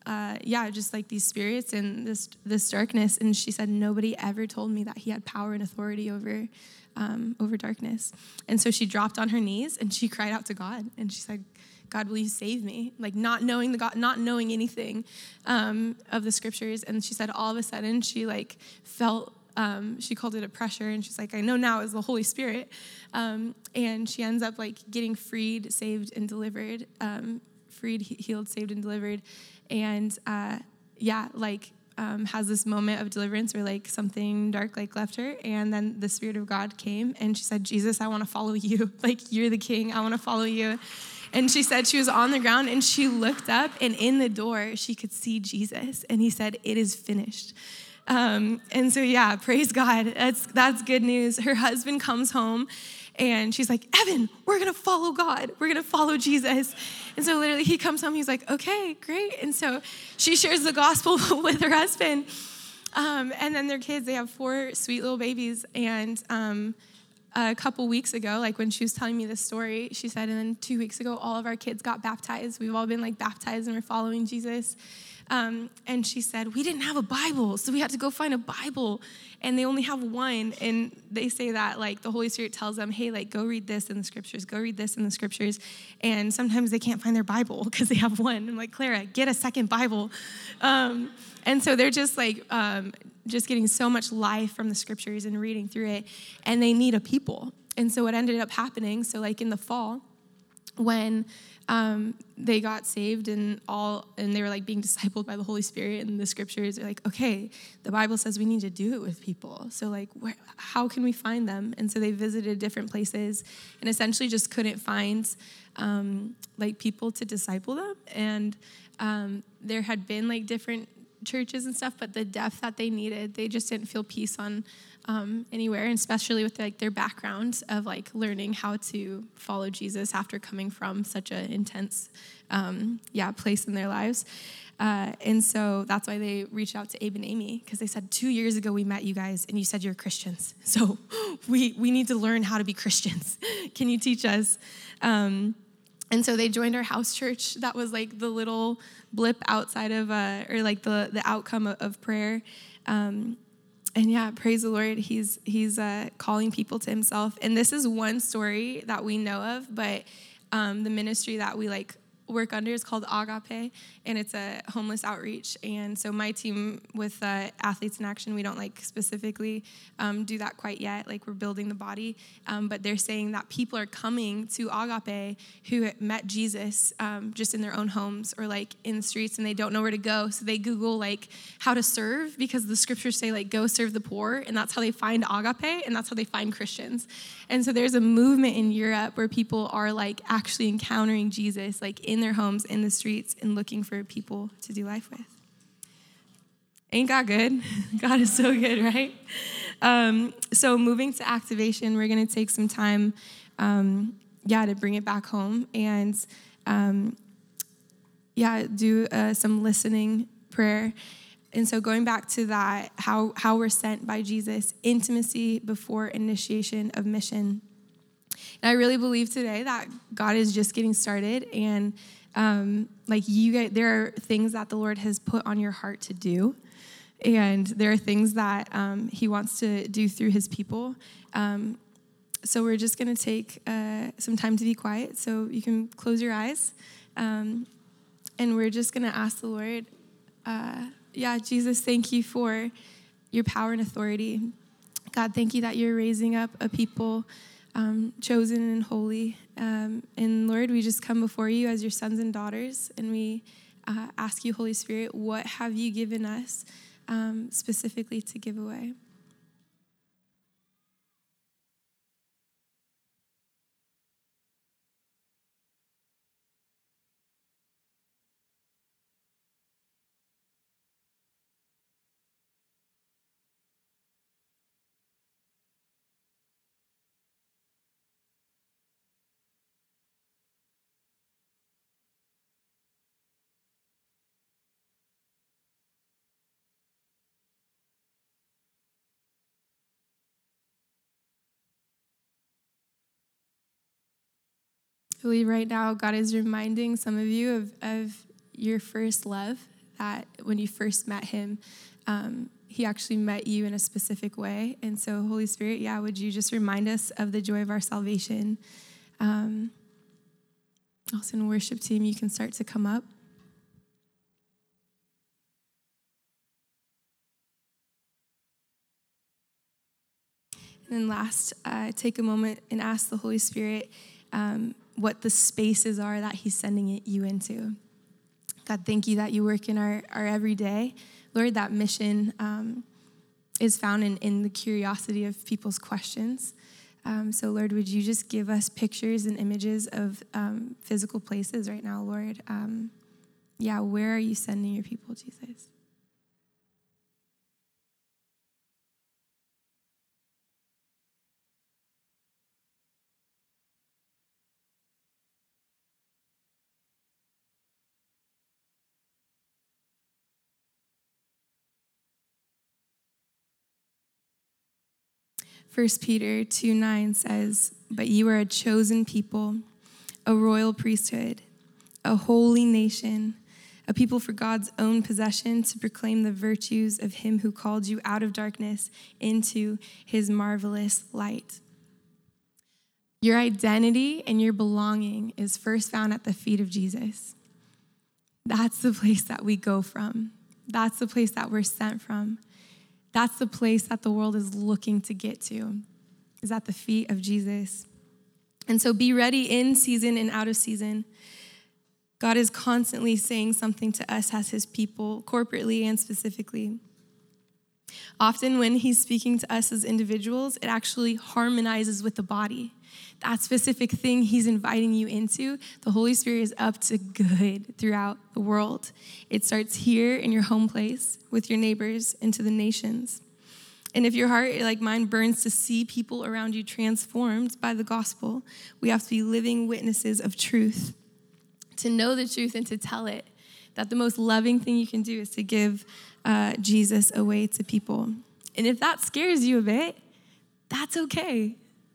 uh, 0.06 0.36
yeah, 0.42 0.70
just 0.70 0.92
like 0.92 1.08
these 1.08 1.24
spirits 1.24 1.72
and 1.72 2.06
this 2.06 2.28
this 2.44 2.70
darkness. 2.70 3.18
And 3.18 3.36
she 3.36 3.50
said, 3.50 3.68
nobody 3.68 4.16
ever 4.18 4.46
told 4.46 4.70
me 4.70 4.84
that 4.84 4.98
he 4.98 5.10
had 5.10 5.24
power 5.24 5.52
and 5.52 5.62
authority 5.62 6.10
over 6.10 6.48
um, 6.96 7.36
over 7.40 7.56
darkness. 7.56 8.12
And 8.46 8.60
so 8.60 8.70
she 8.70 8.86
dropped 8.86 9.18
on 9.18 9.30
her 9.30 9.40
knees 9.40 9.76
and 9.76 9.92
she 9.92 10.08
cried 10.08 10.32
out 10.32 10.46
to 10.46 10.54
God 10.54 10.86
and 10.96 11.12
she 11.12 11.20
said, 11.20 11.44
God, 11.90 12.08
will 12.08 12.18
you 12.18 12.28
save 12.28 12.62
me? 12.62 12.92
Like 12.98 13.14
not 13.14 13.42
knowing 13.42 13.72
the 13.72 13.78
God, 13.78 13.96
not 13.96 14.18
knowing 14.18 14.52
anything 14.52 15.04
um, 15.46 15.96
of 16.12 16.22
the 16.22 16.32
scriptures. 16.32 16.82
And 16.82 17.02
she 17.02 17.14
said, 17.14 17.30
all 17.30 17.50
of 17.50 17.56
a 17.56 17.62
sudden, 17.62 18.00
she 18.02 18.26
like 18.26 18.58
felt. 18.84 19.34
Um, 19.58 20.00
she 20.00 20.14
called 20.14 20.36
it 20.36 20.44
a 20.44 20.48
pressure, 20.48 20.88
and 20.88 21.04
she's 21.04 21.18
like, 21.18 21.34
I 21.34 21.40
know 21.40 21.56
now 21.56 21.80
is 21.80 21.92
the 21.92 22.00
Holy 22.00 22.22
Spirit. 22.22 22.70
Um, 23.12 23.56
and 23.74 24.08
she 24.08 24.22
ends 24.22 24.42
up 24.42 24.56
like 24.56 24.78
getting 24.88 25.14
freed, 25.14 25.72
saved, 25.72 26.12
and 26.16 26.28
delivered. 26.28 26.86
Um, 27.00 27.40
freed, 27.68 28.02
healed, 28.02 28.48
saved, 28.48 28.70
and 28.70 28.80
delivered. 28.80 29.20
And 29.68 30.16
uh, 30.26 30.60
yeah, 30.96 31.28
like 31.34 31.72
um, 31.98 32.26
has 32.26 32.46
this 32.46 32.64
moment 32.64 33.02
of 33.02 33.10
deliverance 33.10 33.52
where 33.52 33.64
like 33.64 33.88
something 33.88 34.52
dark 34.52 34.76
like 34.76 34.94
left 34.94 35.16
her 35.16 35.34
and 35.42 35.74
then 35.74 35.98
the 35.98 36.08
spirit 36.08 36.36
of 36.36 36.46
god 36.46 36.78
came 36.78 37.12
and 37.18 37.36
she 37.36 37.42
said 37.42 37.64
jesus 37.64 38.00
i 38.00 38.06
want 38.06 38.22
to 38.22 38.28
follow 38.28 38.52
you 38.54 38.92
like 39.02 39.32
you're 39.32 39.50
the 39.50 39.58
king 39.58 39.92
i 39.92 40.00
want 40.00 40.14
to 40.14 40.18
follow 40.18 40.44
you 40.44 40.78
and 41.32 41.50
she 41.50 41.62
said 41.62 41.88
she 41.88 41.98
was 41.98 42.08
on 42.08 42.30
the 42.30 42.38
ground 42.38 42.68
and 42.68 42.84
she 42.84 43.08
looked 43.08 43.48
up 43.48 43.72
and 43.80 43.96
in 43.96 44.20
the 44.20 44.28
door 44.28 44.76
she 44.76 44.94
could 44.94 45.12
see 45.12 45.40
jesus 45.40 46.04
and 46.08 46.20
he 46.20 46.30
said 46.30 46.56
it 46.62 46.76
is 46.76 46.94
finished 46.94 47.52
um, 48.08 48.60
and 48.72 48.92
so 48.92 49.00
yeah 49.00 49.36
praise 49.36 49.70
god 49.70 50.12
that's 50.16 50.46
that's 50.48 50.82
good 50.82 51.02
news 51.02 51.38
her 51.38 51.54
husband 51.54 52.00
comes 52.00 52.32
home 52.32 52.66
and 53.18 53.52
she's 53.52 53.68
like, 53.68 53.84
Evan, 54.00 54.28
we're 54.46 54.58
gonna 54.58 54.72
follow 54.72 55.12
God. 55.12 55.50
We're 55.58 55.68
gonna 55.68 55.82
follow 55.82 56.16
Jesus. 56.16 56.74
And 57.16 57.26
so 57.26 57.38
literally 57.38 57.64
he 57.64 57.76
comes 57.76 58.00
home, 58.00 58.14
he's 58.14 58.28
like, 58.28 58.48
okay, 58.48 58.94
great. 59.00 59.34
And 59.42 59.54
so 59.54 59.82
she 60.16 60.36
shares 60.36 60.62
the 60.62 60.72
gospel 60.72 61.18
with 61.42 61.60
her 61.60 61.70
husband. 61.70 62.26
Um, 62.94 63.32
and 63.40 63.54
then 63.54 63.66
their 63.66 63.78
kids, 63.78 64.06
they 64.06 64.14
have 64.14 64.30
four 64.30 64.70
sweet 64.74 65.02
little 65.02 65.18
babies. 65.18 65.66
And 65.74 66.22
um, 66.30 66.74
a 67.34 67.54
couple 67.54 67.88
weeks 67.88 68.14
ago, 68.14 68.38
like 68.38 68.56
when 68.56 68.70
she 68.70 68.84
was 68.84 68.92
telling 68.92 69.16
me 69.16 69.26
this 69.26 69.40
story, 69.40 69.88
she 69.92 70.08
said, 70.08 70.28
and 70.28 70.38
then 70.38 70.56
two 70.60 70.78
weeks 70.78 71.00
ago, 71.00 71.16
all 71.16 71.36
of 71.36 71.46
our 71.46 71.56
kids 71.56 71.82
got 71.82 72.02
baptized. 72.02 72.60
We've 72.60 72.74
all 72.74 72.86
been 72.86 73.00
like 73.00 73.18
baptized 73.18 73.66
and 73.66 73.76
we're 73.76 73.82
following 73.82 74.26
Jesus. 74.26 74.76
Um, 75.30 75.70
and 75.86 76.06
she 76.06 76.20
said, 76.20 76.54
We 76.54 76.62
didn't 76.62 76.82
have 76.82 76.96
a 76.96 77.02
Bible, 77.02 77.58
so 77.58 77.72
we 77.72 77.80
had 77.80 77.90
to 77.90 77.98
go 77.98 78.10
find 78.10 78.32
a 78.32 78.38
Bible. 78.38 79.00
And 79.40 79.58
they 79.58 79.64
only 79.64 79.82
have 79.82 80.02
one. 80.02 80.54
And 80.60 81.00
they 81.10 81.28
say 81.28 81.52
that, 81.52 81.78
like, 81.78 82.02
the 82.02 82.10
Holy 82.10 82.28
Spirit 82.28 82.52
tells 82.52 82.76
them, 82.76 82.90
Hey, 82.90 83.10
like, 83.10 83.30
go 83.30 83.44
read 83.44 83.66
this 83.66 83.90
in 83.90 83.98
the 83.98 84.04
scriptures, 84.04 84.44
go 84.44 84.58
read 84.58 84.76
this 84.76 84.96
in 84.96 85.04
the 85.04 85.10
scriptures. 85.10 85.60
And 86.00 86.32
sometimes 86.32 86.70
they 86.70 86.78
can't 86.78 87.02
find 87.02 87.14
their 87.14 87.24
Bible 87.24 87.64
because 87.70 87.88
they 87.88 87.96
have 87.96 88.18
one. 88.18 88.48
I'm 88.48 88.56
like, 88.56 88.72
Clara, 88.72 89.04
get 89.04 89.28
a 89.28 89.34
second 89.34 89.68
Bible. 89.68 90.10
Um, 90.60 91.10
and 91.44 91.62
so 91.62 91.76
they're 91.76 91.90
just 91.90 92.16
like, 92.16 92.44
um, 92.50 92.92
just 93.26 93.46
getting 93.46 93.66
so 93.66 93.90
much 93.90 94.10
life 94.10 94.52
from 94.52 94.68
the 94.68 94.74
scriptures 94.74 95.24
and 95.24 95.38
reading 95.38 95.68
through 95.68 95.88
it. 95.88 96.06
And 96.44 96.62
they 96.62 96.72
need 96.72 96.94
a 96.94 97.00
people. 97.00 97.52
And 97.76 97.92
so 97.92 98.04
what 98.04 98.14
ended 98.14 98.40
up 98.40 98.50
happening, 98.50 99.04
so 99.04 99.20
like 99.20 99.40
in 99.40 99.50
the 99.50 99.56
fall, 99.56 100.00
when 100.76 101.26
um, 101.68 102.14
they 102.36 102.60
got 102.60 102.86
saved 102.86 103.28
and 103.28 103.60
all 103.68 104.06
and 104.16 104.32
they 104.34 104.40
were 104.40 104.48
like 104.48 104.64
being 104.64 104.82
discipled 104.82 105.26
by 105.26 105.36
the 105.36 105.42
holy 105.42 105.62
spirit 105.62 106.06
and 106.06 106.18
the 106.18 106.26
scriptures. 106.26 106.76
They're 106.76 106.86
like 106.86 107.06
okay 107.06 107.50
the 107.82 107.92
bible 107.92 108.16
says 108.16 108.38
we 108.38 108.44
need 108.44 108.60
to 108.62 108.70
do 108.70 108.94
it 108.94 109.00
with 109.00 109.20
people. 109.20 109.66
So 109.70 109.88
like 109.88 110.08
how 110.56 110.88
can 110.88 111.02
we 111.02 111.12
find 111.12 111.48
them? 111.48 111.74
And 111.78 111.90
so 111.90 112.00
they 112.00 112.10
visited 112.10 112.58
different 112.58 112.90
places 112.90 113.44
and 113.80 113.88
essentially 113.88 114.28
just 114.28 114.50
couldn't 114.50 114.78
find 114.78 115.28
um, 115.76 116.34
like 116.56 116.78
people 116.78 117.12
to 117.12 117.24
disciple 117.24 117.76
them. 117.76 117.94
And 118.14 118.56
um, 118.98 119.42
there 119.60 119.82
had 119.82 120.06
been 120.06 120.28
like 120.28 120.46
different 120.46 120.88
churches 121.24 121.66
and 121.66 121.76
stuff 121.76 121.94
but 121.98 122.12
the 122.12 122.24
depth 122.24 122.60
that 122.60 122.76
they 122.76 122.90
needed 122.90 123.34
they 123.34 123.48
just 123.48 123.68
didn't 123.68 123.86
feel 123.86 124.04
peace 124.04 124.38
on 124.38 124.64
um, 125.08 125.46
anywhere, 125.50 125.84
and 125.84 125.94
especially 125.94 126.44
with 126.44 126.58
like 126.58 126.78
their 126.78 126.90
background 126.90 127.62
of 127.70 127.86
like 127.86 128.10
learning 128.12 128.52
how 128.52 128.76
to 128.76 129.24
follow 129.34 129.70
Jesus 129.70 130.14
after 130.14 130.38
coming 130.38 130.70
from 130.70 131.02
such 131.02 131.30
an 131.30 131.50
intense, 131.50 132.10
um, 132.50 133.00
yeah, 133.12 133.32
place 133.32 133.64
in 133.64 133.72
their 133.72 133.88
lives. 133.88 134.26
Uh, 134.78 135.12
and 135.24 135.42
so 135.42 135.84
that's 135.84 136.06
why 136.06 136.18
they 136.18 136.44
reached 136.52 136.76
out 136.76 136.90
to 136.90 137.04
Abe 137.04 137.16
and 137.16 137.24
Amy 137.24 137.62
because 137.64 137.80
they 137.80 137.86
said 137.86 138.10
two 138.12 138.28
years 138.28 138.54
ago 138.54 138.70
we 138.70 138.84
met 138.84 139.02
you 139.02 139.14
guys 139.14 139.44
and 139.48 139.58
you 139.58 139.64
said 139.64 139.82
you're 139.82 139.94
Christians. 139.94 140.54
So 140.68 140.98
we 141.48 141.74
we 141.78 141.90
need 141.90 142.08
to 142.08 142.14
learn 142.14 142.42
how 142.42 142.58
to 142.58 142.64
be 142.64 142.74
Christians. 142.74 143.38
Can 143.74 143.88
you 143.88 143.98
teach 143.98 144.26
us? 144.26 144.58
Um, 145.00 145.54
and 146.10 146.24
so 146.24 146.36
they 146.36 146.48
joined 146.48 146.74
our 146.74 146.82
house 146.82 147.14
church. 147.14 147.54
That 147.54 147.74
was 147.74 147.92
like 147.92 148.18
the 148.18 148.28
little 148.28 148.80
blip 149.12 149.36
outside 149.46 149.92
of, 149.92 150.10
uh, 150.10 150.44
or 150.48 150.62
like 150.62 150.82
the 150.82 151.10
the 151.12 151.22
outcome 151.24 151.66
of, 151.66 151.76
of 151.80 152.00
prayer. 152.00 152.42
Um, 152.86 153.36
and 153.94 154.10
yeah, 154.10 154.30
praise 154.34 154.62
the 154.62 154.70
Lord. 154.70 154.98
He's 154.98 155.38
he's 155.44 155.78
uh, 155.78 156.08
calling 156.18 156.50
people 156.50 156.78
to 156.80 156.90
Himself. 156.90 157.38
And 157.42 157.56
this 157.56 157.72
is 157.72 157.86
one 157.86 158.20
story 158.20 158.84
that 158.86 159.04
we 159.04 159.18
know 159.18 159.40
of, 159.40 159.74
but 159.74 160.04
um, 160.52 160.84
the 160.84 160.90
ministry 160.90 161.38
that 161.38 161.58
we 161.58 161.68
like 161.68 161.96
work 162.28 162.52
under 162.52 162.72
is 162.72 162.84
called 162.84 163.04
Agape, 163.10 163.72
and 164.06 164.18
it's 164.18 164.34
a 164.34 164.60
homeless 164.70 165.04
outreach. 165.04 165.56
And 165.62 165.98
so 165.98 166.12
my 166.12 166.32
team 166.32 166.80
with 166.94 167.22
uh, 167.22 167.50
Athletes 167.62 167.98
in 167.98 168.04
Action, 168.04 168.34
we 168.34 168.42
don't 168.42 168.58
like 168.58 168.80
specifically 168.80 169.64
um, 169.98 170.24
do 170.24 170.38
that 170.38 170.56
quite 170.56 170.80
yet. 170.80 171.06
Like 171.08 171.26
we're 171.26 171.32
building 171.34 171.68
the 171.68 171.74
body, 171.74 172.16
um, 172.46 172.68
but 172.68 172.82
they're 172.82 172.96
saying 172.96 173.32
that 173.32 173.48
people 173.48 173.78
are 173.78 173.86
coming 173.86 174.46
to 174.48 174.68
Agape 174.72 175.38
who 175.68 175.90
met 176.00 176.26
Jesus 176.26 176.92
um, 177.00 177.32
just 177.34 177.54
in 177.54 177.60
their 177.60 177.74
own 177.74 177.88
homes 177.88 178.34
or 178.38 178.46
like 178.46 178.74
in 178.84 178.96
the 178.96 179.02
streets, 179.02 179.38
and 179.38 179.46
they 179.46 179.54
don't 179.54 179.72
know 179.72 179.82
where 179.82 179.90
to 179.90 179.98
go. 179.98 180.30
So 180.30 180.44
they 180.44 180.58
Google 180.58 180.98
like 180.98 181.28
how 181.58 181.74
to 181.74 181.82
serve 181.82 182.36
because 182.38 182.66
the 182.66 182.76
scriptures 182.76 183.16
say 183.16 183.32
like 183.32 183.50
go 183.50 183.66
serve 183.66 183.92
the 183.92 184.00
poor, 184.00 184.44
and 184.46 184.56
that's 184.56 184.74
how 184.74 184.80
they 184.80 184.90
find 184.90 185.24
Agape, 185.30 185.86
and 185.86 185.94
that's 185.94 186.08
how 186.08 186.14
they 186.14 186.24
find 186.24 186.52
Christians. 186.52 187.06
And 187.48 187.64
so 187.64 187.72
there's 187.72 187.94
a 187.94 188.00
movement 188.00 188.56
in 188.56 188.70
Europe 188.70 189.16
where 189.16 189.28
people 189.28 189.70
are 189.72 189.92
like 189.92 190.20
actually 190.28 190.68
encountering 190.68 191.30
Jesus, 191.30 191.80
like 191.80 192.00
in 192.00 192.17
their 192.20 192.34
homes, 192.34 192.64
in 192.64 192.82
the 192.82 192.90
streets, 192.90 193.34
and 193.40 193.54
looking 193.54 193.82
for 193.82 194.02
people 194.04 194.50
to 194.62 194.72
do 194.72 194.84
life 194.84 195.10
with. 195.10 195.26
Ain't 196.92 197.08
God 197.08 197.26
good? 197.26 197.60
God 198.00 198.20
is 198.20 198.32
so 198.32 198.54
good, 198.54 198.82
right? 198.82 199.14
Um, 199.82 200.32
so 200.52 200.78
moving 200.78 201.12
to 201.14 201.28
activation, 201.28 201.96
we're 201.96 202.08
going 202.08 202.26
to 202.26 202.32
take 202.32 202.50
some 202.50 202.66
time, 202.66 203.12
um, 203.58 204.14
yeah, 204.44 204.64
to 204.64 204.74
bring 204.74 204.94
it 204.94 205.04
back 205.04 205.26
home 205.26 205.68
and, 205.74 206.14
um, 206.66 207.16
yeah, 208.34 208.66
do 208.74 209.06
uh, 209.12 209.34
some 209.34 209.62
listening 209.62 210.28
prayer. 210.50 210.94
And 211.52 211.68
so 211.68 211.80
going 211.80 212.04
back 212.04 212.28
to 212.30 212.46
that, 212.46 212.90
how, 212.96 213.32
how 213.36 213.56
we're 213.56 213.68
sent 213.68 214.06
by 214.06 214.22
Jesus, 214.22 214.74
intimacy 214.82 215.58
before 215.58 216.08
initiation 216.08 216.90
of 216.94 217.04
mission. 217.04 217.62
And 218.62 218.70
I 218.70 218.72
really 218.72 218.96
believe 218.96 219.32
today 219.32 219.62
that 219.62 219.88
God 220.14 220.36
is 220.36 220.52
just 220.52 220.74
getting 220.74 220.94
started 220.94 221.48
and 221.52 221.92
um, 222.34 222.88
like 223.06 223.24
you 223.26 223.52
get 223.52 223.74
there 223.74 224.02
are 224.02 224.10
things 224.12 224.52
that 224.52 224.68
the 224.68 224.76
Lord 224.76 224.98
has 224.98 225.18
put 225.18 225.44
on 225.46 225.58
your 225.58 225.70
heart 225.72 226.00
to 226.02 226.14
do. 226.14 226.54
And 227.24 227.66
there 227.66 227.90
are 227.90 227.96
things 227.96 228.34
that 228.34 228.68
um, 228.72 229.08
he 229.08 229.26
wants 229.26 229.58
to 229.60 229.88
do 229.88 230.08
through 230.08 230.30
his 230.30 230.46
people. 230.46 230.94
Um, 231.34 231.78
so 232.44 232.62
we're 232.62 232.76
just 232.76 232.96
going 232.96 233.14
to 233.14 233.20
take 233.20 233.60
uh, 233.66 234.12
some 234.18 234.36
time 234.36 234.56
to 234.56 234.64
be 234.64 234.74
quiet. 234.74 235.18
So 235.18 235.46
you 235.50 235.60
can 235.60 235.88
close 235.88 236.22
your 236.22 236.32
eyes. 236.32 236.72
Um, 237.16 237.66
and 238.38 238.54
we're 238.54 238.70
just 238.70 238.94
going 238.94 239.02
to 239.02 239.16
ask 239.16 239.40
the 239.40 239.48
Lord, 239.48 239.86
uh, 240.46 240.86
yeah, 241.12 241.38
Jesus, 241.38 241.80
thank 241.80 242.12
you 242.12 242.22
for 242.22 242.70
your 243.32 243.42
power 243.42 243.72
and 243.72 243.80
authority. 243.80 244.40
God, 245.10 245.34
thank 245.34 245.54
you 245.54 245.62
that 245.62 245.76
you're 245.76 245.96
raising 245.96 246.36
up 246.36 246.50
a 246.60 246.68
people 246.68 247.24
um, 247.78 248.12
chosen 248.20 248.56
and 248.56 248.82
holy. 248.82 249.36
Um, 249.56 250.02
and 250.16 250.48
Lord, 250.48 250.68
we 250.70 250.82
just 250.82 251.00
come 251.00 251.20
before 251.20 251.48
you 251.48 251.68
as 251.68 251.80
your 251.80 251.92
sons 251.92 252.18
and 252.18 252.32
daughters, 252.32 252.90
and 252.98 253.12
we 253.12 253.44
uh, 253.86 254.08
ask 254.18 254.44
you, 254.44 254.52
Holy 254.52 254.72
Spirit, 254.72 255.14
what 255.14 255.46
have 255.46 255.74
you 255.74 255.92
given 255.92 256.26
us 256.26 256.64
um, 257.06 257.50
specifically 257.52 258.20
to 258.20 258.38
give 258.38 258.58
away? 258.58 258.94
Believe 295.20 295.48
right 295.48 295.66
now 295.66 295.94
God 295.94 296.14
is 296.14 296.34
reminding 296.34 296.96
some 296.96 297.18
of 297.18 297.26
you 297.26 297.56
of, 297.56 297.72
of 297.82 298.16
your 298.52 298.78
first 298.78 299.26
love, 299.26 299.58
that 299.98 300.26
when 300.44 300.58
you 300.58 300.68
first 300.68 301.08
met 301.08 301.24
Him, 301.24 301.58
um, 302.06 302.50
He 302.68 302.84
actually 302.84 303.16
met 303.16 303.46
you 303.46 303.66
in 303.66 303.74
a 303.74 303.78
specific 303.78 304.38
way. 304.38 304.76
And 304.80 304.98
so, 304.98 305.22
Holy 305.26 305.46
Spirit, 305.46 305.80
yeah, 305.80 305.98
would 305.98 306.18
you 306.18 306.30
just 306.30 306.52
remind 306.52 306.88
us 306.88 307.10
of 307.18 307.32
the 307.32 307.40
joy 307.40 307.62
of 307.62 307.70
our 307.70 307.80
salvation? 307.80 308.58
Um, 309.18 309.72
also, 311.12 311.36
in 311.36 311.48
worship 311.48 311.80
team, 311.80 312.04
you 312.04 312.14
can 312.14 312.28
start 312.28 312.52
to 312.54 312.64
come 312.64 312.86
up. 312.86 313.02
And 320.88 320.96
then 320.96 321.08
last, 321.08 321.52
uh, 321.64 321.92
take 321.94 322.18
a 322.18 322.22
moment 322.22 322.60
and 322.70 322.80
ask 322.80 323.10
the 323.10 323.18
Holy 323.18 323.38
Spirit 323.38 323.90
um, 324.32 324.74
what 324.98 325.22
the 325.22 325.30
spaces 325.30 325.98
are 325.98 326.20
that 326.20 326.36
He's 326.36 326.54
sending 326.54 326.88
it 326.88 327.06
you 327.06 327.24
into. 327.24 327.74
God, 328.64 328.84
thank 328.84 329.06
you 329.06 329.16
that 329.16 329.32
you 329.32 329.44
work 329.44 329.68
in 329.68 329.78
our, 329.78 330.02
our 330.12 330.26
everyday. 330.26 330.94
Lord, 331.34 331.54
that 331.54 331.72
mission 331.72 332.34
um, 332.38 332.84
is 333.60 333.76
found 333.76 334.04
in, 334.04 334.16
in 334.18 334.42
the 334.42 334.50
curiosity 334.50 335.24
of 335.24 335.44
people's 335.46 335.78
questions. 335.78 336.54
Um, 337.04 337.32
so, 337.32 337.50
Lord, 337.50 337.72
would 337.72 337.88
you 337.88 338.02
just 338.02 338.28
give 338.28 338.50
us 338.50 338.68
pictures 338.68 339.24
and 339.24 339.38
images 339.38 339.86
of 339.92 340.22
um, 340.34 340.76
physical 340.82 341.20
places 341.20 341.70
right 341.70 341.82
now, 341.82 342.02
Lord? 342.02 342.42
Um, 342.48 342.90
yeah, 343.58 343.80
where 343.80 344.14
are 344.14 344.18
you 344.18 344.34
sending 344.34 344.74
your 344.74 344.84
people, 344.84 345.14
Jesus? 345.14 345.68
First 365.78 366.02
Peter 366.02 366.42
2 366.42 366.74
9 366.74 367.14
says, 367.14 367.72
But 367.88 368.08
you 368.08 368.28
are 368.28 368.38
a 368.38 368.44
chosen 368.44 369.04
people, 369.04 369.58
a 370.26 370.34
royal 370.34 370.72
priesthood, 370.74 371.42
a 372.04 372.16
holy 372.16 372.64
nation, 372.64 373.34
a 373.86 373.94
people 373.94 374.18
for 374.18 374.32
God's 374.32 374.72
own 374.76 375.04
possession 375.04 375.62
to 375.62 375.78
proclaim 375.78 376.24
the 376.24 376.32
virtues 376.32 376.98
of 376.98 377.14
him 377.14 377.38
who 377.38 377.52
called 377.52 377.86
you 377.86 378.00
out 378.04 378.24
of 378.24 378.32
darkness 378.32 378.90
into 379.20 379.78
his 380.04 380.28
marvelous 380.28 381.04
light. 381.12 381.60
Your 383.22 383.38
identity 383.38 384.24
and 384.26 384.42
your 384.42 384.52
belonging 384.52 385.32
is 385.36 385.56
first 385.56 385.92
found 385.92 386.12
at 386.12 386.24
the 386.24 386.32
feet 386.32 386.58
of 386.58 386.68
Jesus. 386.68 387.36
That's 388.44 388.82
the 388.82 388.92
place 388.92 389.22
that 389.22 389.44
we 389.44 389.54
go 389.54 389.80
from. 389.82 390.32
That's 390.66 390.98
the 390.98 391.06
place 391.06 391.30
that 391.30 391.52
we're 391.52 391.62
sent 391.62 392.02
from. 392.02 392.40
That's 393.12 393.38
the 393.38 393.46
place 393.46 393.84
that 393.84 394.02
the 394.02 394.10
world 394.10 394.36
is 394.36 394.54
looking 394.54 395.00
to 395.02 395.14
get 395.14 395.40
to, 395.42 395.80
is 396.42 396.52
at 396.52 396.66
the 396.66 396.72
feet 396.72 397.10
of 397.10 397.20
Jesus. 397.20 397.86
And 398.66 398.80
so 398.80 398.92
be 398.92 399.12
ready 399.12 399.44
in 399.44 399.74
season 399.74 400.16
and 400.18 400.30
out 400.30 400.46
of 400.46 400.56
season. 400.56 401.04
God 402.18 402.36
is 402.36 402.50
constantly 402.50 403.16
saying 403.16 403.54
something 403.54 403.92
to 403.92 404.12
us 404.12 404.34
as 404.34 404.50
his 404.50 404.66
people, 404.66 405.22
corporately 405.22 405.84
and 405.84 405.98
specifically. 405.98 406.80
Often, 408.20 408.58
when 408.58 408.76
he's 408.76 409.00
speaking 409.00 409.38
to 409.38 409.52
us 409.52 409.72
as 409.72 409.84
individuals, 409.84 410.56
it 410.56 410.66
actually 410.66 411.14
harmonizes 411.14 412.02
with 412.02 412.16
the 412.16 412.22
body. 412.22 412.74
That 413.20 413.40
specific 413.40 413.90
thing 413.90 414.22
he's 414.22 414.46
inviting 414.46 414.94
you 414.94 415.08
into, 415.08 415.58
the 415.82 415.90
Holy 415.90 416.14
Spirit 416.14 416.42
is 416.42 416.54
up 416.56 416.78
to 416.82 416.98
good 416.98 417.76
throughout 417.76 418.18
the 418.34 418.40
world. 418.40 418.92
It 419.28 419.44
starts 419.44 419.74
here 419.74 420.16
in 420.16 420.30
your 420.30 420.42
home 420.42 420.68
place 420.68 421.18
with 421.30 421.50
your 421.50 421.58
neighbors 421.58 422.14
and 422.22 422.32
to 422.34 422.42
the 422.42 422.50
nations. 422.50 423.20
And 423.94 424.06
if 424.06 424.14
your 424.14 424.28
heart, 424.28 424.54
like 424.60 424.80
mine, 424.80 425.06
burns 425.06 425.42
to 425.42 425.50
see 425.50 425.84
people 425.84 426.24
around 426.24 426.54
you 426.54 426.62
transformed 426.62 427.60
by 427.60 427.74
the 427.74 427.82
gospel, 427.82 428.42
we 428.80 428.90
have 428.90 429.02
to 429.04 429.10
be 429.10 429.22
living 429.22 429.66
witnesses 429.66 430.20
of 430.20 430.36
truth, 430.36 430.94
to 431.76 431.90
know 431.90 432.14
the 432.14 432.28
truth 432.28 432.54
and 432.54 432.66
to 432.66 432.78
tell 432.78 433.06
it. 433.06 433.24
That 433.74 433.90
the 433.90 433.96
most 433.96 434.18
loving 434.18 434.58
thing 434.58 434.76
you 434.76 434.88
can 434.88 435.02
do 435.02 435.20
is 435.20 435.30
to 435.30 435.42
give 435.42 435.84
uh, 436.24 436.54
Jesus 436.60 437.14
away 437.16 437.46
to 437.46 437.62
people. 437.62 438.12
And 438.56 438.66
if 438.66 438.80
that 438.80 439.00
scares 439.00 439.44
you 439.44 439.58
a 439.58 439.62
bit, 439.62 439.96
that's 440.68 440.96
okay 440.96 441.54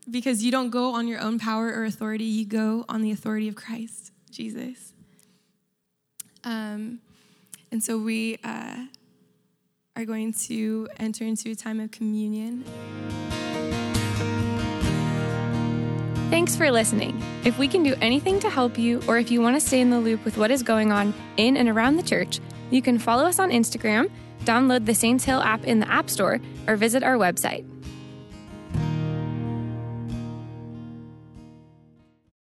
because 0.09 0.43
you 0.43 0.51
don't 0.51 0.69
go 0.69 0.93
on 0.93 1.07
your 1.07 1.19
own 1.19 1.39
power 1.39 1.67
or 1.67 1.85
authority, 1.85 2.25
you 2.25 2.45
go 2.45 2.85
on 2.89 3.01
the 3.01 3.11
authority 3.11 3.47
of 3.47 3.55
Christ, 3.55 4.11
Jesus. 4.29 4.93
Um, 6.43 6.99
and 7.71 7.83
so 7.83 7.97
we 7.97 8.37
uh, 8.43 8.85
are 9.95 10.05
going 10.05 10.33
to 10.33 10.87
enter 10.97 11.23
into 11.23 11.51
a 11.51 11.55
time 11.55 11.79
of 11.79 11.91
communion. 11.91 12.63
Thanks 16.29 16.55
for 16.55 16.71
listening. 16.71 17.21
If 17.45 17.59
we 17.59 17.67
can 17.67 17.83
do 17.83 17.95
anything 18.01 18.39
to 18.39 18.49
help 18.49 18.77
you, 18.77 19.01
or 19.07 19.19
if 19.19 19.29
you 19.29 19.39
want 19.41 19.55
to 19.55 19.59
stay 19.59 19.81
in 19.81 19.91
the 19.91 19.99
loop 19.99 20.25
with 20.25 20.35
what 20.37 20.49
is 20.49 20.63
going 20.63 20.91
on 20.91 21.13
in 21.37 21.57
and 21.57 21.69
around 21.69 21.95
the 21.95 22.03
church, 22.03 22.39
you 22.71 22.81
can 22.81 22.97
follow 22.97 23.23
us 23.23 23.37
on 23.37 23.51
Instagram, 23.51 24.09
download 24.43 24.85
the 24.85 24.95
Saints 24.95 25.23
Hill 25.23 25.41
app 25.41 25.63
in 25.63 25.79
the 25.79 25.89
App 25.89 26.09
Store, 26.09 26.39
or 26.67 26.75
visit 26.75 27.03
our 27.03 27.17
website. 27.17 27.72